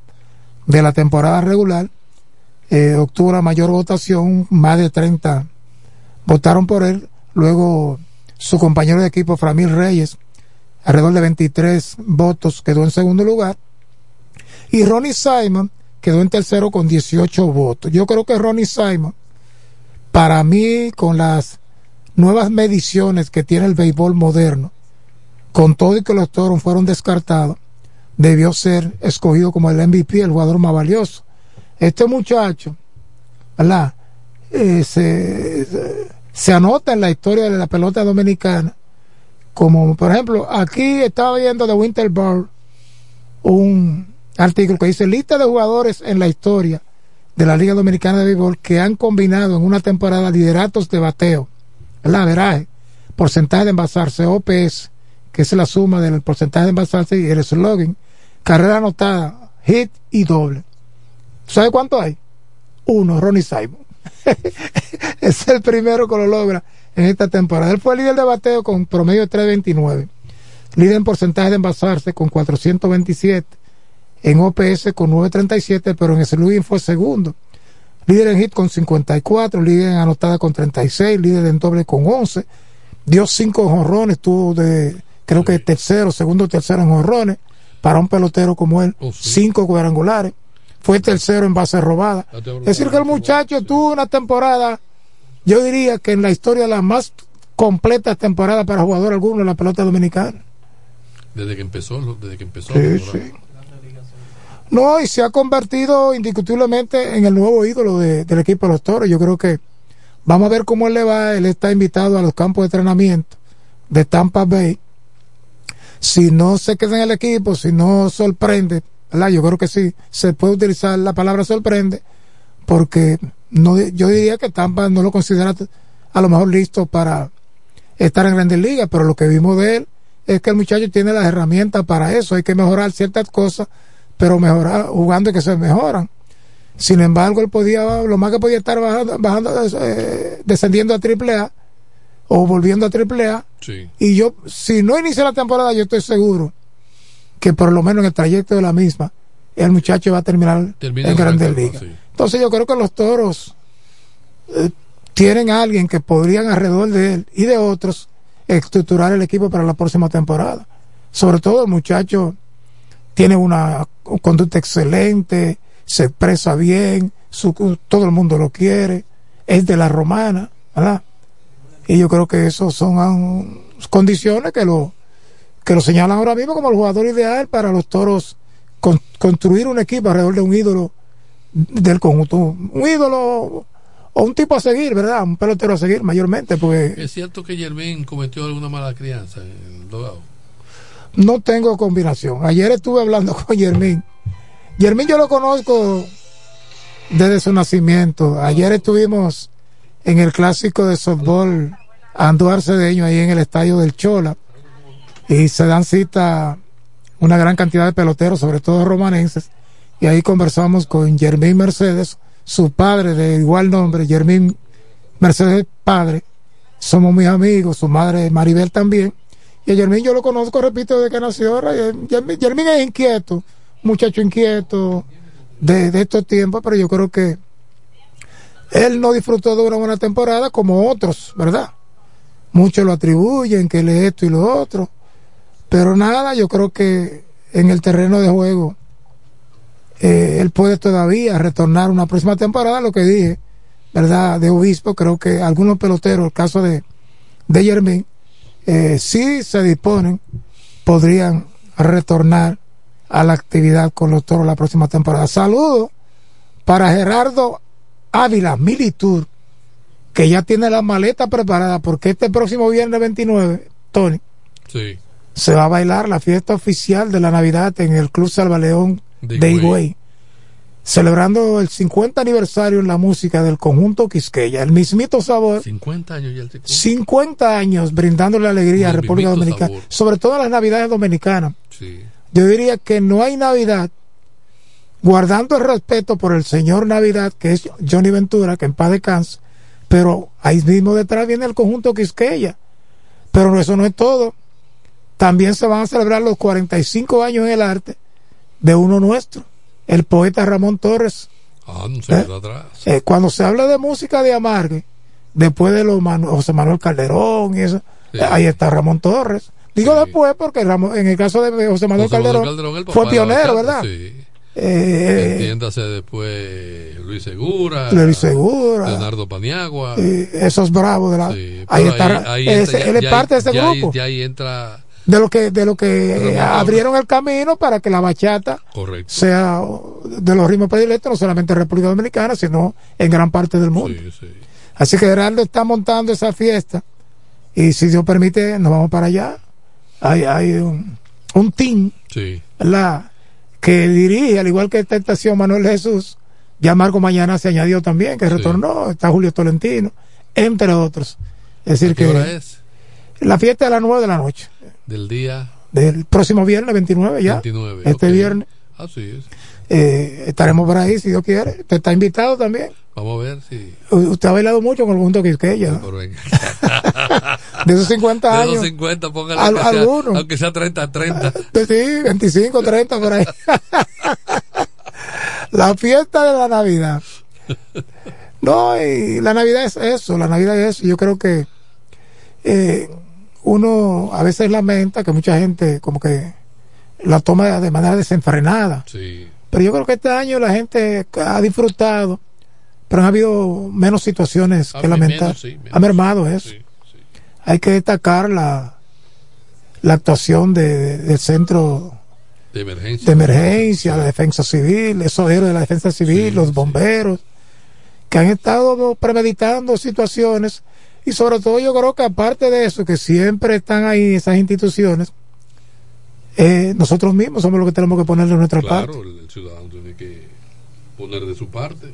de 0.66 0.82
la 0.82 0.92
temporada 0.92 1.42
regular, 1.42 1.90
eh, 2.72 2.96
obtuvo 2.96 3.32
la 3.32 3.42
mayor 3.44 3.70
votación, 3.70 4.48
más 4.50 4.78
de 4.80 4.90
30 4.90 5.46
votaron 6.26 6.68
por 6.68 6.84
él, 6.84 7.10
luego 7.34 8.00
su 8.38 8.60
compañero 8.60 9.02
de 9.02 9.08
equipo 9.08 9.38
Framil 9.38 9.70
Reyes, 9.70 10.18
alrededor 10.84 11.14
de 11.14 11.22
23 11.22 11.96
votos, 12.00 12.62
quedó 12.62 12.84
en 12.84 12.92
segundo 12.92 13.24
lugar, 13.24 13.58
y 14.72 14.84
Ronnie 14.84 15.14
Simon 15.14 15.72
quedó 16.02 16.22
en 16.22 16.30
tercero 16.30 16.70
con 16.70 16.88
18 16.88 17.48
votos. 17.48 17.92
Yo 17.92 18.06
creo 18.06 18.26
que 18.26 18.38
Ronnie 18.38 18.66
Simon, 18.66 19.16
para 20.12 20.44
mí, 20.44 20.92
con 20.92 21.18
las 21.18 21.60
nuevas 22.16 22.52
mediciones 22.52 23.30
que 23.30 23.44
tiene 23.44 23.66
el 23.66 23.74
béisbol 23.74 24.14
moderno, 24.16 24.72
con 25.52 25.76
todo 25.76 25.98
y 25.98 26.04
que 26.04 26.14
los 26.14 26.30
toros 26.30 26.62
fueron 26.62 26.86
descartados, 26.86 27.58
debió 28.18 28.54
ser 28.54 28.96
escogido 29.02 29.52
como 29.52 29.70
el 29.70 29.88
MVP, 29.88 30.22
el 30.22 30.32
jugador 30.32 30.60
más 30.60 30.74
valioso. 30.74 31.24
Este 31.80 32.06
muchacho, 32.06 32.76
¿verdad? 33.58 33.94
Eh, 34.52 34.84
se, 34.84 35.68
se 36.32 36.54
anota 36.54 36.94
en 36.94 37.02
la 37.02 37.10
historia 37.10 37.46
de 37.46 37.58
la 37.58 37.68
pelota 37.68 38.04
dominicana, 38.04 38.76
como 39.54 39.96
por 39.96 40.12
ejemplo, 40.12 40.52
aquí 40.52 41.02
estaba 41.02 41.38
viendo 41.38 41.66
de 41.66 41.74
Winter 41.74 42.12
un 43.44 44.14
artículo 44.38 44.78
que 44.80 44.88
dice 44.88 45.08
lista 45.08 45.38
de 45.38 45.46
jugadores 45.46 46.04
en 46.06 46.20
la 46.20 46.28
historia 46.28 46.82
de 47.36 47.46
la 47.46 47.58
Liga 47.58 47.74
Dominicana 47.74 48.20
de 48.20 48.26
Béisbol 48.26 48.58
que 48.58 48.80
han 48.80 48.96
combinado 48.96 49.58
en 49.58 49.64
una 49.64 49.80
temporada 49.80 50.32
lideratos 50.32 50.90
de 50.90 51.00
bateo, 51.00 51.48
¿verdad? 52.04 52.26
Veraje, 52.26 52.68
porcentaje 53.16 53.66
de 53.66 53.70
envasarse, 53.72 54.26
OPS, 54.26 54.92
que 55.32 55.42
es 55.42 55.54
la 55.54 55.66
suma 55.66 56.02
del 56.02 56.22
porcentaje 56.22 56.66
de 56.66 56.70
envasarse 56.70 57.20
y 57.20 57.30
el 57.30 57.44
slogan, 57.44 57.96
carrera 58.44 58.78
anotada, 58.78 59.52
hit 59.64 59.92
y 60.12 60.24
doble. 60.24 60.64
¿Sabe 61.48 61.72
cuánto 61.72 62.02
hay? 62.02 62.18
Uno, 62.86 63.20
Ronnie 63.20 63.44
Simon. 63.44 63.85
es 65.22 65.48
el 65.48 65.62
primero 65.62 66.08
que 66.08 66.18
lo 66.18 66.28
logra 66.28 66.64
en 66.96 67.06
esta 67.06 67.28
temporada. 67.28 67.72
Él 67.72 67.80
fue 67.80 67.96
líder 67.96 68.16
de 68.16 68.24
bateo 68.24 68.64
con 68.64 68.86
promedio 68.86 69.22
de 69.22 69.28
329, 69.28 70.08
líder 70.76 70.96
en 70.96 71.04
porcentaje 71.04 71.50
de 71.50 71.56
envasarse 71.56 72.14
con 72.14 72.30
427, 72.30 73.48
en 74.24 74.40
OPS 74.40 74.94
con 74.94 75.10
937, 75.12 75.96
pero 75.96 76.14
en 76.14 76.20
el 76.20 76.26
slugging 76.26 76.64
fue 76.64 76.80
segundo. 76.80 77.36
Líder 78.08 78.28
en 78.28 78.40
hit 78.40 78.54
con 78.54 78.70
54, 78.70 79.62
líder 79.62 79.90
en 79.90 79.98
anotada 79.98 80.38
con 80.38 80.54
36, 80.54 81.20
líder 81.20 81.46
en 81.48 81.60
doble 81.60 81.86
con 81.86 82.06
11. 82.06 82.46
Dio 83.06 83.28
cinco 83.28 83.68
jonrones, 83.70 84.20
tuvo 84.20 84.54
de, 84.54 84.96
creo 85.26 85.44
que 85.44 85.60
tercero, 85.60 86.12
segundo, 86.12 86.48
tercero 86.48 86.82
en 86.82 86.90
jonrones, 86.90 87.38
para 87.82 88.00
un 88.00 88.08
pelotero 88.08 88.56
como 88.56 88.82
él. 88.82 88.96
Cinco 89.14 89.68
cuadrangulares. 89.68 90.34
Fue 90.86 91.00
tercero 91.00 91.48
en 91.48 91.54
base 91.56 91.82
robada. 91.82 92.28
Es 92.60 92.66
decir, 92.78 92.90
que 92.92 92.98
el 92.98 93.06
muchacho 93.06 93.64
tuvo 93.64 93.92
una 93.94 94.06
temporada 94.06 94.80
yo 95.48 95.64
diría 95.64 95.98
que 96.00 96.12
en 96.12 96.22
la 96.22 96.30
historia 96.32 96.68
la 96.68 96.82
más 96.84 97.12
completa 97.56 98.16
temporada 98.16 98.66
para 98.66 98.82
jugador 98.84 99.14
alguno 99.14 99.42
en 99.42 99.48
la 99.48 99.54
pelota 99.56 99.84
dominicana. 99.84 100.44
Desde 101.34 101.56
que 101.56 101.62
empezó, 101.62 102.16
desde 102.22 102.38
que 102.38 102.44
empezó. 102.44 102.74
Sí, 102.74 103.00
sí. 103.00 103.32
No, 104.72 105.00
y 105.00 105.08
se 105.08 105.22
ha 105.24 105.30
convertido 105.30 106.14
indiscutiblemente 106.16 107.18
en 107.18 107.26
el 107.26 107.34
nuevo 107.36 107.66
ídolo 107.66 108.00
de- 108.00 108.26
del 108.26 108.40
equipo 108.40 108.66
de 108.68 108.74
los 108.74 108.82
toros. 108.82 109.08
Yo 109.10 109.18
creo 109.20 109.38
que 109.38 109.60
vamos 110.26 110.48
a 110.48 110.50
ver 110.50 110.66
cómo 110.66 110.88
él 110.88 110.94
le 110.96 111.04
va. 111.04 111.34
Él 111.34 111.46
está 111.46 111.72
invitado 111.72 112.18
a 112.18 112.22
los 112.22 112.34
campos 112.34 112.64
de 112.64 112.66
entrenamiento 112.68 113.38
de 113.90 114.06
Tampa 114.06 114.46
Bay. 114.46 114.80
Si 116.00 116.32
no 116.32 116.58
se 116.58 116.76
queda 116.76 116.98
en 116.98 117.04
el 117.04 117.12
equipo, 117.12 117.56
si 117.56 117.72
no 117.72 118.10
sorprende, 118.10 118.82
¿verdad? 119.12 119.30
yo 119.30 119.42
creo 119.42 119.58
que 119.58 119.68
sí 119.68 119.94
se 120.10 120.34
puede 120.34 120.54
utilizar 120.54 120.98
la 121.00 121.14
palabra 121.14 121.44
sorprende, 121.44 122.02
porque 122.66 123.20
no, 123.50 123.80
yo 123.80 124.08
diría 124.08 124.38
que 124.38 124.50
Tampa 124.50 124.90
no 124.90 125.02
lo 125.02 125.12
considera 125.12 125.54
a 126.14 126.22
lo 126.22 126.30
mejor 126.30 126.48
listo 126.48 126.86
para 126.86 127.32
estar 127.98 128.26
en 128.26 128.36
grandes 128.36 128.60
ligas, 128.60 128.88
pero 128.90 129.04
lo 129.04 129.16
que 129.16 129.28
vimos 129.28 129.58
de 129.58 129.78
él 129.78 129.88
es 130.28 130.42
que 130.42 130.50
el 130.50 130.56
muchacho 130.56 130.90
tiene 130.90 131.14
las 131.14 131.26
herramientas 131.26 131.86
para 131.86 132.14
eso. 132.14 132.36
Hay 132.36 132.44
que 132.44 132.56
mejorar 132.56 132.92
ciertas 132.92 133.30
cosas, 133.30 133.68
pero 134.18 134.40
mejorar 134.40 134.88
jugando 134.88 135.30
y 135.30 135.34
que 135.34 135.42
se 135.42 135.56
mejoran. 135.56 136.10
Sin 136.78 137.00
embargo, 137.00 137.42
él 137.42 137.50
podía, 137.50 138.02
lo 138.04 138.18
más 138.18 138.32
que 138.32 138.40
podía 138.40 138.58
estar 138.58 138.80
bajando, 138.80 139.18
bajando 139.20 139.52
eh, 139.80 140.42
descendiendo 140.44 140.94
a 140.94 141.00
triple 141.00 141.36
A 141.36 141.52
o 142.28 142.48
volviendo 142.48 142.86
a 142.86 142.90
triple 142.90 143.28
A. 143.28 143.46
Sí. 143.62 143.90
Y 144.00 144.16
yo, 144.16 144.36
si 144.46 144.84
no 144.84 144.98
inicia 145.00 145.24
la 145.24 145.34
temporada, 145.34 145.72
yo 145.74 145.84
estoy 145.84 146.02
seguro 146.02 146.54
que 147.40 147.54
por 147.54 147.72
lo 147.72 147.84
menos 147.84 148.02
en 148.02 148.08
el 148.08 148.14
trayecto 148.14 148.56
de 148.56 148.62
la 148.62 148.74
misma, 148.74 149.12
el 149.56 149.72
muchacho 149.72 150.12
va 150.12 150.20
a 150.20 150.24
terminar 150.24 150.74
Termina 150.80 151.10
en 151.10 151.16
grandes 151.16 151.56
ligas. 151.56 151.80
sí. 151.82 151.96
Entonces 152.12 152.40
yo 152.40 152.50
creo 152.50 152.66
que 152.66 152.76
los 152.76 152.94
toros 152.94 153.56
eh, 154.48 154.70
tienen 155.14 155.50
a 155.50 155.62
alguien 155.62 155.88
que 155.88 156.00
podrían 156.00 156.48
alrededor 156.48 156.90
de 156.90 157.14
él 157.14 157.28
y 157.34 157.44
de 157.44 157.58
otros 157.58 158.08
estructurar 158.48 159.12
el 159.12 159.22
equipo 159.22 159.50
para 159.50 159.64
la 159.64 159.74
próxima 159.74 160.08
temporada. 160.08 160.66
Sobre 161.12 161.40
todo 161.40 161.64
el 161.64 161.70
muchacho 161.70 162.36
tiene 163.14 163.36
una 163.36 163.86
conducta 164.22 164.58
excelente, 164.60 165.58
se 165.86 166.06
expresa 166.06 166.56
bien, 166.56 167.12
su, 167.30 167.78
todo 167.88 168.06
el 168.06 168.12
mundo 168.12 168.38
lo 168.38 168.50
quiere, 168.50 169.04
es 169.46 169.66
de 169.66 169.78
la 169.78 169.90
romana, 169.90 170.50
¿verdad? 170.76 171.04
Y 171.88 171.98
yo 171.98 172.08
creo 172.10 172.28
que 172.28 172.48
eso 172.48 172.72
son 172.72 172.96
ah, 172.98 173.88
condiciones 173.90 174.52
que 174.52 174.66
lo, 174.66 174.94
que 175.66 175.74
lo 175.76 175.82
señalan 175.82 176.18
ahora 176.18 176.36
mismo 176.36 176.54
como 176.54 176.70
el 176.70 176.76
jugador 176.76 177.08
ideal 177.08 177.48
para 177.48 177.72
los 177.72 177.88
toros 177.88 178.38
con- 178.80 179.02
construir 179.20 179.68
un 179.68 179.80
equipo 179.80 180.10
alrededor 180.10 180.36
de 180.36 180.42
un 180.42 180.54
ídolo 180.54 180.92
del 181.52 182.00
conjunto. 182.00 182.38
Un 182.38 182.88
ídolo 182.88 183.66
o 184.14 184.24
un 184.24 184.34
tipo 184.36 184.56
a 184.56 184.60
seguir, 184.60 184.94
¿verdad? 184.94 185.24
Un 185.24 185.38
pelotero 185.38 185.74
a 185.74 185.78
seguir 185.78 186.04
mayormente, 186.04 186.56
porque 186.58 186.94
Es 186.98 187.12
cierto 187.12 187.44
que 187.44 187.58
Germín 187.58 188.04
cometió 188.06 188.46
alguna 188.46 188.70
mala 188.70 188.94
crianza 188.94 189.42
en 189.42 189.82
el 189.82 189.90
dogado. 189.90 190.20
no 191.16 191.40
tengo 191.42 191.76
combinación. 191.78 192.46
Ayer 192.46 192.72
estuve 192.72 193.02
hablando 193.02 193.34
con 193.46 193.56
Yermín. 193.58 194.04
Yermín 194.78 195.08
yo 195.08 195.18
lo 195.18 195.28
conozco 195.28 196.06
desde 197.10 197.40
su 197.40 197.54
nacimiento. 197.54 198.40
Ayer 198.42 198.72
estuvimos 198.74 199.50
en 200.04 200.20
el 200.20 200.32
clásico 200.32 200.86
de 200.86 200.98
softball 200.98 201.76
Anduar 202.14 202.62
Cedeño 202.62 203.06
ahí 203.06 203.18
en 203.20 203.30
el 203.32 203.40
estadio 203.40 203.78
del 203.78 203.96
Chola 203.96 204.36
y 205.28 205.48
se 205.50 205.66
dan 205.66 205.84
cita 205.84 206.58
una 207.20 207.38
gran 207.38 207.56
cantidad 207.56 207.86
de 207.86 207.94
peloteros, 207.94 208.40
sobre 208.40 208.60
todo 208.60 208.86
romanenses, 208.86 209.50
y 210.00 210.08
ahí 210.08 210.22
conversamos 210.22 210.88
con 210.88 211.18
Yermín 211.18 211.58
Mercedes, 211.58 212.18
su 212.44 212.72
padre 212.72 213.14
de 213.14 213.38
igual 213.38 213.70
nombre, 213.70 214.06
Yermín 214.06 214.56
Mercedes 215.20 215.66
padre, 215.84 216.24
somos 216.78 217.14
muy 217.14 217.26
amigos, 217.26 217.78
su 217.78 217.88
madre 217.88 218.30
Maribel 218.30 218.72
también, 218.72 219.14
y 219.66 219.72
a 219.72 219.76
Yermín 219.76 220.04
yo 220.04 220.14
lo 220.14 220.22
conozco, 220.22 220.62
repito, 220.62 221.00
desde 221.00 221.16
que 221.16 221.20
nació, 221.20 221.56
ahora, 221.56 221.76
y 221.76 222.08
Yermín, 222.08 222.38
Yermín 222.38 222.68
es 222.68 222.84
inquieto, 222.84 223.44
muchacho 223.82 224.22
inquieto 224.22 225.06
de, 225.60 225.90
de 225.92 226.02
estos 226.02 226.28
tiempos, 226.28 226.62
pero 226.64 226.76
yo 226.76 226.88
creo 226.88 227.10
que 227.10 227.38
él 228.72 229.00
no 229.00 229.14
disfrutó 229.14 229.56
de 229.56 229.64
una 229.64 229.78
buena 229.78 229.98
temporada 229.98 230.50
como 230.50 230.90
otros, 230.90 231.34
¿verdad? 231.38 231.72
Muchos 232.52 232.86
lo 232.86 232.92
atribuyen, 232.92 233.68
que 233.68 233.80
él 233.80 233.90
es 233.90 234.04
esto 234.04 234.26
y 234.26 234.30
lo 234.30 234.60
otro, 234.60 234.90
pero 235.76 235.98
nada, 235.98 236.34
yo 236.36 236.48
creo 236.48 236.70
que 236.70 237.26
en 237.52 237.70
el 237.70 237.82
terreno 237.82 238.22
de 238.22 238.30
juego 238.30 238.78
eh, 240.00 240.38
él 240.40 240.50
puede 240.52 240.78
todavía 240.78 241.38
retornar 241.38 241.92
una 241.92 242.06
próxima 242.06 242.38
temporada, 242.38 242.80
lo 242.80 242.94
que 242.94 243.02
dije, 243.02 243.40
¿verdad? 243.94 244.40
De 244.40 244.50
Obispo, 244.50 244.94
creo 244.96 245.18
que 245.18 245.42
algunos 245.42 245.78
peloteros, 245.78 246.28
el 246.28 246.32
caso 246.32 246.62
de, 246.62 246.82
de 247.50 247.64
Yermín, 247.66 248.06
eh, 248.66 249.00
si 249.00 249.44
se 249.44 249.64
disponen, 249.64 250.22
podrían 250.86 251.46
retornar 251.78 252.58
a 253.10 253.26
la 253.26 253.34
actividad 253.34 253.92
con 253.92 254.12
los 254.12 254.24
toros 254.24 254.46
la 254.46 254.56
próxima 254.56 254.88
temporada. 254.88 255.28
Saludos 255.28 255.90
para 256.64 256.94
Gerardo 256.94 257.60
Ávila, 258.14 258.56
Militur, 258.56 259.28
que 260.14 260.30
ya 260.30 260.42
tiene 260.42 260.70
la 260.70 260.82
maleta 260.82 261.28
preparada 261.28 261.80
porque 261.80 262.12
este 262.12 262.30
próximo 262.30 262.70
viernes 262.70 262.98
29, 262.98 263.68
Tony, 263.92 264.22
Sí. 264.70 265.00
Se 265.36 265.54
va 265.54 265.66
a 265.66 265.68
bailar 265.68 266.08
la 266.08 266.20
fiesta 266.20 266.56
oficial 266.56 267.12
de 267.12 267.20
la 267.20 267.30
Navidad 267.30 267.80
en 267.82 267.94
el 267.94 268.10
Club 268.10 268.30
Salvaleón 268.30 269.02
De 269.22 269.52
Higüey. 269.52 269.96
Celebrando 270.82 271.60
el 271.60 271.68
50 271.68 272.22
aniversario 272.22 272.80
en 272.80 272.88
la 272.88 272.98
música 272.98 273.44
del 273.44 273.58
conjunto 273.58 274.08
Quisqueya, 274.08 274.64
el 274.64 274.72
mismito 274.72 275.20
sabor. 275.20 275.62
50 275.62 276.14
años 276.14 276.36
ya 276.36 276.44
el 276.44 276.50
tipo. 276.50 276.68
50 276.68 277.58
años 277.58 277.94
brindándole 277.94 278.48
alegría 278.48 278.90
a 278.90 278.94
República 278.94 279.32
Dominicana, 279.32 279.68
sabor. 279.68 279.84
sobre 279.90 280.18
todo 280.18 280.38
las 280.38 280.50
Navidades 280.50 280.90
dominicanas. 280.90 281.54
Sí. 281.72 282.02
Yo 282.32 282.46
diría 282.46 282.78
que 282.78 283.02
no 283.02 283.24
hay 283.24 283.36
Navidad, 283.36 283.90
guardando 285.02 285.58
el 285.58 285.64
respeto 285.64 286.18
por 286.18 286.34
el 286.34 286.44
señor 286.44 286.86
Navidad, 286.86 287.34
que 287.38 287.54
es 287.54 287.70
Johnny 287.90 288.12
Ventura, 288.12 288.56
que 288.56 288.66
en 288.66 288.74
paz 288.74 288.92
descanse, 288.92 289.40
pero 289.88 290.30
ahí 290.42 290.62
mismo 290.62 290.94
detrás 290.94 291.28
viene 291.28 291.46
el 291.46 291.56
conjunto 291.56 291.94
Quisqueya. 291.94 292.58
Pero 293.32 293.60
eso 293.60 293.76
no 293.76 293.86
es 293.86 293.94
todo. 293.94 294.36
También 295.18 295.56
se 295.56 295.68
van 295.68 295.82
a 295.84 295.88
celebrar 295.88 296.22
los 296.22 296.38
45 296.38 297.24
años 297.24 297.46
en 297.46 297.52
el 297.54 297.62
arte 297.62 297.96
de 298.60 298.76
uno 298.76 299.00
nuestro, 299.00 299.44
el 299.88 300.04
poeta 300.04 300.46
Ramón 300.46 300.78
Torres. 300.78 301.30
Ah, 301.68 301.88
no 301.90 302.02
se 302.02 302.14
¿Eh? 302.14 302.26
atrás. 302.36 302.66
Eh, 302.86 303.02
cuando 303.02 303.30
se 303.30 303.44
habla 303.44 303.66
de 303.68 303.78
música 303.78 304.22
de 304.24 304.34
Amargue, 304.34 304.84
después 305.34 305.74
de 305.74 305.84
los 305.84 306.00
Manu- 306.02 306.28
José 306.30 306.54
Manuel 306.54 306.80
Calderón 306.80 307.58
y 307.58 307.62
eso, 307.62 307.82
Sí. 308.12 308.20
eh, 308.20 308.26
ahí 308.30 308.46
está 308.46 308.70
Ramón 308.70 309.00
Torres. 309.00 309.52
Digo 309.74 309.94
después 309.96 310.34
porque 310.38 310.64
Ramón- 310.64 310.98
en 310.98 311.08
el 311.08 311.18
caso 311.18 311.42
de 311.42 311.50
José 311.68 311.88
Manuel 311.88 312.08
José 312.10 312.22
Manuel 312.24 312.44
Calderón, 312.44 312.86
fue 312.88 313.10
pionero, 313.10 313.56
¿verdad? 313.56 313.82
Sí. 313.84 314.14
Eh, 314.58 315.32
Entiéndase 315.34 315.82
después 315.82 316.98
Luis 317.02 317.24
Segura. 317.24 317.92
Luis 317.92 318.18
Segura. 318.18 318.88
Leonardo 318.90 319.28
Paniagua. 319.28 319.96
esos 319.98 320.72
bravos 320.72 321.12
de 321.12 321.18
la 321.18 321.32
Sí, 321.34 321.66
ahí 321.68 321.88
está 321.88 322.32
ahí 322.34 322.48
ese- 322.48 322.62
entra- 322.78 322.80
ya- 322.80 322.86
él 322.90 322.96
es 322.96 323.02
ya 323.02 323.10
parte 323.10 323.34
de 323.36 323.40
ese 323.42 323.54
ya 323.54 323.70
ahí- 323.70 323.80
grupo 323.82 323.94
ya 323.94 324.04
ahí 324.04 324.22
entra. 324.22 324.85
De 325.06 325.20
lo 325.20 325.30
que 325.30 325.52
de 325.52 325.66
lo 325.66 325.76
que 325.76 326.40
abrieron 326.40 326.96
el 326.96 327.06
camino 327.06 327.58
para 327.58 327.80
que 327.80 327.90
la 327.90 328.00
bachata 328.00 328.60
Correcto. 328.74 329.14
sea 329.14 329.62
de 330.06 330.36
los 330.36 330.50
ritmos 330.50 330.68
predilectos 330.70 331.12
no 331.12 331.16
solamente 331.18 331.54
en 331.54 331.60
República 331.60 331.90
Dominicana 331.90 332.36
sino 332.36 332.76
en 332.98 333.10
gran 333.12 333.30
parte 333.32 333.60
del 333.60 333.72
mundo 333.72 334.00
Sí, 334.02 334.12
sí. 334.20 334.28
así 334.76 334.98
que 334.98 335.06
Gerardo 335.06 335.42
está 335.44 335.64
montando 335.64 336.12
esa 336.12 336.34
fiesta 336.34 336.84
y 337.54 337.74
si 337.74 337.88
Dios 337.88 338.04
permite 338.04 338.58
nos 338.60 338.72
vamos 338.72 338.90
para 338.90 339.06
allá 339.08 339.38
hay, 340.02 340.24
hay 340.24 340.52
un, 340.54 340.98
un 341.36 341.52
team 341.52 341.92
Sí. 342.10 342.42
¿verdad? 342.58 343.12
que 343.60 343.88
dirige, 343.88 344.40
al 344.40 344.48
igual 344.48 344.70
que 344.70 344.80
esta 344.80 344.96
estación 344.96 345.38
Manuel 345.40 345.64
Jesús, 345.66 346.18
ya 346.60 346.76
Marco 346.76 347.00
Mañana 347.00 347.40
se 347.40 347.48
añadió 347.50 347.82
también, 347.82 348.18
que 348.20 348.30
retornó, 348.30 348.92
está 348.92 349.10
Julio 349.10 349.32
Tolentino, 349.32 349.92
entre 350.36 350.72
otros. 350.74 351.18
Es 351.66 351.80
decir, 351.80 351.96
¿Qué 351.96 352.04
que 352.06 352.10
hora 352.12 352.32
es? 352.32 352.60
la 353.22 353.40
fiesta 353.40 353.66
es 353.66 353.68
a 353.68 353.72
las 353.72 353.82
9 353.82 354.02
de 354.02 354.08
la 354.08 354.18
noche, 354.18 354.48
Del 354.88 355.08
día 355.08 355.52
del 355.72 356.06
próximo 356.06 356.46
viernes 356.46 356.74
29 356.74 357.24
ya. 357.24 357.34
29. 357.36 357.82
Este 357.86 358.06
ok. 358.08 358.12
viernes 358.14 358.48
Así 358.78 359.18
es. 359.18 359.26
eh, 359.70 360.26
estaremos 360.28 360.66
por 360.68 360.78
ahí, 360.78 361.00
si 361.00 361.10
Dios 361.10 361.24
quiere. 361.24 361.58
Usted 361.62 361.78
está 361.78 361.92
invitado 361.94 362.38
también. 362.38 362.72
Vamos 362.96 363.20
a 363.20 363.24
ver 363.24 363.40
si. 363.50 363.74
Usted 363.92 364.30
ha 364.30 364.32
bailado 364.32 364.62
mucho 364.62 364.84
con 364.86 364.92
el 364.94 364.98
conjunto 364.98 365.22
Quisqueya. 365.24 365.80
Pero 365.84 365.98
venga. 365.98 366.18
De 367.66 367.74
esos 367.74 367.88
50 367.90 368.30
De 368.32 368.38
años. 368.38 368.54
esos 368.54 368.66
50, 368.68 369.10
póngale 369.12 369.42
Al- 369.42 369.48
aunque 369.58 369.62
sea- 369.72 369.80
algunos. 369.82 370.16
aunque 370.16 370.38
sea 370.38 370.54
30, 370.54 370.92
30. 370.92 371.34
Pues 371.52 371.68
sí, 371.68 372.02
25, 372.04 372.64
30 372.64 373.00
por 373.00 373.14
ahí. 373.14 373.26
la 375.52 375.76
fiesta 375.76 376.32
de 376.32 376.38
la 376.38 376.48
Navidad. 376.48 377.02
No, 378.42 378.80
y 378.82 379.22
la 379.22 379.34
Navidad 379.34 379.64
es 379.66 379.78
eso, 379.78 380.18
la 380.18 380.28
Navidad 380.28 380.60
es 380.60 380.78
eso. 380.78 380.88
Yo 380.88 380.98
creo 380.98 381.18
que 381.18 381.48
eh, 382.44 382.90
uno 383.46 384.10
a 384.14 384.22
veces 384.24 384.50
lamenta 384.52 385.04
que 385.04 385.12
mucha 385.12 385.38
gente 385.40 385.80
como 385.80 386.00
que 386.00 386.34
la 387.04 387.20
toma 387.20 387.60
de 387.62 387.72
manera 387.72 387.96
desenfrenada. 387.96 388.84
Sí. 388.88 389.28
Pero 389.50 389.64
yo 389.64 389.72
creo 389.72 389.86
que 389.86 389.94
este 389.94 390.10
año 390.10 390.40
la 390.40 390.52
gente 390.52 391.06
ha 391.26 391.42
disfrutado 391.42 392.20
pero 392.88 393.02
han 393.02 393.08
habido 393.08 393.68
menos 393.74 394.04
situaciones 394.04 394.74
Ah, 394.76 394.80
que 394.82 394.88
menos, 394.88 395.00
lamentar. 395.00 395.36
sí, 395.36 395.58
menos. 395.58 395.70
ha 395.74 395.80
mermado 395.80 396.28
eso. 396.28 396.50
Hay 397.44 397.58
que 397.60 397.72
destacar 397.72 398.30
la, 398.30 398.76
la 399.82 399.94
actuación 399.96 400.54
de- 400.54 400.78
de- 400.78 400.98
del 401.00 401.18
centro 401.20 402.00
De 402.54 402.62
emergencia. 402.62 403.06
de 403.08 403.12
emergencia, 403.12 403.98
la 403.98 404.04
defensa 404.06 404.44
civil, 404.44 405.02
esos 405.02 405.30
héroes 405.32 405.48
de 405.48 405.54
la 405.56 405.60
defensa 405.62 405.92
civil, 405.92 406.36
los 406.36 406.54
bomberos, 406.54 407.20
que 408.08 408.20
han 408.20 408.28
estado 408.28 408.94
premeditando 408.96 409.78
situaciones 409.78 410.62
y 411.06 411.14
sobre 411.14 411.40
todo 411.40 411.60
yo 411.60 411.74
creo 411.74 411.94
que 411.94 412.04
aparte 412.04 412.50
de 412.50 412.66
eso, 412.66 412.84
que 412.84 412.98
siempre 412.98 413.56
están 413.56 413.86
ahí 413.86 414.16
esas 414.16 414.38
instituciones, 414.38 415.14
eh, 416.38 416.74
nosotros 416.76 417.14
mismos 417.14 417.44
somos 417.44 417.60
los 417.60 417.70
que 417.70 417.74
tenemos 417.74 417.98
que 417.98 418.06
ponerle 418.06 418.36
nuestra 418.36 418.62
parte. 418.62 418.92
Claro, 418.92 419.08
el, 419.08 419.30
ciudadano 419.30 419.68
tiene 419.70 419.96
que 419.96 420.28
poner 420.98 421.26
de 421.26 421.36
su 421.36 421.48
parte 421.48 421.94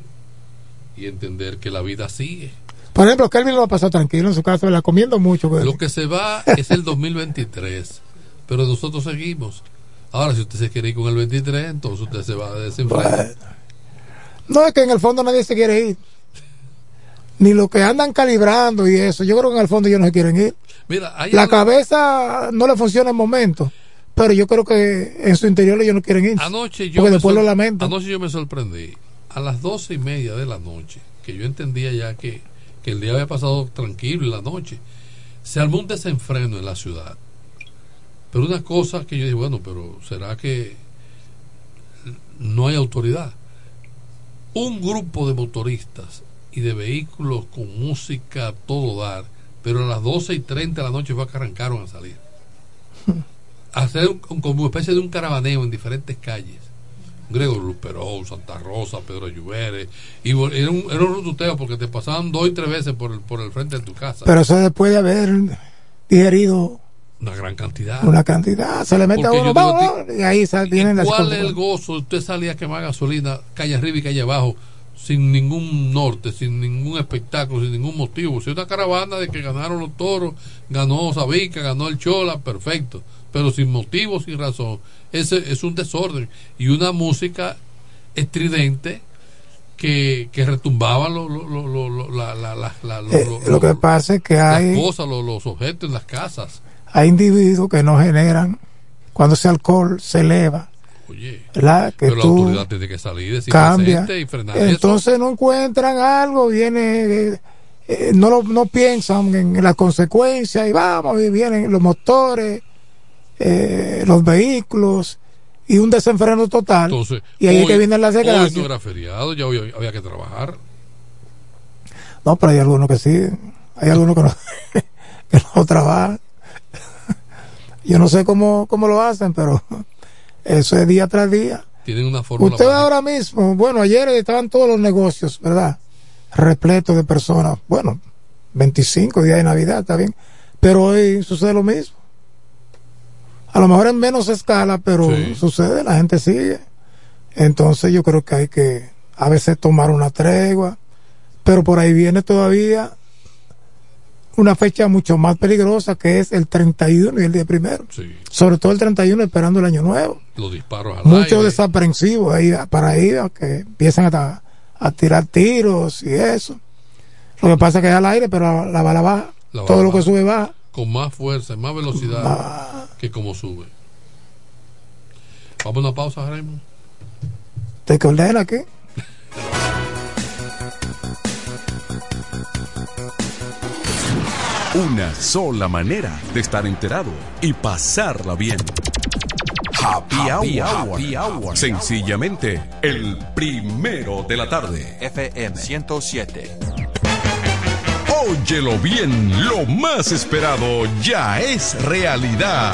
y 0.95 1.05
entender 1.05 1.57
que 1.57 1.69
la 1.69 1.81
vida 1.81 2.07
sigue. 2.09 2.51
Por 2.93 3.05
ejemplo, 3.05 3.29
Kelvin 3.29 3.55
lo 3.55 3.63
ha 3.63 3.67
pasado 3.67 3.89
tranquilo 3.89 4.29
en 4.29 4.35
su 4.35 4.43
casa, 4.43 4.69
la 4.69 4.81
comiendo 4.81 5.19
mucho. 5.19 5.49
pues. 5.49 5.65
Lo 5.65 5.77
que 5.77 5.89
se 5.89 6.05
va 6.05 6.43
es 6.45 6.71
el 6.71 6.83
2023, 6.83 8.01
pero 8.47 8.65
nosotros 8.65 9.03
seguimos. 9.03 9.63
Ahora, 10.11 10.35
si 10.35 10.41
usted 10.41 10.59
se 10.59 10.69
quiere 10.69 10.89
ir 10.89 10.95
con 10.95 11.07
el 11.07 11.15
23, 11.15 11.69
entonces 11.69 12.01
usted 12.01 12.23
se 12.23 12.33
va 12.33 12.47
a 12.47 12.55
desenfrenar. 12.55 13.35
No 14.47 14.65
es 14.65 14.73
que 14.73 14.83
en 14.83 14.89
el 14.89 14.99
fondo 14.99 15.23
nadie 15.23 15.43
se 15.43 15.55
quiere 15.55 15.89
ir. 15.89 15.97
Ni 17.41 17.53
los 17.53 17.69
que 17.69 17.81
andan 17.84 18.13
calibrando 18.13 18.88
y 18.88 18.95
eso. 18.97 19.23
Yo 19.23 19.35
creo 19.38 19.49
que 19.49 19.55
en 19.57 19.61
el 19.63 19.68
fondo 19.68 19.88
ellos 19.89 19.99
no 19.99 20.05
se 20.05 20.11
quieren 20.11 20.38
ir. 20.38 20.55
Mira, 20.88 21.09
La 21.31 21.43
algo- 21.43 21.49
cabeza 21.49 22.49
no 22.53 22.68
le 22.68 22.76
funciona 22.77 23.09
en 23.09 23.15
momento, 23.15 23.72
pero 24.15 24.31
yo 24.34 24.45
creo 24.47 24.63
que 24.63 25.18
en 25.19 25.35
su 25.35 25.47
interior 25.47 25.81
ellos 25.81 25.95
no 25.95 26.01
quieren 26.01 26.26
ir. 26.26 26.35
Anoche 26.39 26.89
yo, 26.89 27.01
porque 27.01 27.13
después 27.13 27.34
sor- 27.34 27.41
lo 27.43 27.47
lamentan. 27.49 27.88
anoche 27.88 28.07
yo 28.07 28.19
me 28.19 28.30
sorprendí. 28.30 28.93
A 29.30 29.39
las 29.39 29.61
doce 29.61 29.93
y 29.95 29.97
media 29.97 30.35
de 30.35 30.45
la 30.45 30.59
noche, 30.59 30.99
que 31.26 31.35
yo 31.35 31.45
entendía 31.45 31.91
ya 31.93 32.13
que, 32.15 32.41
que 32.84 32.91
el 32.91 32.99
día 33.01 33.13
había 33.13 33.27
pasado 33.27 33.65
tranquilo 33.73 34.26
y 34.26 34.30
la 34.30 34.41
noche, 34.41 34.77
se 35.43 35.59
armó 35.59 35.80
un 35.80 35.88
desenfreno 35.88 36.57
en 36.59 36.65
la 36.65 36.76
ciudad. 36.76 37.18
Pero 38.31 38.45
una 38.45 38.61
cosa 38.63 39.05
que 39.05 39.18
yo 39.18 39.23
dije, 39.23 39.34
bueno, 39.35 39.59
pero 39.63 39.97
¿será 40.07 40.38
que 40.38 40.76
no 42.39 42.68
hay 42.68 42.76
autoridad? 42.76 43.31
Un 44.53 44.81
grupo 44.81 45.27
de 45.27 45.34
motoristas 45.34 46.22
y 46.53 46.61
de 46.61 46.73
vehículos 46.73 47.45
con 47.53 47.80
música 47.80 48.48
a 48.49 48.53
todo 48.53 49.02
dar, 49.02 49.26
pero 49.64 49.84
a 49.84 49.88
las 49.88 50.02
12 50.03 50.34
y 50.34 50.40
30 50.40 50.82
de 50.82 50.88
la 50.88 50.91
noche 50.91 51.14
fue 51.14 51.28
que 51.28 51.38
arrancaron 51.38 51.84
a 51.84 51.88
salir. 51.88 52.15
A 53.73 53.82
hacer 53.84 54.07
un- 54.10 54.19
como 54.41 54.61
una 54.61 54.65
especie 54.65 54.94
de 54.94 54.99
un 54.99 55.10
caravaneo 55.10 55.64
en 55.64 55.72
diferentes 55.72 56.18
calles. 56.18 56.60
Gregor 57.30 57.64
Luperón, 57.64 58.26
Santa 58.26 58.57
Rosa, 58.57 58.99
Pedro 59.07 59.30
Lluveres. 59.30 59.88
Y 60.22 60.32
era 60.32 60.69
un, 60.69 60.84
era 60.91 60.99
un 61.02 61.14
rututeo 61.14 61.56
porque 61.56 61.78
te 61.78 61.88
pasaban 61.88 62.30
dos 62.32 62.48
y 62.49 62.52
tres 62.52 62.69
veces 62.69 62.94
por 62.94 63.14
el, 63.14 63.22
por 63.22 63.40
el 63.40 63.52
frente 63.53 63.78
de 63.78 63.84
tu 63.84 63.94
casa. 63.94 64.26
Pero 64.26 64.41
eso 64.41 64.57
después 64.57 64.91
de 64.91 64.98
haber 64.98 65.57
digerido 66.10 66.82
Una 67.22 67.34
gran 67.34 67.56
cantidad. 67.56 68.03
una 68.03 68.26
cantidad, 68.26 68.84
se 68.84 68.98
le 68.98 69.07
mete 69.07 69.26
a 69.28 69.32
uno, 69.32 69.53
vamos, 69.53 69.94
y 70.18 70.23
ahí 70.23 70.44
vienen 70.69 70.98
las 70.98 71.07
¿Cuál 71.07 71.32
es 71.32 71.40
el 71.40 71.53
gozo? 71.53 71.94
Usted 71.94 72.19
salía 72.19 72.52
a 72.52 72.56
quemar 72.57 72.82
gasolina, 72.82 73.40
calle 73.53 73.76
arriba 73.76 73.98
y 73.99 74.02
calle 74.02 74.22
abajo, 74.22 74.57
sin 75.02 75.32
ningún 75.32 75.91
norte, 75.94 76.32
sin 76.32 76.60
ningún 76.60 76.99
espectáculo, 76.99 77.61
sin 77.64 77.72
ningún 77.72 77.98
motivo. 77.98 78.40
Si 78.41 78.49
una 78.52 78.68
caravana 78.68 79.18
de 79.18 79.30
que 79.30 79.41
ganaron 79.41 79.80
los 79.80 79.95
toros, 79.98 80.34
ganó 80.69 81.11
Sabica, 81.14 81.61
ganó 81.61 81.88
el 81.88 81.98
Chola, 81.98 82.38
perfecto. 82.40 83.02
Pero 83.34 83.49
sin 83.52 83.72
motivo, 83.72 84.19
sin 84.19 84.38
razón. 84.38 84.80
Ese 85.11 85.38
es 85.52 85.64
un 85.64 85.73
desorden. 85.76 86.30
Y 86.60 86.68
una 86.68 86.91
música 86.91 87.57
estridente 88.15 89.02
que, 89.78 90.30
que 90.32 90.45
retumbaba 90.45 91.10
lo, 91.10 91.28
lo, 91.28 91.48
lo, 91.48 91.68
lo- 91.68 91.90
lo- 91.90 92.11
la, 92.11 92.36
la, 92.36 92.56
la, 92.56 92.72
Eh, 93.11 93.26
que 93.60 93.76
pasa 93.76 94.15
es 94.15 94.22
que 94.22 94.36
las 94.36 94.57
hay, 94.57 94.76
cosas, 94.76 95.07
lo- 95.07 95.23
los 95.23 95.45
objetos 95.48 95.88
en 95.88 95.94
las 95.94 96.03
casas. 96.03 96.61
hay 96.94 97.10
individuos 97.10 97.69
que 97.69 97.82
no 97.84 97.98
generan, 97.99 98.60
cuando 99.14 99.34
ese 99.36 99.48
alcohol 99.48 99.99
se 99.99 100.19
eleva, 100.22 100.69
¿verdad? 101.53 101.91
que 101.93 102.05
Pero 102.07 102.15
la 102.15 102.21
tú 102.21 102.38
autoridad 102.39 102.67
tiene 102.67 102.88
que 102.88 102.97
salir, 102.97 103.33
decir 103.33 103.51
cambia. 103.51 104.05
y 104.09 104.23
eso. 104.23 104.55
Entonces 104.55 105.19
no 105.19 105.29
encuentran 105.29 105.97
algo, 105.97 106.47
viene, 106.47 107.03
eh, 107.05 107.39
eh, 107.88 108.11
no, 108.13 108.29
lo- 108.29 108.43
no 108.43 108.65
piensan 108.65 109.33
en 109.35 109.63
las 109.63 109.75
consecuencias 109.75 110.67
y 110.67 110.71
vamos, 110.71 111.19
y 111.21 111.29
vienen 111.29 111.71
los 111.71 111.81
motores, 111.81 112.61
eh, 113.39 114.03
los 114.05 114.23
vehículos 114.23 115.19
y 115.67 115.77
un 115.77 115.89
desenfreno 115.89 116.47
total. 116.47 116.85
Entonces, 116.91 117.21
y 117.39 117.47
ahí 117.47 117.57
es 117.57 117.61
hoy- 117.63 117.67
que 117.67 117.77
vienen 117.77 118.01
las 118.01 118.15
Hoy 118.15 118.23
desgracias. 118.23 118.57
no 118.57 118.65
era 118.65 118.79
feriado, 118.79 119.33
ya 119.33 119.45
hoy 119.47 119.71
había 119.75 119.91
que 119.91 120.01
trabajar. 120.01 120.55
No, 122.23 122.35
pero 122.35 122.51
hay 122.51 122.59
algunos 122.59 122.88
que 122.88 122.97
sí, 122.99 123.27
hay 123.75 123.89
algunos 123.89 124.15
que 124.15 124.21
no, 124.23 124.29
que 125.31 125.41
no 125.55 125.65
trabajan. 125.65 126.19
Yo 127.83 127.97
no 127.97 128.07
sé 128.07 128.23
cómo, 128.23 128.67
cómo 128.67 128.88
lo 128.88 129.01
hacen, 129.01 129.33
pero 129.33 129.63
eso 130.43 130.77
es 130.77 130.88
día 130.88 131.07
tras 131.07 131.30
día. 131.30 131.63
Tienen 131.84 132.05
una 132.05 132.23
fórmula. 132.23 132.53
Usted 132.53 132.69
ahora 132.69 133.01
mismo, 133.01 133.55
bueno, 133.55 133.81
ayer 133.81 134.07
estaban 134.09 134.49
todos 134.49 134.68
los 134.68 134.80
negocios, 134.80 135.39
¿verdad? 135.41 135.80
Repletos 136.34 136.95
de 136.95 137.03
personas. 137.03 137.57
Bueno, 137.68 137.99
25 138.53 139.23
días 139.23 139.38
de 139.38 139.43
Navidad, 139.43 139.80
está 139.80 139.95
bien. 139.95 140.15
Pero 140.59 140.84
hoy 140.84 141.23
sucede 141.23 141.53
lo 141.53 141.63
mismo. 141.63 141.97
A 143.51 143.59
lo 143.59 143.68
mejor 143.68 143.88
en 143.88 143.97
menos 143.97 144.30
escala, 144.30 144.77
pero 144.77 145.09
sucede, 145.35 145.84
la 145.84 145.95
gente 145.95 146.19
sigue. 146.19 146.59
Entonces 147.35 147.91
yo 147.91 148.03
creo 148.03 148.23
que 148.23 148.35
hay 148.35 148.47
que 148.47 148.89
a 149.15 149.30
veces 149.30 149.57
tomar 149.57 149.89
una 149.89 150.09
tregua. 150.09 150.77
Pero 151.43 151.63
por 151.63 151.80
ahí 151.80 151.91
viene 151.91 152.22
todavía 152.22 152.91
una 154.37 154.55
fecha 154.55 154.87
mucho 154.87 155.17
más 155.17 155.37
peligrosa 155.37 155.95
que 155.95 156.19
es 156.19 156.31
el 156.31 156.47
31 156.47 157.21
y 157.21 157.25
el 157.25 157.31
día 157.31 157.45
primero. 157.45 157.85
Sobre 158.29 158.57
todo 158.57 158.71
el 158.71 158.79
31 158.79 159.23
esperando 159.23 159.59
el 159.59 159.65
año 159.65 159.81
nuevo 159.81 160.21
Los 160.35 160.51
disparos 160.51 160.97
al 160.97 161.05
muchos 161.05 161.31
aire. 161.33 161.43
desaprensivos 161.45 162.33
ahí 162.33 162.51
para 162.69 162.89
ahí 162.89 163.11
a 163.15 163.29
que 163.29 163.59
empiezan 163.59 164.13
a, 164.15 164.41
a 164.79 164.91
tirar 164.91 165.25
tiros 165.25 166.01
y 166.03 166.13
eso. 166.13 166.59
Lo 167.41 167.49
que 167.49 167.57
pasa 167.57 167.79
es 167.79 167.81
que 167.83 167.89
es 167.89 167.95
al 167.95 168.05
aire, 168.05 168.29
pero 168.29 168.65
la, 168.65 168.65
la 168.71 168.81
bala 168.81 169.01
baja. 169.01 169.31
La 169.51 169.65
Todo 169.65 169.83
lo 169.83 169.91
que 169.91 170.01
sube 170.01 170.23
baja. 170.23 170.53
Con 170.71 170.91
más 170.91 171.13
fuerza, 171.13 171.55
más 171.55 171.75
velocidad 171.75 172.89
que 172.99 173.11
como 173.11 173.33
sube. 173.35 173.65
Vamos 175.65 175.77
a 175.83 175.87
una 175.87 175.95
pausa, 175.95 176.29
Raymond. 176.29 176.59
¿Te 177.85 177.99
que 177.99 178.07
ordena 178.07 178.45
Una 184.73 185.14
sola 185.14 185.68
manera 185.68 186.18
de 186.34 186.39
estar 186.39 186.65
enterado 186.65 187.11
y 187.41 187.52
pasarla 187.52 188.35
bien. 188.35 188.56
Happy, 189.84 190.15
hour. 190.61 190.93
Happy 190.93 191.15
Hour. 191.18 191.57
Sencillamente, 191.57 192.61
el 192.81 193.18
primero 193.35 194.23
de 194.23 194.38
la 194.38 194.48
tarde. 194.48 194.98
FM 195.02 195.57
107. 195.57 196.57
Óyelo 198.26 198.77
bien, 198.77 199.45
lo 199.45 199.65
más 199.65 200.14
esperado 200.14 200.85
ya 201.02 201.41
es 201.41 201.76
realidad. 201.84 202.73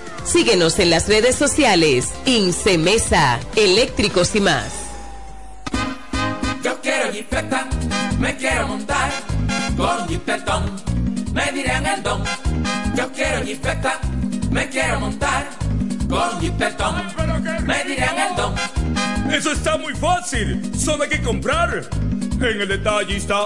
Síguenos 0.23 0.79
en 0.79 0.89
las 0.89 1.07
redes 1.07 1.35
sociales. 1.35 2.09
Incemesa, 2.25 3.39
eléctricos 3.55 4.35
y 4.35 4.41
más. 4.41 4.71
Yo 6.63 6.79
quiero 6.81 7.11
jipeta, 7.11 7.67
me 8.19 8.35
quiero 8.37 8.67
montar 8.67 9.11
con 9.75 10.07
jipetón, 10.07 10.75
me 11.33 11.51
dirán 11.51 11.85
el 11.85 12.03
don. 12.03 12.23
Yo 12.95 13.11
quiero 13.11 13.43
jipeta, 13.43 13.99
me 14.51 14.69
quiero 14.69 14.99
montar 14.99 15.49
con 16.07 16.39
jipetón, 16.39 16.95
me 17.65 17.83
dirán 17.83 18.19
el 18.19 18.35
don. 18.35 18.55
Eso 19.33 19.51
está 19.53 19.77
muy 19.77 19.93
fácil. 19.95 20.61
Solo 20.77 21.03
hay 21.03 21.09
que 21.09 21.21
comprar. 21.21 21.89
En 22.41 22.61
el 22.61 22.67
detallista 22.67 23.45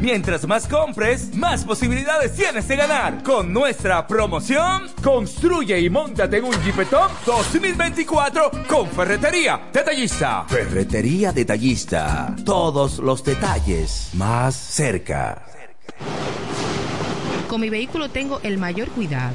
Mientras 0.00 0.46
más 0.46 0.66
compres, 0.66 1.34
más 1.34 1.64
posibilidades 1.64 2.34
tienes 2.34 2.68
de 2.68 2.76
ganar. 2.76 3.22
Con 3.22 3.52
nuestra 3.52 4.06
promoción, 4.06 4.88
construye 5.02 5.80
y 5.80 5.90
montate 5.90 6.38
en 6.38 6.44
un 6.44 6.62
Jeepetop 6.62 7.10
2024 7.24 8.50
con 8.68 8.88
Ferretería 8.88 9.68
Detallista. 9.72 10.44
Ferretería 10.48 11.32
Detallista. 11.32 12.34
Todos 12.44 12.98
los 12.98 13.24
detalles 13.24 14.10
más 14.14 14.54
cerca. 14.54 15.42
Con 17.48 17.60
mi 17.60 17.70
vehículo 17.70 18.10
tengo 18.10 18.40
el 18.42 18.58
mayor 18.58 18.88
cuidado. 18.88 19.34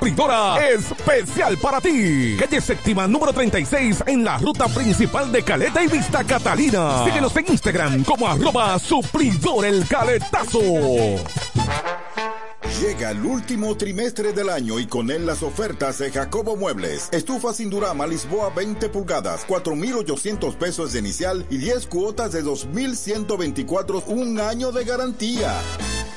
supridora 0.00 0.66
especial 0.70 1.58
para 1.58 1.78
ti. 1.78 2.34
Calle 2.38 2.60
séptima 2.62 3.06
número 3.06 3.34
36 3.34 4.04
en 4.06 4.24
la 4.24 4.38
ruta 4.38 4.66
principal 4.68 5.30
de 5.30 5.42
Caleta 5.42 5.82
y 5.82 5.88
Vista 5.88 6.24
Catalina. 6.24 7.04
Síguenos 7.04 7.36
en 7.36 7.50
Instagram 7.50 8.04
como 8.04 8.26
arroba 8.26 8.78
supridor 8.78 9.66
el 9.66 9.86
caletazo. 9.86 10.58
Llega 12.80 13.10
el 13.10 13.26
último 13.26 13.76
trimestre 13.76 14.32
del 14.32 14.48
año 14.48 14.80
y 14.80 14.86
con 14.86 15.10
él 15.10 15.26
las 15.26 15.42
ofertas 15.42 15.98
de 15.98 16.10
Jacobo 16.10 16.56
Muebles. 16.56 17.10
Estufa 17.12 17.52
sin 17.52 17.68
Durama 17.68 18.06
Lisboa 18.06 18.48
20 18.56 18.88
pulgadas, 18.88 19.44
4,800 19.46 20.54
pesos 20.54 20.94
de 20.94 21.00
inicial 21.00 21.44
y 21.50 21.58
10 21.58 21.86
cuotas 21.88 22.32
de 22.32 22.40
2,124, 22.40 24.04
un 24.06 24.40
año 24.40 24.72
de 24.72 24.84
garantía. 24.84 25.52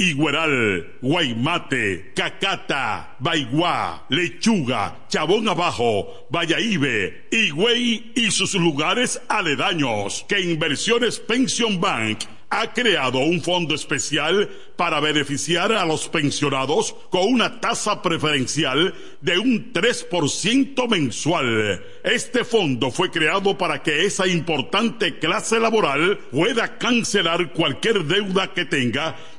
Igueral, 0.00 0.96
Guaymate, 1.02 2.12
Cacata, 2.14 3.16
Baigua, 3.18 4.06
Lechuga, 4.08 4.96
Chabón 5.10 5.46
Abajo, 5.46 6.26
Vallaíbe, 6.30 7.26
Higüey 7.30 8.12
y 8.14 8.30
sus 8.30 8.54
lugares 8.54 9.20
aledaños 9.28 10.24
que 10.26 10.40
Inversiones 10.40 11.20
Pension 11.20 11.78
Bank 11.78 12.20
ha 12.50 12.72
creado 12.72 13.20
un 13.20 13.40
fondo 13.40 13.76
especial 13.76 14.50
para 14.76 14.98
beneficiar 14.98 15.72
a 15.72 15.86
los 15.86 16.08
pensionados 16.08 16.96
con 17.08 17.32
una 17.32 17.60
tasa 17.60 18.02
preferencial 18.02 18.92
de 19.20 19.38
un 19.38 19.72
3% 19.72 20.88
mensual. 20.88 21.84
Este 22.02 22.44
fondo 22.44 22.90
fue 22.90 23.10
creado 23.10 23.56
para 23.56 23.82
que 23.82 24.04
esa 24.04 24.26
importante 24.26 25.20
clase 25.20 25.60
laboral 25.60 26.18
pueda 26.32 26.76
cancelar 26.76 27.52
cualquier 27.52 28.04
deuda 28.04 28.52
que 28.52 28.64
tenga 28.64 29.16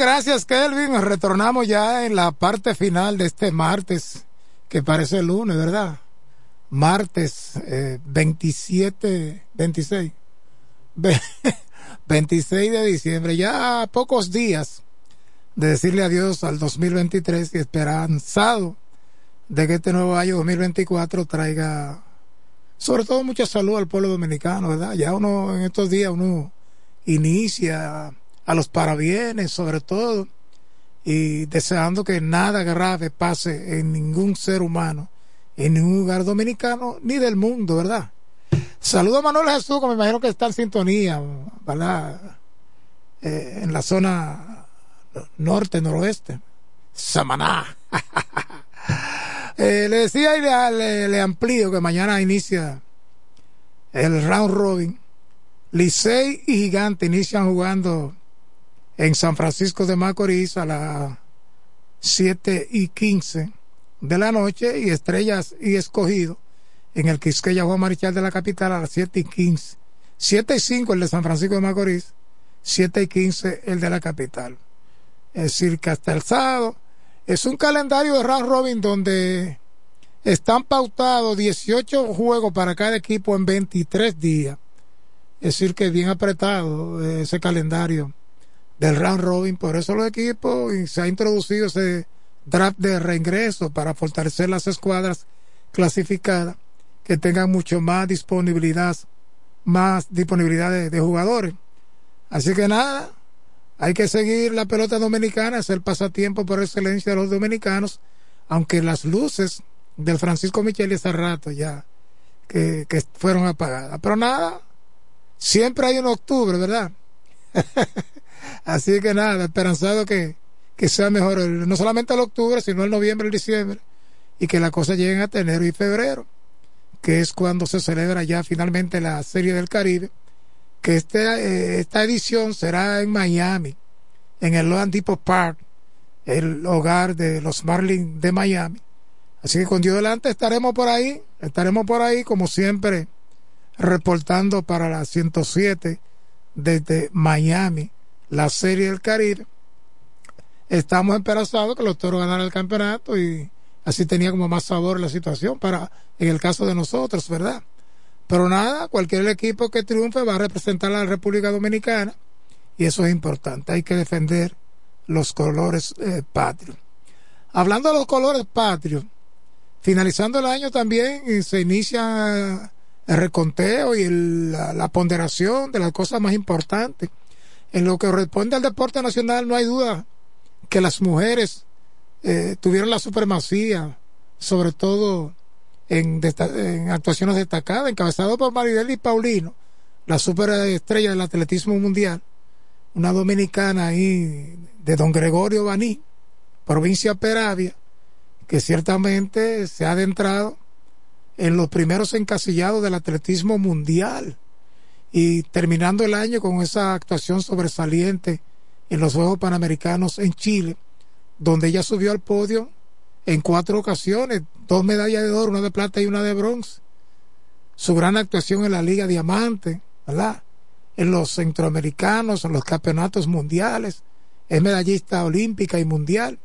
Gracias 0.00 0.46
Kelvin. 0.46 0.98
Retornamos 1.02 1.68
ya 1.68 2.06
en 2.06 2.16
la 2.16 2.32
parte 2.32 2.74
final 2.74 3.18
de 3.18 3.26
este 3.26 3.52
martes, 3.52 4.24
que 4.68 4.82
parece 4.82 5.18
el 5.18 5.26
lunes, 5.26 5.58
¿verdad? 5.58 6.00
Martes 6.70 7.52
eh, 7.66 7.98
27, 8.06 9.44
26, 9.52 10.12
26 12.06 12.72
de 12.72 12.86
diciembre, 12.86 13.36
ya 13.36 13.86
pocos 13.92 14.32
días 14.32 14.82
de 15.54 15.68
decirle 15.68 16.02
adiós 16.02 16.44
al 16.44 16.58
2023 16.58 17.54
y 17.54 17.58
esperanzado 17.58 18.76
de 19.50 19.66
que 19.66 19.74
este 19.74 19.92
nuevo 19.92 20.16
año 20.16 20.36
2024 20.36 21.26
traiga 21.26 22.02
sobre 22.78 23.04
todo 23.04 23.22
mucha 23.22 23.44
salud 23.44 23.76
al 23.76 23.86
pueblo 23.86 24.08
dominicano, 24.08 24.70
¿verdad? 24.70 24.94
Ya 24.94 25.12
uno 25.12 25.54
en 25.54 25.62
estos 25.62 25.90
días 25.90 26.10
uno 26.10 26.50
inicia 27.04 28.14
a 28.46 28.54
los 28.54 28.68
parabienes 28.68 29.50
sobre 29.50 29.80
todo 29.80 30.26
y 31.04 31.46
deseando 31.46 32.04
que 32.04 32.20
nada 32.20 32.62
grave 32.62 33.10
pase 33.10 33.78
en 33.78 33.92
ningún 33.92 34.36
ser 34.36 34.62
humano, 34.62 35.08
en 35.56 35.74
ningún 35.74 36.00
lugar 36.00 36.24
dominicano 36.24 36.98
ni 37.02 37.18
del 37.18 37.36
mundo, 37.36 37.76
¿verdad? 37.76 38.10
Saludo 38.80 39.18
a 39.18 39.22
Manuel 39.22 39.48
Jesús, 39.50 39.80
que 39.80 39.86
me 39.86 39.94
imagino 39.94 40.20
que 40.20 40.28
está 40.28 40.46
en 40.46 40.52
sintonía, 40.52 41.22
¿verdad? 41.66 42.38
Eh, 43.22 43.60
en 43.62 43.72
la 43.72 43.82
zona 43.82 44.66
norte, 45.38 45.80
noroeste. 45.80 46.40
Samaná. 46.92 47.76
eh, 49.58 49.86
le 49.88 49.96
decía 49.96 50.36
y 50.36 50.40
le, 50.40 51.08
le, 51.08 51.20
amplío 51.20 51.70
que 51.70 51.80
mañana 51.80 52.20
inicia 52.20 52.80
el 53.92 54.24
round 54.26 54.54
robin. 54.54 54.98
Licey 55.72 56.42
y 56.46 56.54
Gigante 56.54 57.06
inician 57.06 57.48
jugando 57.48 58.14
en 59.00 59.14
San 59.14 59.34
Francisco 59.34 59.86
de 59.86 59.96
Macorís 59.96 60.58
a 60.58 60.66
las 60.66 61.16
7 62.00 62.68
y 62.70 62.88
15 62.88 63.50
de 64.02 64.18
la 64.18 64.30
noche 64.30 64.78
y 64.78 64.90
Estrellas 64.90 65.54
y 65.58 65.76
Escogido 65.76 66.36
en 66.94 67.08
el 67.08 67.18
Quisqueya 67.18 67.64
Juan 67.64 67.80
Marichal 67.80 68.12
de 68.12 68.20
la 68.20 68.30
capital 68.30 68.72
a 68.72 68.80
las 68.80 68.90
7 68.90 69.20
y 69.20 69.24
15. 69.24 69.78
7 70.18 70.54
y 70.54 70.60
5 70.60 70.92
el 70.92 71.00
de 71.00 71.08
San 71.08 71.22
Francisco 71.22 71.54
de 71.54 71.62
Macorís, 71.62 72.12
7 72.60 73.00
y 73.00 73.06
15 73.06 73.62
el 73.64 73.80
de 73.80 73.88
la 73.88 74.00
capital. 74.00 74.58
Es 75.32 75.44
decir, 75.44 75.78
que 75.78 75.88
hasta 75.88 76.12
el 76.12 76.20
sábado 76.20 76.76
es 77.26 77.46
un 77.46 77.56
calendario 77.56 78.12
de 78.18 78.22
round 78.22 78.50
robin 78.50 78.82
donde 78.82 79.58
están 80.24 80.62
pautados 80.62 81.38
18 81.38 82.12
juegos 82.12 82.52
para 82.52 82.74
cada 82.74 82.96
equipo 82.96 83.34
en 83.34 83.46
23 83.46 84.20
días. 84.20 84.58
Es 85.40 85.54
decir, 85.54 85.74
que 85.74 85.88
bien 85.88 86.10
apretado 86.10 87.02
ese 87.02 87.40
calendario 87.40 88.12
del 88.80 88.96
round 88.96 89.20
robin, 89.20 89.56
por 89.56 89.76
eso 89.76 89.94
los 89.94 90.06
equipos 90.06 90.72
y 90.74 90.86
se 90.86 91.02
ha 91.02 91.06
introducido 91.06 91.66
ese 91.66 92.06
draft 92.46 92.78
de 92.78 92.98
reingreso 92.98 93.70
para 93.70 93.94
fortalecer 93.94 94.48
las 94.48 94.66
escuadras 94.66 95.26
clasificadas 95.70 96.56
que 97.04 97.18
tengan 97.18 97.52
mucho 97.52 97.82
más 97.82 98.08
disponibilidad, 98.08 98.96
más 99.64 100.06
disponibilidad 100.08 100.90
de, 100.90 101.00
jugadores. 101.00 101.52
Así 102.30 102.54
que 102.54 102.68
nada, 102.68 103.10
hay 103.76 103.92
que 103.92 104.08
seguir 104.08 104.54
la 104.54 104.64
pelota 104.64 104.98
dominicana, 104.98 105.58
es 105.58 105.68
el 105.68 105.82
pasatiempo 105.82 106.46
por 106.46 106.62
excelencia 106.62 107.12
de 107.12 107.16
los 107.16 107.30
dominicanos, 107.30 108.00
aunque 108.48 108.82
las 108.82 109.04
luces 109.04 109.62
del 109.98 110.18
Francisco 110.18 110.62
Micheli 110.62 110.94
hace 110.94 111.12
rato 111.12 111.50
ya 111.50 111.84
que, 112.48 112.86
que 112.88 113.02
fueron 113.12 113.46
apagadas. 113.46 113.98
Pero 114.00 114.16
nada, 114.16 114.62
siempre 115.36 115.86
hay 115.86 115.98
un 115.98 116.06
octubre, 116.06 116.56
¿verdad? 116.56 116.92
Así 118.64 119.00
que 119.00 119.14
nada, 119.14 119.44
esperanzado 119.44 120.06
que, 120.06 120.36
que 120.76 120.88
sea 120.88 121.10
mejor 121.10 121.38
no 121.40 121.76
solamente 121.76 122.14
el 122.14 122.20
octubre, 122.20 122.60
sino 122.60 122.84
el 122.84 122.90
noviembre, 122.90 123.26
el 123.26 123.32
diciembre, 123.32 123.80
y 124.38 124.46
que 124.46 124.60
las 124.60 124.70
cosas 124.70 124.96
lleguen 124.96 125.20
a 125.20 125.38
enero 125.38 125.64
y 125.64 125.72
febrero, 125.72 126.26
que 127.02 127.20
es 127.20 127.32
cuando 127.32 127.66
se 127.66 127.80
celebra 127.80 128.22
ya 128.22 128.42
finalmente 128.42 129.00
la 129.00 129.22
Serie 129.22 129.52
del 129.52 129.68
Caribe, 129.68 130.10
que 130.80 130.96
este, 130.96 131.18
eh, 131.18 131.80
esta 131.80 132.02
edición 132.04 132.54
será 132.54 133.02
en 133.02 133.10
Miami, 133.10 133.76
en 134.40 134.54
el 134.54 134.70
Loan 134.70 134.90
Depot 134.90 135.20
Park, 135.20 135.58
el 136.24 136.64
hogar 136.66 137.16
de 137.16 137.40
los 137.40 137.64
Marlins 137.64 138.20
de 138.20 138.32
Miami. 138.32 138.80
Así 139.42 139.58
que 139.58 139.64
con 139.64 139.80
Dios 139.80 139.96
delante 139.96 140.30
estaremos 140.30 140.74
por 140.74 140.88
ahí, 140.88 141.20
estaremos 141.40 141.86
por 141.86 142.02
ahí 142.02 142.24
como 142.24 142.46
siempre 142.46 143.08
reportando 143.78 144.62
para 144.62 144.88
la 144.88 145.04
107 145.04 145.98
desde 146.54 147.08
Miami 147.12 147.90
la 148.30 148.48
Serie 148.48 148.86
del 148.86 149.00
Caribe. 149.00 149.46
Estamos 150.68 151.16
esperanzados 151.16 151.76
que 151.76 151.82
los 151.82 151.98
toros 151.98 152.20
ganaran 152.20 152.46
el 152.46 152.52
campeonato 152.52 153.18
y 153.18 153.50
así 153.84 154.06
tenía 154.06 154.30
como 154.30 154.48
más 154.48 154.64
sabor 154.64 155.00
la 155.00 155.08
situación 155.08 155.58
para, 155.58 155.90
en 156.18 156.28
el 156.28 156.40
caso 156.40 156.64
de 156.64 156.74
nosotros, 156.74 157.28
¿verdad? 157.28 157.62
Pero 158.26 158.48
nada, 158.48 158.86
cualquier 158.86 159.26
equipo 159.26 159.68
que 159.68 159.82
triunfe 159.82 160.22
va 160.22 160.36
a 160.36 160.38
representar 160.38 160.92
a 160.92 161.00
la 161.00 161.06
República 161.06 161.50
Dominicana 161.50 162.14
y 162.78 162.84
eso 162.84 163.04
es 163.04 163.12
importante. 163.12 163.72
Hay 163.72 163.82
que 163.82 163.96
defender 163.96 164.54
los 165.08 165.32
colores 165.32 165.92
eh, 165.98 166.22
patrios. 166.32 166.76
Hablando 167.52 167.88
de 167.88 167.96
los 167.96 168.06
colores 168.06 168.46
patrios, 168.50 169.04
finalizando 169.80 170.38
el 170.38 170.46
año 170.46 170.70
también 170.70 171.42
se 171.42 171.60
inicia 171.60 172.70
el 173.06 173.16
reconteo 173.16 173.96
y 173.96 174.06
la, 174.08 174.86
ponderación 174.88 175.72
de 175.72 175.80
las 175.80 175.90
cosas 175.90 176.20
más 176.20 176.32
importantes 176.32 177.10
en 177.72 177.84
lo 177.84 177.98
que 177.98 178.06
corresponde 178.06 178.56
al 178.56 178.62
deporte 178.62 179.02
nacional, 179.02 179.46
no 179.46 179.54
hay 179.54 179.64
duda 179.64 180.06
que 180.68 180.80
las 180.80 181.00
mujeres 181.00 181.64
eh, 182.22 182.56
tuvieron 182.60 182.90
la 182.90 182.98
supremacía, 182.98 183.98
sobre 184.38 184.72
todo 184.72 185.34
en, 185.88 186.20
en 186.22 186.90
actuaciones 186.90 187.36
destacadas, 187.36 187.90
encabezado 187.90 188.36
por 188.38 188.52
Maridel 188.52 188.90
y 188.90 188.96
Paulino, 188.96 189.54
la 190.06 190.18
superestrella 190.18 191.10
del 191.10 191.20
atletismo 191.20 191.78
mundial, 191.78 192.22
una 192.94 193.12
dominicana 193.12 193.88
ahí 193.88 194.58
de 194.84 194.96
don 194.96 195.12
Gregorio 195.12 195.64
Baní, 195.64 196.00
provincia 196.64 197.14
Peravia, 197.14 197.74
que 198.46 198.60
ciertamente 198.60 199.66
se 199.68 199.84
ha 199.84 199.92
adentrado 199.92 200.56
en 201.36 201.56
los 201.56 201.68
primeros 201.68 202.14
encasillados 202.14 202.82
del 202.82 202.94
atletismo 202.94 203.58
mundial 203.58 204.36
y 205.12 205.42
terminando 205.44 206.04
el 206.04 206.14
año 206.14 206.40
con 206.40 206.62
esa 206.62 206.94
actuación 206.94 207.42
sobresaliente 207.42 208.40
en 208.88 209.00
los 209.00 209.14
Juegos 209.14 209.38
Panamericanos 209.38 210.18
en 210.18 210.32
Chile, 210.32 210.76
donde 211.38 211.68
ella 211.68 211.82
subió 211.82 212.12
al 212.12 212.20
podio 212.20 212.70
en 213.26 213.40
cuatro 213.40 213.78
ocasiones, 213.78 214.42
dos 214.68 214.84
medallas 214.84 215.22
de 215.22 215.32
oro, 215.32 215.50
una 215.50 215.60
de 215.60 215.70
plata 215.70 216.00
y 216.00 216.06
una 216.06 216.22
de 216.22 216.34
bronce. 216.34 216.80
Su 217.76 217.94
gran 217.94 218.16
actuación 218.16 218.64
en 218.64 218.72
la 218.72 218.82
Liga 218.82 219.06
Diamante, 219.06 219.80
¿verdad? 220.06 220.42
En 220.96 221.10
los 221.10 221.30
centroamericanos, 221.30 222.44
en 222.44 222.52
los 222.52 222.64
campeonatos 222.64 223.26
mundiales, 223.26 224.02
es 224.48 224.60
medallista 224.62 225.24
olímpica 225.24 225.78
y 225.78 225.84
mundial. 225.84 226.38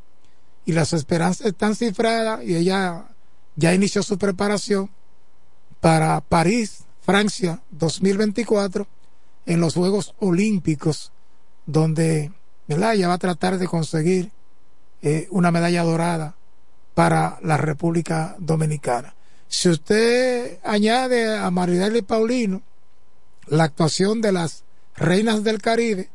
Y 0.66 0.72
las 0.72 0.94
esperanzas 0.94 1.48
están 1.48 1.76
cifradas 1.76 2.44
y 2.44 2.56
ella 2.56 3.06
ya 3.56 3.74
inició 3.74 4.02
su 4.02 4.18
preparación 4.18 4.90
para 5.82 6.22
París 6.22 6.85
Francia 7.06 7.62
2024 7.70 8.88
en 9.46 9.62
los 9.62 9.76
Juegos 9.76 10.16
Olímpicos, 10.18 11.12
donde 11.68 12.32
ella 12.68 13.08
va 13.08 13.14
a 13.14 13.20
tratar 13.20 13.60
de 13.60 13.68
conseguir 13.68 14.32
eh, 15.04 15.28
una 15.30 15.52
medalla 15.52 15.84
dorada 15.84 16.36
para 16.96 17.38
la 17.44 17.58
República 17.58 18.36
Dominicana. 18.40 19.14
Si 19.48 19.70
usted 19.70 20.58
añade 20.64 21.38
a 21.38 21.52
Maridel 21.52 21.96
y 21.98 22.02
Paulino 22.02 22.64
la 23.48 23.66
actuación 23.66 24.20
de 24.20 24.32
las 24.32 24.64
Reinas 24.96 25.44
del 25.44 25.62
Caribe, 25.62 26.10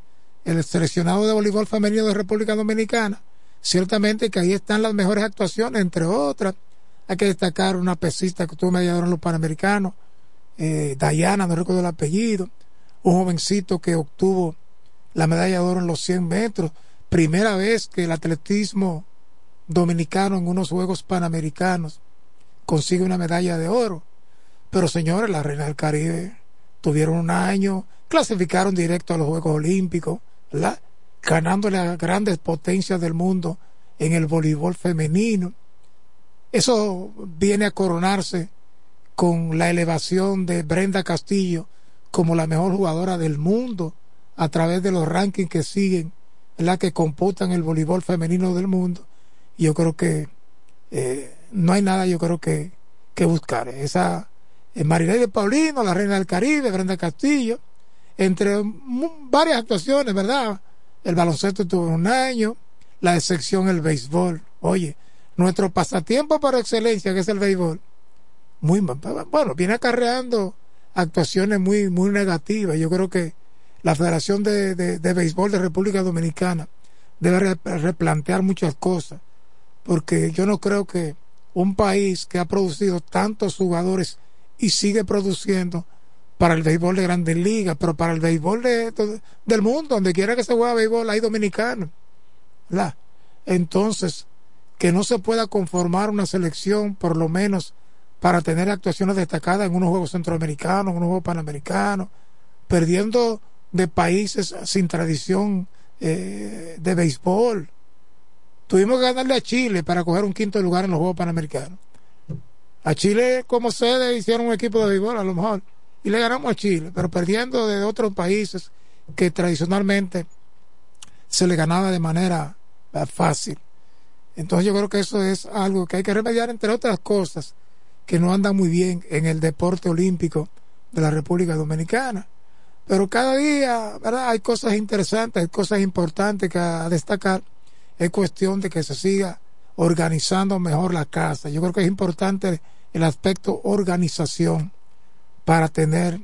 el 0.44 0.64
seleccionado 0.64 1.24
de 1.24 1.32
voleibol 1.32 1.68
femenino 1.68 2.04
de 2.06 2.14
República 2.14 2.56
Dominicana, 2.56 3.22
ciertamente 3.60 4.28
que 4.28 4.40
ahí 4.40 4.54
están 4.54 4.82
las 4.82 4.94
mejores 4.94 5.22
actuaciones, 5.22 5.82
entre 5.82 6.04
otras. 6.04 6.56
Hay 7.06 7.16
que 7.16 7.26
destacar 7.26 7.76
una 7.76 7.94
pesista 7.94 8.48
que 8.48 8.56
tuvo 8.56 8.72
mediador 8.72 9.04
en 9.04 9.10
los 9.10 9.20
Panamericanos, 9.20 9.92
eh, 10.60 10.94
Dayana, 10.98 11.46
no 11.46 11.56
recuerdo 11.56 11.80
el 11.80 11.86
apellido, 11.86 12.50
un 13.02 13.14
jovencito 13.14 13.78
que 13.78 13.94
obtuvo 13.94 14.54
la 15.14 15.26
medalla 15.26 15.54
de 15.54 15.58
oro 15.58 15.80
en 15.80 15.86
los 15.86 16.02
100 16.02 16.28
metros, 16.28 16.70
primera 17.08 17.56
vez 17.56 17.88
que 17.88 18.04
el 18.04 18.12
atletismo 18.12 19.06
dominicano 19.66 20.36
en 20.36 20.46
unos 20.46 20.68
Juegos 20.68 21.02
Panamericanos 21.02 22.00
consigue 22.66 23.04
una 23.04 23.16
medalla 23.16 23.56
de 23.56 23.68
oro. 23.68 24.02
Pero 24.68 24.86
señores, 24.86 25.30
la 25.30 25.42
Reina 25.42 25.64
del 25.64 25.76
Caribe 25.76 26.36
tuvieron 26.82 27.16
un 27.16 27.30
año, 27.30 27.86
clasificaron 28.08 28.74
directo 28.74 29.14
a 29.14 29.16
los 29.18 29.28
Juegos 29.28 29.56
Olímpicos, 29.56 30.20
ganándole 31.22 31.78
a 31.78 31.96
grandes 31.96 32.36
potencias 32.36 33.00
del 33.00 33.14
mundo 33.14 33.56
en 33.98 34.12
el 34.12 34.26
voleibol 34.26 34.74
femenino. 34.74 35.54
Eso 36.52 37.12
viene 37.38 37.64
a 37.64 37.70
coronarse 37.70 38.50
con 39.20 39.58
la 39.58 39.68
elevación 39.68 40.46
de 40.46 40.62
Brenda 40.62 41.02
Castillo 41.02 41.68
como 42.10 42.34
la 42.34 42.46
mejor 42.46 42.72
jugadora 42.72 43.18
del 43.18 43.36
mundo 43.36 43.92
a 44.34 44.48
través 44.48 44.82
de 44.82 44.92
los 44.92 45.06
rankings 45.06 45.50
que 45.50 45.62
siguen, 45.62 46.10
la 46.56 46.78
que 46.78 46.94
computan 46.94 47.52
el 47.52 47.62
voleibol 47.62 48.00
femenino 48.00 48.54
del 48.54 48.66
mundo. 48.66 49.06
Yo 49.58 49.74
creo 49.74 49.94
que 49.94 50.30
eh, 50.90 51.36
no 51.52 51.74
hay 51.74 51.82
nada, 51.82 52.06
yo 52.06 52.18
creo 52.18 52.38
que, 52.38 52.72
que 53.12 53.26
buscar. 53.26 53.68
Esa 53.68 54.30
eh, 54.74 54.84
de 54.84 55.28
Paulino, 55.28 55.82
la 55.82 55.92
reina 55.92 56.14
del 56.14 56.24
Caribe, 56.24 56.70
Brenda 56.70 56.96
Castillo, 56.96 57.60
entre 58.16 58.54
varias 59.28 59.58
actuaciones, 59.58 60.14
¿verdad? 60.14 60.62
El 61.04 61.14
baloncesto 61.14 61.66
tuvo 61.66 61.88
un 61.88 62.06
año, 62.06 62.56
la 63.02 63.16
excepción 63.16 63.68
el 63.68 63.82
béisbol. 63.82 64.40
Oye, 64.60 64.96
nuestro 65.36 65.68
pasatiempo 65.68 66.40
por 66.40 66.54
excelencia, 66.54 67.12
que 67.12 67.20
es 67.20 67.28
el 67.28 67.38
béisbol, 67.38 67.82
muy 68.60 68.80
bueno, 68.80 69.54
viene 69.54 69.74
acarreando 69.74 70.54
actuaciones 70.94 71.60
muy, 71.60 71.88
muy 71.90 72.10
negativas. 72.10 72.78
Yo 72.78 72.90
creo 72.90 73.08
que 73.08 73.34
la 73.82 73.94
Federación 73.94 74.42
de, 74.42 74.74
de, 74.74 75.14
Béisbol 75.14 75.50
de 75.50 75.58
República 75.58 76.02
Dominicana 76.02 76.68
debe 77.18 77.56
replantear 77.64 78.42
muchas 78.42 78.74
cosas, 78.74 79.20
porque 79.82 80.30
yo 80.32 80.46
no 80.46 80.58
creo 80.58 80.84
que 80.84 81.16
un 81.54 81.74
país 81.74 82.26
que 82.26 82.38
ha 82.38 82.44
producido 82.44 83.00
tantos 83.00 83.56
jugadores 83.56 84.18
y 84.58 84.70
sigue 84.70 85.04
produciendo 85.04 85.86
para 86.38 86.54
el 86.54 86.62
béisbol 86.62 86.96
de 86.96 87.02
grandes 87.02 87.36
ligas, 87.36 87.76
pero 87.78 87.94
para 87.94 88.12
el 88.12 88.20
béisbol 88.20 88.62
de, 88.62 89.20
del 89.44 89.62
mundo, 89.62 89.96
donde 89.96 90.12
quiera 90.12 90.36
que 90.36 90.44
se 90.44 90.54
juegue 90.54 90.74
béisbol, 90.74 91.10
hay 91.10 91.20
dominicanos. 91.20 91.90
¿la? 92.70 92.96
Entonces, 93.44 94.26
que 94.78 94.92
no 94.92 95.04
se 95.04 95.18
pueda 95.18 95.46
conformar 95.46 96.08
una 96.08 96.24
selección, 96.24 96.94
por 96.94 97.16
lo 97.16 97.28
menos, 97.28 97.74
para 98.20 98.42
tener 98.42 98.68
actuaciones 98.70 99.16
destacadas 99.16 99.66
en 99.66 99.74
unos 99.74 99.88
Juegos 99.88 100.10
Centroamericanos, 100.10 100.92
en 100.92 100.98
unos 100.98 101.06
Juegos 101.06 101.24
Panamericanos, 101.24 102.08
perdiendo 102.68 103.40
de 103.72 103.88
países 103.88 104.54
sin 104.64 104.86
tradición 104.88 105.66
eh, 106.00 106.76
de 106.78 106.94
béisbol. 106.94 107.68
Tuvimos 108.66 108.98
que 108.98 109.06
ganarle 109.06 109.34
a 109.34 109.40
Chile 109.40 109.82
para 109.82 110.04
coger 110.04 110.24
un 110.24 110.34
quinto 110.34 110.60
lugar 110.60 110.84
en 110.84 110.90
los 110.90 110.98
Juegos 110.98 111.16
Panamericanos. 111.16 111.78
A 112.84 112.94
Chile 112.94 113.44
como 113.46 113.70
sede 113.70 114.16
hicieron 114.16 114.46
un 114.46 114.52
equipo 114.52 114.80
de 114.80 114.90
béisbol 114.90 115.18
a 115.18 115.24
lo 115.24 115.34
mejor 115.34 115.62
y 116.04 116.10
le 116.10 116.18
ganamos 116.18 116.52
a 116.52 116.54
Chile, 116.54 116.92
pero 116.94 117.08
perdiendo 117.08 117.66
de 117.66 117.82
otros 117.82 118.14
países 118.14 118.70
que 119.16 119.30
tradicionalmente 119.30 120.26
se 121.26 121.46
le 121.46 121.56
ganaba 121.56 121.90
de 121.90 121.98
manera 121.98 122.54
eh, 122.92 123.06
fácil. 123.06 123.58
Entonces 124.36 124.66
yo 124.66 124.74
creo 124.74 124.88
que 124.88 125.00
eso 125.00 125.22
es 125.22 125.46
algo 125.46 125.86
que 125.86 125.96
hay 125.96 126.02
que 126.02 126.14
remediar 126.14 126.50
entre 126.50 126.70
otras 126.70 126.98
cosas 127.00 127.54
que 128.10 128.18
no 128.18 128.34
andan 128.34 128.56
muy 128.56 128.68
bien 128.68 129.04
en 129.08 129.24
el 129.24 129.38
deporte 129.38 129.88
olímpico 129.88 130.48
de 130.90 131.00
la 131.00 131.12
República 131.12 131.54
Dominicana. 131.54 132.26
Pero 132.88 133.06
cada 133.06 133.36
día, 133.36 133.98
¿verdad? 134.02 134.30
Hay 134.30 134.40
cosas 134.40 134.74
interesantes, 134.74 135.40
hay 135.40 135.48
cosas 135.48 135.78
importantes 135.78 136.50
que 136.50 136.58
destacar. 136.90 137.40
Es 137.96 138.10
cuestión 138.10 138.60
de 138.60 138.68
que 138.68 138.82
se 138.82 138.96
siga 138.96 139.38
organizando 139.76 140.58
mejor 140.58 140.92
la 140.92 141.04
casa. 141.04 141.50
Yo 141.50 141.60
creo 141.60 141.72
que 141.72 141.82
es 141.82 141.86
importante 141.86 142.60
el 142.92 143.04
aspecto 143.04 143.60
organización 143.62 144.72
para 145.44 145.68
tener 145.68 146.20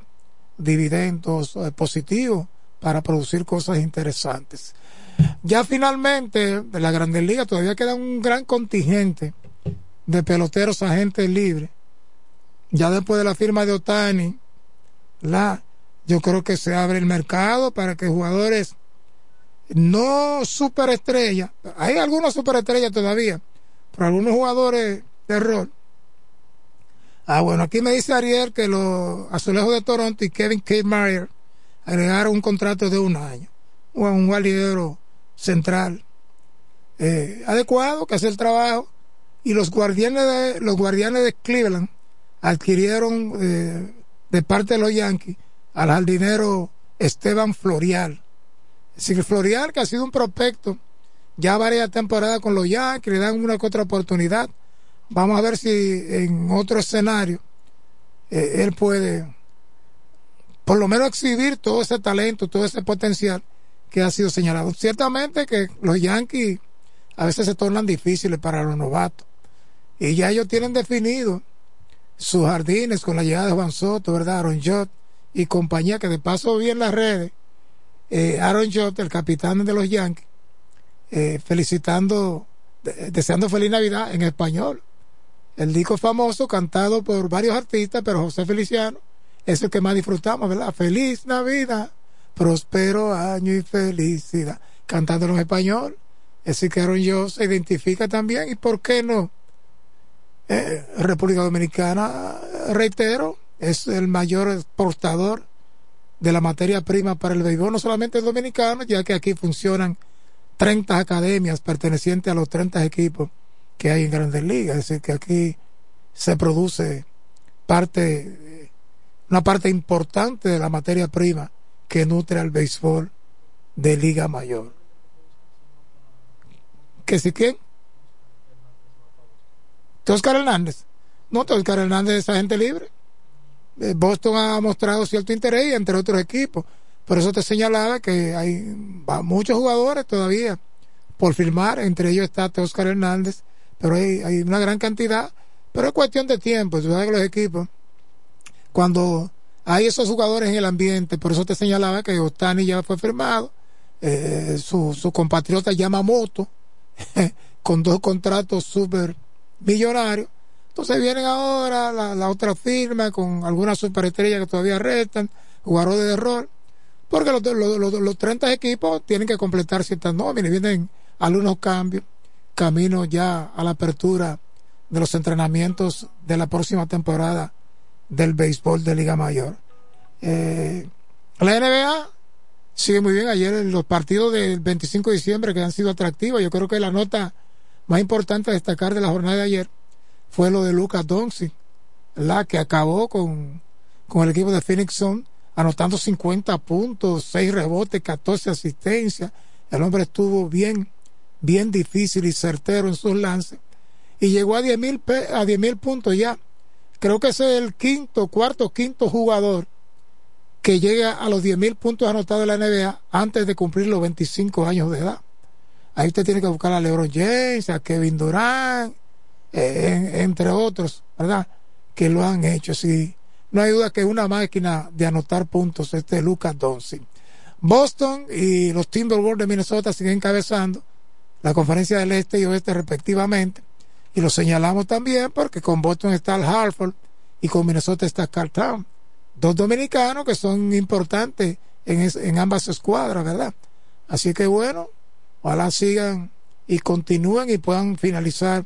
dividendos 0.57 1.55
eh, 1.55 1.71
positivos, 1.71 2.47
para 2.81 2.99
producir 3.01 3.45
cosas 3.45 3.77
interesantes. 3.77 4.75
Ya 5.41 5.63
finalmente, 5.63 6.63
de 6.63 6.79
la 6.81 6.91
Grandes 6.91 7.23
Ligas 7.23 7.47
todavía 7.47 7.75
queda 7.75 7.95
un 7.95 8.21
gran 8.21 8.43
contingente 8.43 9.33
de 10.05 10.23
peloteros 10.23 10.81
agentes 10.81 11.29
libres. 11.29 11.69
Ya 12.71 12.89
después 12.89 13.17
de 13.17 13.23
la 13.23 13.35
firma 13.35 13.65
de 13.65 13.73
Otani, 13.73 14.37
la, 15.21 15.63
yo 16.05 16.19
creo 16.19 16.43
que 16.43 16.57
se 16.57 16.75
abre 16.75 16.97
el 16.97 17.05
mercado 17.05 17.71
para 17.71 17.95
que 17.95 18.07
jugadores 18.07 18.75
no 19.69 20.45
superestrellas, 20.45 21.51
hay 21.77 21.97
algunos 21.97 22.33
superestrellas 22.33 22.91
todavía, 22.91 23.41
pero 23.91 24.07
algunos 24.07 24.33
jugadores 24.33 25.03
de 25.27 25.39
rol. 25.39 25.71
Ah, 27.25 27.41
bueno, 27.41 27.63
aquí 27.63 27.81
me 27.81 27.91
dice 27.91 28.13
Ariel 28.13 28.53
que 28.53 28.69
los 28.69 29.31
Azulejos 29.31 29.73
de 29.73 29.81
Toronto 29.81 30.23
y 30.23 30.29
Kevin 30.29 30.61
Kiermaier 30.61 31.27
agregaron 31.85 32.33
un 32.33 32.41
contrato 32.41 32.89
de 32.89 32.99
un 32.99 33.17
año, 33.17 33.49
un 33.93 34.29
validero 34.29 34.97
central 35.35 36.03
eh, 36.99 37.43
adecuado 37.45 38.05
que 38.05 38.15
hace 38.15 38.27
el 38.27 38.37
trabajo 38.37 38.87
y 39.43 39.53
los 39.53 39.69
guardianes 39.69 40.23
de 40.23 40.61
los 40.61 40.75
guardianes 40.77 41.23
de 41.23 41.33
Cleveland 41.33 41.89
adquirieron 42.41 43.33
eh, 43.39 43.93
de 44.29 44.41
parte 44.41 44.75
de 44.75 44.79
los 44.79 44.93
Yankees 44.93 45.37
al 45.73 45.89
jardinero 45.89 46.69
Esteban 46.99 47.53
Florial. 47.53 48.21
Es 48.95 49.07
decir, 49.07 49.23
Florial 49.23 49.73
que 49.73 49.79
ha 49.79 49.85
sido 49.85 50.03
un 50.03 50.11
prospecto 50.11 50.77
ya 51.37 51.57
varias 51.57 51.91
temporadas 51.91 52.39
con 52.39 52.55
los 52.55 52.67
Yankees, 52.67 53.13
le 53.13 53.19
dan 53.19 53.43
una 53.43 53.57
que 53.57 53.67
otra 53.67 53.83
oportunidad. 53.83 54.49
Vamos 55.09 55.37
a 55.37 55.41
ver 55.41 55.57
si 55.57 55.69
en 55.69 56.49
otro 56.51 56.79
escenario 56.79 57.39
eh, 58.29 58.63
él 58.63 58.73
puede 58.73 59.35
por 60.65 60.77
lo 60.79 60.87
menos 60.89 61.07
exhibir 61.07 61.57
todo 61.57 61.81
ese 61.81 61.99
talento, 61.99 62.47
todo 62.49 62.65
ese 62.65 62.81
potencial 62.81 63.41
que 63.89 64.01
ha 64.01 64.11
sido 64.11 64.29
señalado. 64.29 64.73
Ciertamente 64.73 65.45
que 65.45 65.67
los 65.81 66.01
Yankees 66.01 66.59
a 67.15 67.25
veces 67.25 67.45
se 67.45 67.55
tornan 67.55 67.85
difíciles 67.85 68.37
para 68.39 68.63
los 68.63 68.75
novatos. 68.75 69.25
Y 69.97 70.15
ya 70.15 70.29
ellos 70.29 70.47
tienen 70.47 70.73
definido 70.73 71.41
sus 72.17 72.45
jardines 72.45 73.01
con 73.01 73.15
la 73.15 73.23
llegada 73.23 73.47
de 73.47 73.53
Juan 73.53 73.71
Soto, 73.71 74.13
¿verdad? 74.13 74.39
Aaron 74.39 74.59
Jott 74.63 74.89
y 75.33 75.45
compañía, 75.45 75.99
que 75.99 76.09
de 76.09 76.19
paso 76.19 76.57
vi 76.57 76.71
en 76.71 76.79
las 76.79 76.93
redes, 76.93 77.31
eh, 78.09 78.39
Aaron 78.41 78.69
Jott, 78.73 78.99
el 78.99 79.09
capitán 79.09 79.63
de 79.63 79.73
los 79.73 79.89
Yankees, 79.89 80.25
eh, 81.11 81.39
felicitando, 81.43 82.47
deseando 82.83 83.49
feliz 83.49 83.69
Navidad 83.69 84.13
en 84.13 84.23
español. 84.23 84.81
El 85.55 85.73
disco 85.73 85.97
famoso 85.97 86.47
cantado 86.47 87.03
por 87.03 87.29
varios 87.29 87.55
artistas, 87.55 88.01
pero 88.03 88.21
José 88.21 88.45
Feliciano 88.45 88.99
es 89.45 89.61
el 89.63 89.69
que 89.69 89.81
más 89.81 89.95
disfrutamos, 89.95 90.49
¿verdad? 90.49 90.73
Feliz 90.73 91.25
Navidad 91.25 91.91
próspero 92.37 93.13
año 93.13 93.53
y 93.53 93.61
felicidad. 93.61 94.61
Cantándolo 94.85 95.33
en 95.33 95.39
español. 95.39 95.97
Ese 96.45 96.69
que 96.69 96.79
Aaron 96.79 96.99
yo 96.99 97.29
se 97.29 97.43
identifica 97.43 98.07
también. 98.07 98.49
¿Y 98.49 98.55
por 98.55 98.79
qué 98.79 99.03
no? 99.03 99.31
Eh, 100.49 100.85
República 100.97 101.41
Dominicana, 101.41 102.35
reitero, 102.69 103.37
es 103.59 103.87
el 103.87 104.07
mayor 104.07 104.49
exportador 104.49 105.43
de 106.19 106.31
la 106.31 106.41
materia 106.41 106.81
prima 106.81 107.15
para 107.15 107.35
el 107.35 107.43
béisbol, 107.43 107.73
no 107.73 107.79
solamente 107.79 108.21
dominicano, 108.21 108.83
ya 108.83 109.03
que 109.03 109.13
aquí 109.13 109.33
funcionan 109.33 109.97
30 110.57 110.97
academias 110.97 111.59
pertenecientes 111.59 112.31
a 112.31 112.35
los 112.35 112.49
30 112.49 112.83
equipos 112.85 113.29
que 113.77 113.91
hay 113.91 114.05
en 114.05 114.11
Grandes 114.11 114.43
Ligas, 114.43 114.77
es 114.77 114.87
decir, 114.87 115.01
que 115.01 115.11
aquí 115.11 115.57
se 116.13 116.35
produce 116.35 117.05
parte, 117.65 118.71
una 119.29 119.41
parte 119.41 119.69
importante 119.69 120.49
de 120.49 120.59
la 120.59 120.69
materia 120.69 121.07
prima 121.07 121.51
que 121.87 122.05
nutre 122.05 122.39
al 122.39 122.49
béisbol 122.49 123.11
de 123.75 123.97
Liga 123.97 124.27
Mayor. 124.27 124.73
¿Que 127.05 127.19
si 127.19 127.31
quién? 127.31 127.57
Oscar 130.13 130.37
Hernández. 130.37 130.85
No, 131.29 131.41
Oscar 131.41 131.79
Hernández 131.79 132.19
es 132.19 132.29
agente 132.29 132.57
libre. 132.57 132.89
Eh, 133.79 133.93
Boston 133.95 134.37
ha 134.37 134.61
mostrado 134.61 135.05
cierto 135.05 135.33
interés 135.33 135.73
entre 135.73 135.95
otros 135.95 136.19
equipos. 136.19 136.65
Por 137.05 137.17
eso 137.17 137.31
te 137.31 137.41
señalaba 137.41 137.99
que 137.99 138.35
hay 138.35 138.61
muchos 139.23 139.57
jugadores 139.57 140.05
todavía 140.05 140.59
por 141.17 141.33
firmar. 141.33 141.79
Entre 141.79 142.09
ellos 142.09 142.25
está 142.25 142.51
Oscar 142.57 142.87
Hernández. 142.87 143.43
Pero 143.77 143.95
hay, 143.95 144.41
una 144.41 144.59
gran 144.59 144.79
cantidad. 144.79 145.31
Pero 145.71 145.87
es 145.87 145.93
cuestión 145.93 146.27
de 146.27 146.37
tiempo. 146.37 146.81
Tú 146.81 146.89
sabes 146.89 147.07
que 147.07 147.11
los 147.11 147.21
equipos, 147.21 147.67
cuando 148.71 149.29
hay 149.65 149.85
esos 149.85 150.07
jugadores 150.07 150.49
en 150.49 150.55
el 150.55 150.65
ambiente, 150.65 151.17
por 151.17 151.31
eso 151.31 151.45
te 151.45 151.55
señalaba 151.55 152.03
que 152.03 152.19
Otani 152.19 152.65
ya 152.65 152.81
fue 152.83 152.97
firmado, 152.97 153.51
eh, 154.01 154.57
su, 154.63 154.93
su 154.93 155.11
compatriota 155.11 155.71
Yamamoto, 155.71 156.47
con 157.63 157.83
dos 157.83 157.99
contratos 157.99 158.63
súper 158.63 159.15
millonarios. 159.59 160.27
Entonces 160.69 161.01
vienen 161.01 161.25
ahora 161.25 161.91
la, 161.91 162.29
otra 162.29 162.53
firma 162.53 163.09
con 163.09 163.43
algunas 163.43 163.79
superestrellas 163.79 164.41
que 164.41 164.47
todavía 164.47 164.77
restan, 164.77 165.29
jugadores 165.63 166.05
de 166.05 166.13
error, 166.13 166.49
porque 167.09 167.31
los, 167.31 167.41
los, 167.41 167.93
los, 167.93 168.17
30 168.17 168.53
equipos 168.53 169.01
tienen 169.05 169.27
que 169.27 169.37
completar 169.37 169.83
ciertas 169.83 170.13
nóminas, 170.13 170.51
vienen 170.51 170.87
algunos 171.17 171.57
cambios, 171.57 172.03
camino 172.53 173.05
ya 173.05 173.51
a 173.55 173.63
la 173.63 173.71
apertura 173.71 174.39
de 174.89 174.99
los 174.99 175.15
entrenamientos 175.15 176.07
de 176.25 176.37
la 176.37 176.47
próxima 176.47 176.85
temporada 176.85 177.53
del 178.09 178.33
béisbol 178.33 178.83
de 178.83 178.95
Liga 178.95 179.15
Mayor. 179.15 179.55
Eh, 180.21 180.87
la 181.39 181.59
NBA 181.59 182.09
sigue 182.73 183.01
muy 183.01 183.13
bien. 183.13 183.27
Ayer 183.27 183.65
los 183.65 183.83
partidos 183.83 184.31
del 184.33 184.59
25 184.59 185.09
de 185.09 185.15
diciembre 185.15 185.53
que 185.53 185.61
han 185.61 185.71
sido 185.71 185.89
atractivos, 185.89 186.41
yo 186.41 186.49
creo 186.49 186.67
que 186.67 186.79
la 186.79 186.91
nota 186.91 187.33
más 187.87 187.99
importante 187.99 188.51
a 188.51 188.53
destacar 188.53 188.93
de 188.93 189.01
la 189.01 189.09
jornada 189.09 189.37
de 189.37 189.43
ayer 189.43 189.69
fue 190.29 190.51
lo 190.51 190.63
de 190.63 190.73
Lucas 190.73 191.07
Doncic, 191.07 191.53
la 192.15 192.45
que 192.45 192.57
acabó 192.57 193.07
con, 193.07 193.61
con 194.07 194.23
el 194.23 194.29
equipo 194.29 194.51
de 194.51 194.61
Phoenix 194.61 194.95
Sun 194.95 195.25
anotando 195.55 195.97
50 195.97 196.57
puntos, 196.59 197.23
6 197.25 197.51
rebotes, 197.51 198.01
14 198.01 198.51
asistencias. 198.51 199.31
El 199.71 199.81
hombre 199.81 200.03
estuvo 200.03 200.47
bien, 200.47 200.87
bien 201.41 201.71
difícil 201.71 202.25
y 202.25 202.31
certero 202.31 202.87
en 202.87 202.95
sus 202.95 203.15
lances 203.15 203.59
y 204.19 204.29
llegó 204.29 204.55
a 204.55 204.61
10 204.61 204.77
mil 204.77 205.01
a 205.33 205.45
10 205.45 205.59
mil 205.59 205.77
puntos 205.77 206.15
ya 206.15 206.37
creo 206.99 207.19
que 207.19 207.29
ese 207.29 207.57
es 207.57 207.63
el 207.63 207.73
quinto, 207.73 208.27
cuarto, 208.27 208.69
quinto 208.69 209.09
jugador 209.09 209.67
que 210.61 210.79
llega 210.79 211.13
a 211.13 211.29
los 211.29 211.43
10.000 211.43 211.75
puntos 211.75 212.09
anotados 212.09 212.43
en 212.43 212.47
la 212.47 212.57
NBA 212.57 213.01
antes 213.11 213.47
de 213.47 213.55
cumplir 213.55 213.87
los 213.87 214.01
25 214.01 214.65
años 214.65 214.91
de 214.91 214.99
edad. 214.99 215.21
Ahí 215.97 216.09
usted 216.09 216.23
tiene 216.23 216.41
que 216.41 216.47
buscar 216.47 216.71
a 216.73 216.79
LeBron 216.79 217.09
James, 217.11 217.71
a 217.71 217.79
Kevin 217.79 218.19
Durant, 218.19 218.95
eh, 219.51 220.11
entre 220.21 220.47
otros, 220.47 221.01
¿verdad? 221.17 221.47
Que 221.95 222.07
lo 222.07 222.23
han 222.23 222.43
hecho. 222.43 222.75
Sí, 222.75 223.15
no 223.49 223.63
hay 223.63 223.71
duda 223.71 223.89
que 223.89 224.05
una 224.05 224.27
máquina 224.27 224.91
de 224.93 225.07
anotar 225.07 225.47
puntos 225.47 225.95
este 225.95 226.21
Lucas 226.21 226.55
Doncic. 226.55 227.01
Boston 227.59 228.27
y 228.29 228.73
los 228.73 228.89
Timberwolves 228.89 229.39
de 229.39 229.47
Minnesota 229.47 229.91
siguen 229.91 230.13
encabezando 230.13 230.83
la 231.41 231.55
conferencia 231.55 231.97
del 231.97 232.11
este 232.11 232.39
y 232.41 232.45
oeste 232.45 232.75
respectivamente. 232.75 233.63
Y 234.13 234.21
lo 234.21 234.29
señalamos 234.29 234.85
también 234.85 235.31
porque 235.31 235.61
con 235.61 235.81
Boston 235.81 236.13
está 236.13 236.35
el 236.35 236.43
Hartford 236.43 236.93
y 237.41 237.47
con 237.47 237.65
Minnesota 237.65 238.05
está 238.05 238.27
Carl 238.27 238.51
Town. 238.51 238.85
Dos 239.33 239.55
dominicanos 239.55 240.25
que 240.25 240.35
son 240.35 240.71
importantes 240.73 241.57
en, 241.87 242.07
en 242.13 242.37
ambas 242.37 242.67
escuadras, 242.67 243.23
¿verdad? 243.23 243.55
Así 244.07 244.35
que 244.35 244.45
bueno, 244.45 244.89
ojalá 245.47 245.71
sigan 245.71 246.29
y 246.67 246.79
continúen 246.79 247.49
y 247.49 247.57
puedan 247.57 247.95
finalizar 247.95 248.65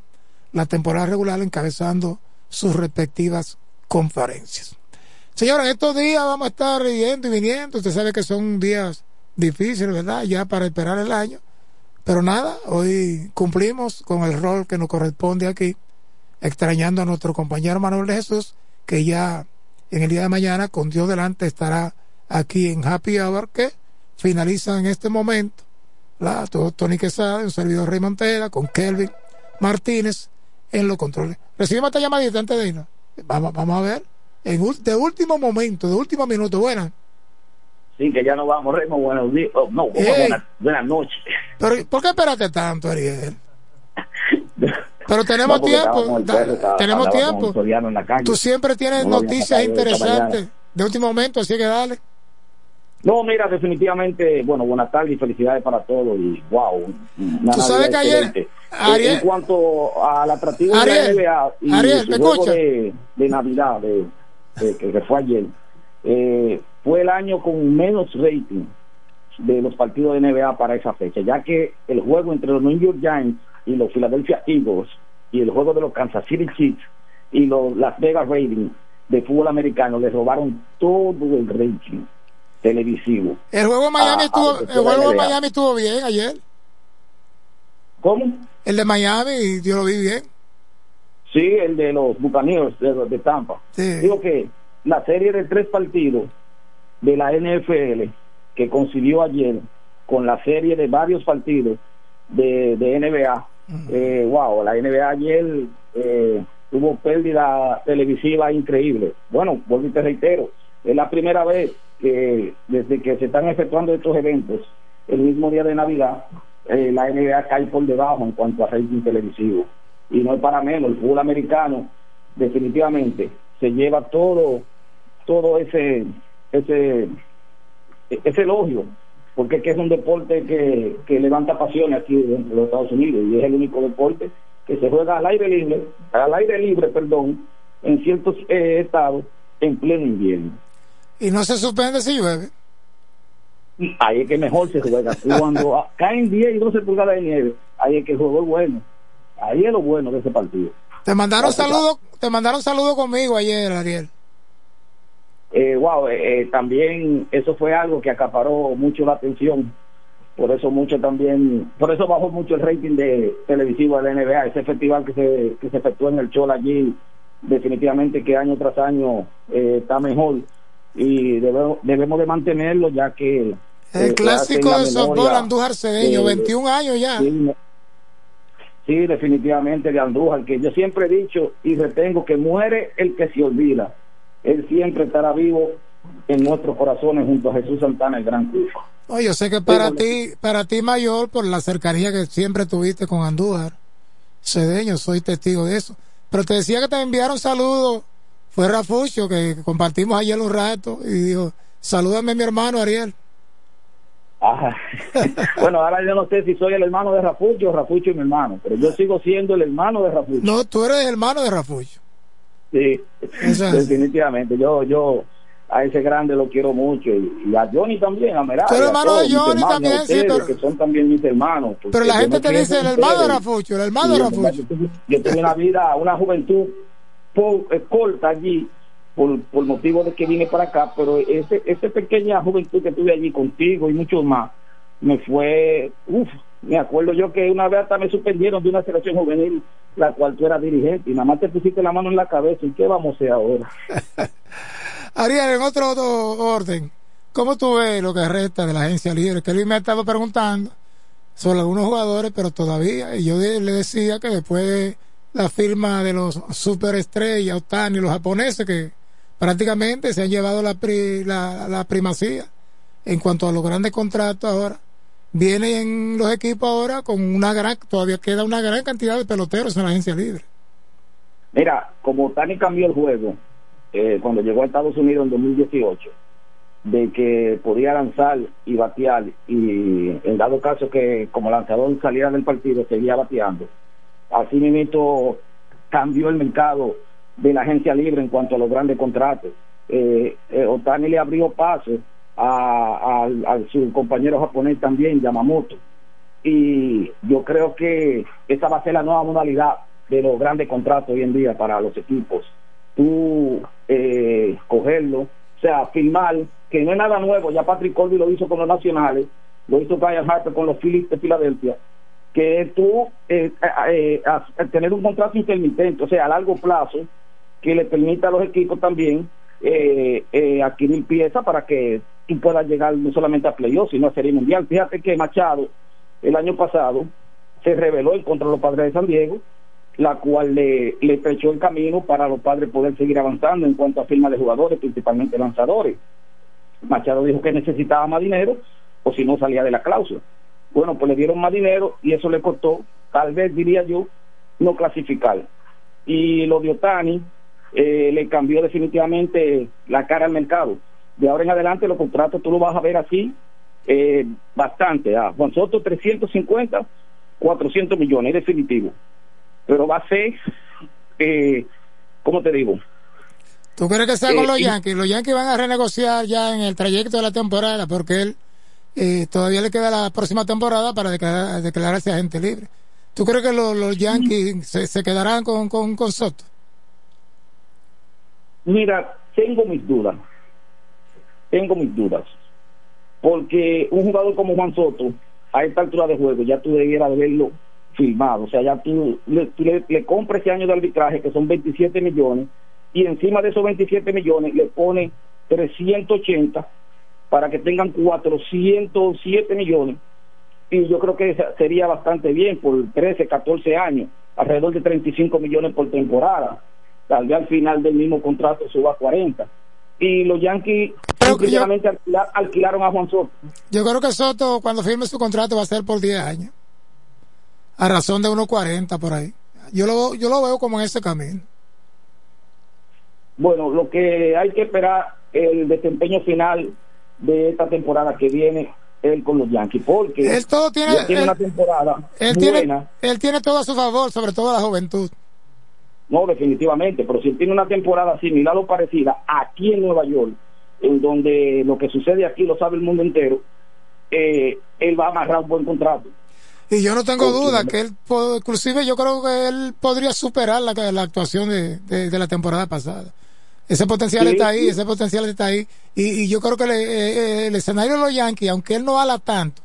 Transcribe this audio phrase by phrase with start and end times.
[0.52, 4.76] la temporada regular encabezando sus respectivas conferencias.
[5.36, 7.78] Señores, estos días vamos a estar yendo y viniendo.
[7.78, 9.03] Usted sabe que son días
[9.36, 10.24] difíciles, ¿verdad?
[10.24, 11.40] Ya para esperar el año.
[12.03, 15.78] Pero nada, hoy cumplimos con el rol que nos corresponde aquí,
[16.41, 18.56] extrañando a nuestro compañero Manuel Jesús,
[18.88, 19.45] que ya
[19.91, 21.94] en el día de mañana, con Dios delante, estará
[22.28, 23.72] aquí en Happy Hour, que
[24.18, 25.70] finaliza en este momento.
[26.22, 29.10] La, todo Tony Quesada, un servidor Rey Montera, con Kelvin
[29.60, 30.30] Martínez
[30.72, 31.38] en los controles.
[31.57, 32.85] Recibimos esta llamadita antes de irnos.
[33.26, 34.03] Vamos, vamos a ver.
[34.43, 36.60] En, de último momento, de último minuto.
[36.60, 36.91] Buenas.
[37.98, 38.99] Sí, que ya no vamos, Remo.
[38.99, 39.49] Buenos días.
[39.56, 41.18] Oh, no, buenas, buenas noches.
[41.57, 43.35] Pero, ¿Por qué esperaste tanto, Ariel?
[45.07, 46.22] Pero tenemos no, tiempo.
[46.77, 47.53] Tenemos tiempo.
[48.23, 51.99] Tú siempre tienes no noticias interesantes de último momento, así que dale.
[53.03, 56.18] No, mira, definitivamente, bueno, buenas tardes y felicidades para todos.
[56.19, 61.32] Y wow, una Tú sabes que ayer, Ariel, en cuanto al atractivo Ariel, de la
[61.32, 62.52] NBA y Ariel, ¿me escucha?
[62.52, 64.06] De, de Navidad, de,
[64.60, 65.45] de, que fue ayer,
[66.03, 68.65] eh, fue el año con menos rating
[69.40, 72.80] de los partidos de NBA para esa fecha, ya que el juego entre los New
[72.80, 74.90] York Giants y los Philadelphia Eagles
[75.32, 76.84] y el juego de los Kansas City Chiefs
[77.32, 78.72] y los Las Vegas Raiders
[79.10, 82.06] de fútbol americano le robaron todo el rating
[82.62, 83.38] televisivo.
[83.52, 86.34] El juego de Miami, a, estuvo, a el juego de Miami estuvo bien ayer.
[88.02, 88.26] ¿Cómo?
[88.66, 90.24] El de Miami, yo lo vi bien.
[91.34, 93.62] Sí, el de los Buccaneers de, de Tampa.
[93.72, 94.00] Sí.
[94.02, 94.50] Digo que
[94.84, 96.26] la serie de tres partidos
[97.02, 98.10] de la NFL
[98.56, 99.60] que coincidió ayer
[100.06, 101.78] con la serie de varios partidos
[102.30, 103.90] de, de NBA, uh -huh.
[103.92, 105.46] eh, wow, la NBA ayer
[105.96, 109.14] eh, tuvo pérdida televisiva increíble.
[109.30, 110.50] Bueno, vuelvo y te reitero,
[110.84, 111.72] es la primera vez
[112.02, 114.61] que desde que se están efectuando estos eventos,
[115.07, 116.26] el mismo día de Navidad,
[116.68, 119.65] eh, la NBA cae por debajo en cuanto a rating televisivo.
[120.10, 121.88] Y no es para menos, el fútbol americano
[122.36, 123.30] definitivamente
[123.60, 124.61] se lleva todo
[125.26, 126.06] todo ese
[126.52, 127.07] ese
[128.10, 128.86] ese elogio
[129.36, 133.44] porque es un deporte que, que levanta pasiones aquí de los Estados Unidos y es
[133.44, 134.30] el único deporte
[134.65, 137.45] que se juega al aire libre al aire libre perdón
[137.84, 139.23] en ciertos eh, estados
[139.60, 140.52] en pleno invierno
[141.22, 142.49] y no se suspende si llueve.
[143.99, 145.15] Ahí es que mejor se juega.
[145.39, 148.81] Cuando caen 10 y 12 pulgadas de nieve ahí es que el juego es bueno.
[149.41, 150.72] Ahí es lo bueno de ese partido.
[151.03, 154.07] Te mandaron saludos te mandaron saludos conmigo ayer Ariel.
[155.52, 159.73] Eh, wow, eh, también eso fue algo que acaparó mucho la atención.
[160.38, 164.45] Por eso mucho también, por eso bajó mucho el rating de televisivo de la NBA,
[164.45, 166.95] ese festival que se, que se efectuó en el Chola allí,
[167.41, 170.35] definitivamente que año tras año eh, está mejor
[170.95, 173.55] y debemos, debemos de mantenerlo ya que...
[173.93, 177.19] El clásico de softball Andújar Cedeño, 21 años ya.
[177.19, 177.51] Sí,
[178.88, 183.27] sí, definitivamente de Andújar, que yo siempre he dicho y retengo que muere el que
[183.30, 183.93] se olvida
[184.43, 185.72] él siempre estará vivo
[186.27, 188.72] en nuestros corazones junto a Jesús Santana, el gran Cruz.
[189.07, 193.07] Oh, yo sé que para ti, para ti mayor, por la cercanía que siempre tuviste
[193.07, 193.73] con Andújar,
[194.41, 195.95] Cedeño, soy testigo de eso.
[196.30, 198.03] Pero te decía que te enviaron saludos,
[198.52, 203.14] fue Rafucho, que compartimos ayer un rato, y dijo, salúdame mi hermano Ariel.
[204.41, 204.76] Ah,
[205.61, 208.22] bueno, ahora yo no sé si soy el hermano de Rafucho o Rafucho y mi
[208.22, 210.41] hermano, pero yo sigo siendo el hermano de Rafucho.
[210.44, 212.02] No, tú eres el hermano de Rafucho.
[212.72, 214.57] Sí, definitivamente.
[214.57, 215.26] Yo, yo
[215.69, 218.68] a ese grande lo quiero mucho y, y a Johnny también, a Merari.
[218.69, 220.45] Pero hermano de Johnny también, ustedes, sí, pero...
[220.45, 221.76] que son también mis hermanos.
[221.91, 224.64] Pero la gente te dice el hermano de Rafucho, el hermano de Rafucho.
[225.07, 226.68] Yo tengo una vida, una juventud
[227.34, 228.68] por, eh, corta allí
[229.16, 233.14] por, por motivo de que vine para acá, pero ese, esa pequeña juventud que tuve
[233.14, 234.52] allí contigo y muchos más,
[235.02, 236.30] me fue, uff,
[236.62, 239.62] me acuerdo yo que una vez hasta me suspendieron de una selección juvenil
[239.95, 242.66] la cual tú eras dirigente y nada más te pusiste la mano en la cabeza
[242.66, 243.70] y qué vamos a hacer ahora
[245.16, 246.91] Ariel en otro, orden
[247.34, 249.41] ¿cómo tú ves lo que resta de la agencia libre?
[249.41, 250.72] que Luis me ha estado preguntando
[251.34, 254.98] sobre algunos jugadores pero todavía y yo le decía que después de
[255.34, 258.91] la firma de los superestrellas Otani los japoneses que
[259.40, 262.45] prácticamente se han llevado la, pri, la, primacía
[263.06, 264.80] en cuanto a los grandes contratos ahora
[265.34, 269.84] vienen los equipos ahora con una gran, todavía queda una gran cantidad de peloteros en
[269.84, 270.44] la agencia libre.
[271.53, 273.36] Mira, como Tani cambió el juego
[273.94, 276.10] eh, cuando llegó a Estados Unidos en 2018,
[276.84, 282.44] de que podía lanzar y batear, y en dado caso que como lanzador saliera del
[282.44, 283.68] partido, seguía bateando.
[284.32, 285.38] Así mismo
[285.90, 286.95] cambió el mercado
[287.38, 289.52] de la agencia libre en cuanto a los grandes contratos.
[289.90, 291.91] Eh, eh, Otani le abrió paso
[292.38, 293.28] a,
[293.72, 295.76] su compañero japonés también, Yamamoto.
[296.44, 299.76] Y yo creo que esa va a ser la nueva modalidad
[300.10, 302.45] de los grandes contratos hoy en día para los equipos.
[302.95, 306.36] Tú eh, cogerlo, o sea, firmar,
[306.70, 309.28] que no es nada nuevo, ya Patrick Colby lo hizo con los nacionales,
[309.68, 311.78] lo hizo Brian Harper con los Phillies de Filadelfia,
[312.34, 313.52] que tú eh,
[313.90, 316.99] eh, eh, tener un contrato intermitente, o sea, a largo plazo,
[317.62, 319.30] que le permita a los equipos también
[319.62, 324.32] eh, adquirir piezas para que tú puedas llegar no solamente a playoffs, sino a Serie
[324.32, 324.66] Mundial.
[324.68, 325.68] Fíjate que Machado,
[326.22, 327.06] el año pasado,
[327.64, 329.40] se reveló en contra de los padres de San Diego,
[329.98, 334.06] la cual le, le el camino para los padres poder seguir avanzando en cuanto a
[334.06, 335.98] firma de jugadores, principalmente lanzadores.
[336.82, 338.58] Machado dijo que necesitaba más dinero
[339.03, 340.22] o si no salía de la cláusula.
[340.73, 342.81] Bueno, pues le dieron más dinero y eso le costó,
[343.11, 344.07] tal vez diría yo,
[344.60, 345.48] no clasificar.
[346.06, 347.22] Y lo de Otani
[347.73, 350.77] eh, le cambió definitivamente la cara al mercado.
[351.18, 353.34] De ahora en adelante los contratos tú lo vas a ver así
[353.88, 354.26] eh,
[354.56, 355.15] bastante.
[355.18, 356.85] A Juan Soto 350,
[357.39, 358.93] 400 millones, es definitivo.
[359.65, 360.34] Pero va a ser,
[361.19, 361.65] eh,
[362.23, 362.80] ¿cómo te digo?
[363.76, 364.95] ¿Tú crees que sea con Eh, los Yankees?
[364.95, 368.35] Los Yankees van a renegociar ya en el trayecto de la temporada porque él
[368.95, 372.68] eh, todavía le queda la próxima temporada para declarar, declararse agente libre.
[373.13, 376.43] ¿Tú crees que los, Yankees se, quedarán con, con, Soto?
[378.65, 380.15] Mira, tengo mis dudas.
[381.49, 382.23] Tengo mis dudas.
[383.22, 385.13] Porque un jugador como Juan Soto,
[385.53, 387.51] a esta altura de juego, ya tú debieras haberlo
[387.93, 388.43] firmado.
[388.43, 391.47] O sea, ya tú le, tú le, le compras ese año de arbitraje, que son
[391.47, 392.47] 27 millones,
[392.93, 395.11] y encima de esos 27 millones le pone
[395.49, 396.68] 380
[397.32, 399.95] para que tengan 407 millones.
[400.70, 405.74] Y yo creo que sería bastante bien por 13, 14 años, alrededor de 35 millones
[405.74, 406.62] por temporada.
[407.08, 409.48] Tal vez al final del mismo contrato suba a 40.
[409.99, 410.91] Y los Yankees
[411.48, 413.30] sinceramente alquila- alquilaron a Juan Soto.
[413.72, 416.52] Yo creo que Soto, cuando firme su contrato, va a ser por 10 años.
[417.78, 419.34] A razón de unos 40 por ahí.
[419.74, 421.40] Yo lo, yo lo veo como en ese camino.
[423.38, 426.74] Bueno, lo que hay que esperar el desempeño final
[427.22, 431.27] de esta temporada que viene él con los Yankees, porque Él todo tiene- tiene él-
[431.30, 432.52] una temporada Él buena.
[432.61, 435.10] tiene, él tiene todo a su favor, sobre todo la juventud.
[436.10, 440.34] No, definitivamente, pero si él tiene una temporada similar o parecida aquí en Nueva York,
[440.81, 443.41] en donde lo que sucede aquí lo sabe el mundo entero,
[444.11, 446.10] eh, él va a amarrar un buen contrato.
[446.69, 447.91] Y yo no tengo duda que él,
[448.38, 452.65] inclusive yo creo que él podría superar la, la actuación de, de- de la temporada
[452.68, 453.14] pasada.
[453.68, 454.70] Ese potencial Sí, está ahí, sí.
[454.70, 455.68] ese potencial está ahí.
[455.96, 458.84] Y, y yo creo que le- eh, eh, el escenario de los Yankees, aunque él
[458.86, 459.62] no ala tanto,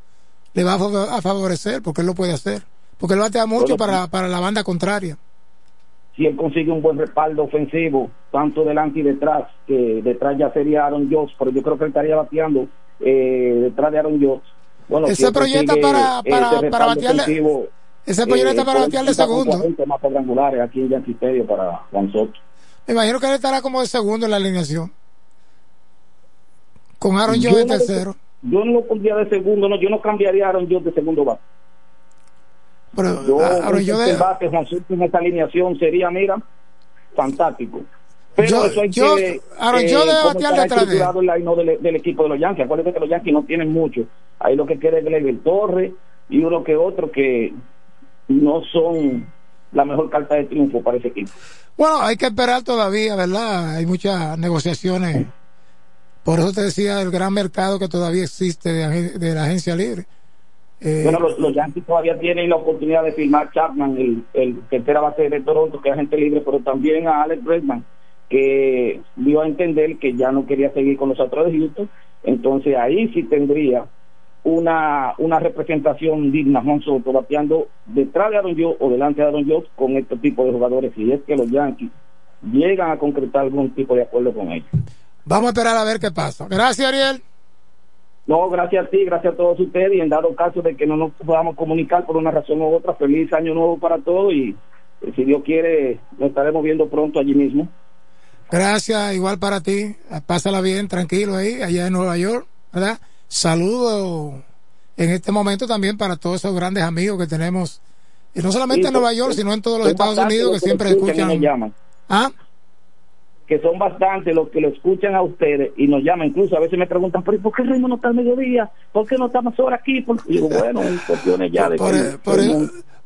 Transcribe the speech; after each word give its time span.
le 0.55 0.63
va 0.65 0.75
a, 0.75 0.79
fav- 0.79 1.09
a 1.11 1.21
favorecer 1.23 1.83
porque 1.83 2.03
él 2.03 2.07
lo 2.07 2.15
puede 2.15 2.33
hacer. 2.33 2.63
Porque 2.99 3.15
él 3.15 3.21
batea 3.21 3.47
mucho 3.47 3.77
para, 3.77 4.07
para 4.07 4.29
la 4.29 4.41
banda 4.41 4.63
contraria. 4.65 5.19
Si 6.17 6.25
él 6.25 6.35
consigue 6.37 6.71
un 6.73 6.81
buen 6.81 6.97
respaldo 6.97 7.43
ofensivo, 7.45 8.11
tanto 8.33 8.65
delante 8.65 9.01
y 9.01 9.03
detrás, 9.03 9.49
que 9.67 10.01
detrás 10.03 10.39
ya 10.39 10.51
sería 10.53 10.87
Aaron 10.87 11.09
Jones, 11.13 11.33
pero 11.39 11.51
yo 11.51 11.63
creo 11.63 11.77
que 11.77 11.85
él 11.85 11.89
estaría 11.91 12.17
bateando 12.17 12.69
eh, 13.01 13.59
detrás 13.65 13.93
de 13.93 13.99
Aaron 13.99 14.19
Jones. 14.23 14.43
Bueno, 14.89 15.09
Ese 15.09 15.27
si 15.27 15.33
proyecta 15.33 15.75
para- 15.83 16.21
eh, 16.25 16.31
para- 16.31 16.71
para 16.71 16.87
batearle- 16.87 17.23
ofensivo, 17.23 17.67
ese 18.07 18.27
proyecta 18.27 18.65
para 18.65 18.79
puede 18.79 18.87
batearle 18.87 19.15
segundo. 19.15 19.59
40 19.59 19.85
más 19.87 20.01
cuadrangulares 20.01 20.61
aquí 20.63 20.81
en 20.81 21.47
para 21.47 21.77
Juan 21.91 22.11
Soto. 22.13 22.33
Me 22.87 22.95
imagino 22.95 23.19
que 23.21 23.27
él 23.27 23.35
estará 23.35 23.61
como 23.63 23.81
de 23.81 23.87
segundo 23.87 24.27
en 24.27 24.31
la 24.31 24.37
alineación. 24.37 24.93
Con 26.99 27.19
Aaron 27.19 27.37
Yo 27.37 27.51
Jones 27.51 27.67
de 27.67 27.73
no- 27.73 27.79
tercero. 27.79 28.17
Yo 28.43 28.65
no 28.65 28.73
lo 28.73 28.85
pondría 28.87 29.17
de 29.17 29.29
segundo, 29.29 29.69
no, 29.69 29.81
yo 29.81 29.89
no 29.91 30.01
cambiaría 30.01 30.47
a 30.47 30.49
Aaron 30.51 30.67
Jones 30.71 30.85
de 30.85 30.93
segundo 30.93 31.25
bate. 31.25 31.41
Pero 32.95 33.27
Yo, 33.27 33.41
Aaron 33.41 33.83
Jones- 33.85 33.99
tercer 33.99 34.19
bate, 34.19 34.49
Juan 34.49 34.67
Soto 34.67 34.95
en 34.95 35.03
esta 35.03 35.19
alineación 35.19 35.79
sería, 35.79 36.11
mira, 36.11 36.37
fantástico. 37.15 37.83
Pero 38.35 38.49
Yo- 38.49 38.67
eso 38.67 38.81
hay 38.83 38.91
yo- 38.91 39.17
que. 39.17 39.41
Aaron 39.59 39.81
eh, 39.81 39.89
Jones 39.91 40.07
debe 40.07 40.25
batear 40.25 40.55
detrás 40.63 40.87
de 40.89 40.97
él. 40.97 41.45
del, 41.67 41.83
del 41.83 41.97
equipo 41.97 42.23
de 42.25 42.29
los 42.31 42.39
Yankees. 42.39 42.65
Acuérdense 42.67 42.93
que 42.93 43.01
los 43.01 43.09
Yankees 43.09 43.33
no 43.33 43.43
tienen 43.45 43.73
mucho. 43.73 44.03
Ahí 44.39 44.55
lo 44.57 44.67
que 44.67 44.79
queda 44.79 44.99
es 44.99 45.05
Gleyber 45.05 45.39
Torres 45.43 45.93
y 46.29 46.39
uno 46.45 46.63
que 46.63 46.77
otro 46.77 47.11
que 47.11 47.53
no 48.29 48.63
son 48.73 49.27
la 49.77 49.85
mejor 49.85 50.11
carta 50.11 50.35
de 50.35 50.45
triunfo 50.45 50.83
para 50.83 50.97
ese 50.97 51.09
equipo. 51.09 51.31
Bueno, 51.77 52.01
hay 52.01 52.17
que 52.17 52.27
esperar 52.27 52.63
todavía, 52.63 53.15
¿verdad? 53.15 53.77
Hay 53.77 53.87
muchas 53.87 54.39
negociaciones. 54.39 55.27
Por 56.25 56.41
eso 56.41 56.53
te 56.53 56.63
decía 56.63 57.01
el 57.03 57.11
gran 57.11 57.33
mercado 57.33 57.79
que 57.79 57.87
todavía 57.87 58.25
existe 58.25 58.73
de, 58.73 59.11
de 59.19 59.35
la 59.35 59.45
agencia 59.45 59.77
libre. 59.77 60.07
Eh, 60.81 61.03
Bueno, 61.05 61.21
los, 61.21 61.39
los 61.39 61.55
Yankees 61.55 61.85
todavía 61.87 62.19
tienen 62.19 62.49
la 62.51 62.57
oportunidad 62.57 63.05
de 63.05 63.13
firmar 63.13 63.51
Chapman, 63.53 63.97
el, 63.97 64.25
el 64.35 64.61
tercera 64.69 65.01
base 65.01 65.29
de 65.29 65.41
Toronto, 65.41 65.81
que 65.81 65.91
es 65.91 65.95
agente 65.95 66.17
libre, 66.17 66.43
pero 66.45 66.59
también 66.61 67.07
a 67.07 67.23
Alex 67.23 67.45
Bregman, 67.45 67.85
que 68.29 69.01
dio 69.17 69.41
a 69.41 69.47
entender 69.47 69.99
que 69.99 70.15
ya 70.15 70.33
no 70.33 70.47
quería 70.47 70.73
seguir 70.73 70.97
con 70.97 71.11
los 71.11 71.21
Astros 71.21 71.53
de 71.53 71.59
Houston. 71.59 71.89
Entonces 72.25 72.77
ahí 72.77 73.09
sí 73.15 73.23
tendría 73.23 73.87
una, 74.47 75.13
una 75.19 75.41
representación 75.41 76.31
digna, 76.31 76.63
Juan 76.63 76.81
Soto, 76.81 77.13
bateando 77.13 77.67
detrás 77.85 78.31
de 78.31 78.37
Aaron 78.37 78.55
Jones 78.57 78.77
o 78.79 78.89
delante 78.89 79.21
de 79.21 79.27
Aaron 79.27 79.45
Jones 79.45 79.69
con 79.75 79.97
este 79.97 80.17
tipo 80.19 80.45
de 80.45 80.53
jugadores. 80.53 80.93
Si 80.95 81.11
es 81.11 81.21
que 81.23 81.37
los 81.37 81.51
Yankees 81.51 81.91
llegan 82.53 82.93
a 82.93 82.99
concretar 82.99 83.43
algún 83.43 83.75
tipo 83.75 83.97
de 83.97 84.03
acuerdo 84.03 84.33
con 84.33 84.53
ellos. 84.53 84.69
Vamos 85.25 85.47
a 85.47 85.49
esperar 85.49 85.77
a 85.77 85.83
ver 85.83 85.99
qué 85.99 86.13
pasa. 86.13 86.47
Gracias, 86.49 86.87
Ariel. 86.87 87.21
No, 88.29 88.49
gracias 88.49 88.87
a 88.87 88.89
ti, 88.89 89.05
gracias 89.05 89.35
a 89.35 89.37
todos 89.37 89.59
ustedes 89.59 89.95
y 89.95 90.01
en 90.01 90.09
dado 90.09 90.35
caso 90.37 90.63
de 90.63 90.77
que 90.77 90.87
no 90.87 90.97
nos 90.97 91.13
podamos 91.13 91.57
comunicar 91.57 92.07
por 92.07 92.17
una 92.17 92.31
razón 92.31 92.61
u 92.61 92.73
otra, 92.73 92.95
feliz 92.95 93.33
año 93.33 93.53
nuevo 93.53 93.79
para 93.79 93.99
todos 93.99 94.33
y 94.33 94.57
eh, 95.03 95.13
si 95.17 95.25
Dios 95.25 95.43
quiere 95.45 95.99
nos 96.19 96.29
estaremos 96.29 96.63
viendo 96.63 96.89
pronto 96.89 97.19
allí 97.19 97.35
mismo. 97.35 97.69
Gracias, 98.51 99.15
igual 99.15 99.41
para 99.41 99.61
ti. 99.61 99.97
Pásala 100.27 100.61
bien, 100.61 100.87
tranquilo 100.87 101.35
ahí, 101.35 101.63
allá 101.63 101.89
en 101.89 101.93
Nueva 101.93 102.17
York, 102.17 102.47
¿verdad? 102.73 102.99
Saludo 103.29 104.43
en 104.97 105.11
este 105.11 105.33
momento 105.33 105.67
también 105.67 105.97
para 105.97 106.17
todos 106.17 106.37
esos 106.37 106.55
grandes 106.55 106.85
amigos 106.85 107.19
que 107.19 107.27
tenemos, 107.27 107.81
y 108.35 108.41
no 108.41 108.53
solamente 108.53 108.89
en 108.89 108.93
Nueva 108.93 109.13
York, 109.13 109.33
sino 109.35 109.53
en 109.53 109.63
todos 109.63 109.79
los 109.79 109.89
Estados 109.89 110.19
Unidos 110.19 110.53
que 110.53 110.61
siempre 110.61 110.91
escuchan. 110.91 111.75
¿Ah? 112.09 112.31
que 113.47 113.61
son 113.61 113.79
bastantes 113.79 114.35
los 114.35 114.49
que 114.49 114.61
lo 114.61 114.69
escuchan 114.69 115.15
a 115.15 115.23
ustedes 115.23 115.73
y 115.77 115.87
nos 115.87 116.03
llaman. 116.03 116.29
Incluso 116.29 116.57
a 116.57 116.61
veces 116.61 116.79
me 116.79 116.87
preguntan, 116.87 117.23
¿por 117.23 117.39
qué 117.55 117.63
Raymond 117.63 117.89
no 117.89 117.95
está 117.97 118.09
al 118.09 118.15
mediodía? 118.15 118.71
¿Por 118.93 119.07
qué 119.07 119.17
no 119.17 119.27
está 119.27 119.41
más 119.41 119.59
hora 119.61 119.77
aquí? 119.77 120.01
Porque 120.01 120.33
digo, 120.33 120.49
bueno, 120.49 120.81
cuestiones 121.07 121.53
ya 121.53 121.69
de. 121.69 121.77
Por, 121.77 122.19
por, 122.21 122.41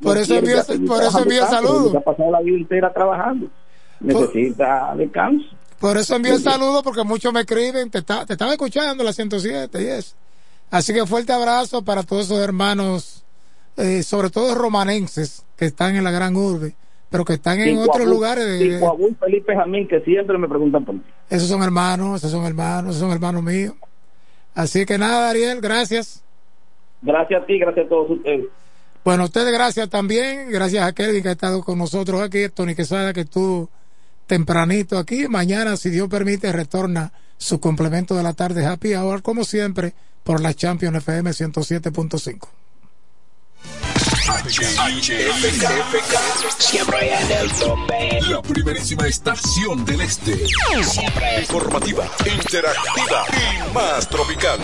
por 0.02 0.16
eso 0.16 0.36
envío, 0.36 0.56
por 0.86 1.02
eso 1.02 1.22
envío 1.22 1.46
saludos. 1.46 1.94
Ha 1.94 2.00
pasado 2.00 2.30
la 2.30 2.40
vida 2.40 2.56
entera 2.56 2.92
trabajando. 2.92 3.48
Necesita 4.00 4.94
descanso. 4.96 5.46
Por 5.80 5.96
eso 5.96 6.14
envío 6.14 6.38
saludos 6.38 6.82
porque 6.84 7.02
muchos 7.02 7.32
me 7.32 7.40
escriben, 7.40 7.90
te, 7.90 7.98
está, 7.98 8.24
te 8.24 8.34
estaba 8.34 8.52
escuchando 8.52 9.02
la 9.02 9.12
107 9.12 9.82
y 9.82 9.86
eso. 9.86 10.14
Así 10.70 10.94
que 10.94 11.06
fuerte 11.06 11.32
abrazo 11.32 11.82
para 11.82 12.04
todos 12.04 12.26
esos 12.26 12.38
hermanos, 12.38 13.24
eh, 13.76 14.04
sobre 14.04 14.30
todo 14.30 14.54
romanenses 14.54 15.44
que 15.56 15.64
están 15.64 15.96
en 15.96 16.04
la 16.04 16.12
gran 16.12 16.36
urbe 16.36 16.76
pero 17.10 17.24
que 17.24 17.34
están 17.34 17.60
en 17.60 17.76
otros 17.78 18.06
lugares. 18.06 18.46
De, 18.46 18.78
y 18.78 19.14
Felipe 19.16 19.54
Jamín, 19.54 19.88
que 19.88 20.00
siempre 20.00 20.38
me 20.38 20.48
preguntan 20.48 20.84
por 20.84 20.94
mí. 20.94 21.02
Esos 21.28 21.48
son 21.48 21.62
hermanos, 21.62 22.20
esos 22.20 22.30
son 22.30 22.46
hermanos, 22.46 22.90
esos 22.90 23.00
son 23.00 23.10
hermanos 23.10 23.42
míos. 23.42 23.74
Así 24.54 24.86
que 24.86 24.96
nada, 24.96 25.28
Ariel, 25.28 25.60
gracias. 25.60 26.24
Gracias 27.02 27.42
a 27.42 27.46
ti, 27.46 27.58
gracias 27.58 27.86
a 27.86 27.88
todos 27.88 28.10
ustedes. 28.10 28.46
Bueno, 29.04 29.24
a 29.24 29.26
ustedes 29.26 29.52
gracias 29.52 29.88
también, 29.90 30.50
gracias 30.50 30.86
a 30.86 30.92
Kelvin 30.92 31.22
que 31.22 31.30
ha 31.30 31.32
estado 31.32 31.62
con 31.62 31.78
nosotros 31.78 32.20
aquí, 32.20 32.48
Tony 32.48 32.74
Quesada 32.74 33.12
que 33.12 33.22
estuvo 33.22 33.70
tempranito 34.30 34.96
aquí. 34.96 35.26
Mañana, 35.26 35.76
si 35.76 35.90
Dios 35.90 36.08
permite, 36.08 36.52
retorna 36.52 37.12
su 37.36 37.58
complemento 37.58 38.14
de 38.14 38.22
la 38.22 38.32
tarde 38.32 38.64
Happy 38.64 38.94
Hour, 38.94 39.22
como 39.22 39.42
siempre, 39.42 39.92
por 40.22 40.40
la 40.40 40.54
Champion 40.54 40.94
FM 40.94 41.32
107.5. 41.32 42.48
Siempre 46.58 47.12
en 47.12 47.32
el 47.32 47.52
tope. 47.54 48.20
La 48.30 48.40
primerísima 48.40 49.08
estación 49.08 49.84
del 49.84 50.02
este. 50.02 50.46
Siempre 50.84 51.40
informativa, 51.40 52.08
interactiva 52.24 53.24
y 53.32 53.74
más 53.74 54.08
tropical. 54.08 54.60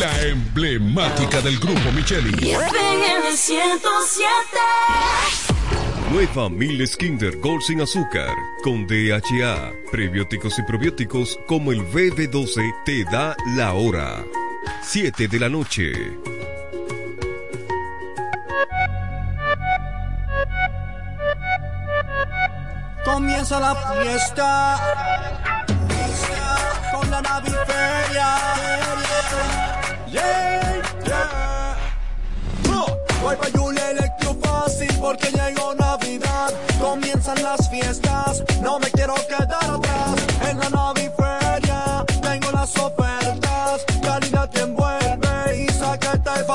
La 0.00 0.22
emblemática 0.22 1.40
del 1.42 1.60
grupo 1.60 1.92
Micheli. 1.92 2.50
FM 2.50 3.36
107. 3.36 5.49
Nueva 6.10 6.48
Miles 6.48 6.96
Kinder 6.96 7.38
Gold 7.38 7.62
sin 7.62 7.80
azúcar 7.82 8.34
con 8.64 8.84
DHA, 8.84 9.72
prebióticos 9.92 10.58
y 10.58 10.62
probióticos 10.64 11.38
como 11.46 11.70
el 11.70 11.86
BB12 11.86 12.82
te 12.84 13.04
da 13.04 13.36
la 13.56 13.74
hora. 13.74 14.24
7 14.82 15.28
de 15.28 15.38
la 15.38 15.48
noche. 15.48 15.92
Comienza 23.04 23.60
la 23.60 23.76
fiesta 24.02 24.80
con 26.92 27.08
la 27.08 27.22
naviferia. 27.22 28.36
Yeah, 30.10 30.82
yeah. 31.04 31.76
Voy 33.22 33.36
Fácil 34.70 34.96
porque 35.00 35.32
llegó 35.32 35.74
Navidad. 35.74 36.54
Comienzan 36.80 37.42
las 37.42 37.68
fiestas, 37.68 38.09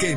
Que 0.00 0.16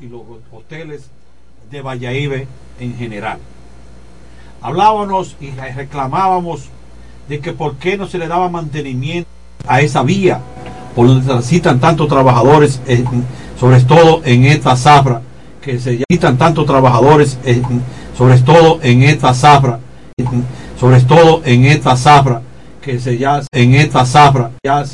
Y 0.00 0.08
los 0.08 0.22
hoteles 0.50 1.08
de 1.70 1.80
Valladolid 1.80 2.46
en 2.80 2.96
general. 2.96 3.38
Hablábamos 4.60 5.36
y 5.40 5.50
reclamábamos 5.50 6.68
de 7.28 7.40
que 7.40 7.52
por 7.52 7.76
qué 7.76 7.96
no 7.96 8.06
se 8.06 8.18
le 8.18 8.28
daba 8.28 8.48
mantenimiento 8.48 9.28
a 9.66 9.80
esa 9.80 10.02
vía 10.02 10.40
por 10.94 11.06
donde 11.06 11.26
transitan 11.26 11.80
tantos 11.80 12.08
trabajadores, 12.08 12.80
eh, 12.86 13.04
sobre 13.58 13.80
todo 13.80 14.22
en 14.24 14.44
esta 14.44 14.76
zafra, 14.76 15.22
que 15.60 15.78
se 15.78 15.92
necesitan 15.92 16.36
tantos 16.36 16.66
trabajadores, 16.66 17.38
eh, 17.44 17.62
sobre 18.16 18.38
todo 18.38 18.80
en 18.82 19.02
esta 19.02 19.32
zafra, 19.32 19.78
sobre 20.78 21.00
todo 21.00 21.42
en 21.44 21.64
esta 21.64 21.96
zafra, 21.96 22.42
que 22.80 22.98
se 22.98 23.16
ya 23.16 23.40
en 23.52 23.74
esta 23.74 24.04
zafra 24.04 24.50
ya 24.64 24.84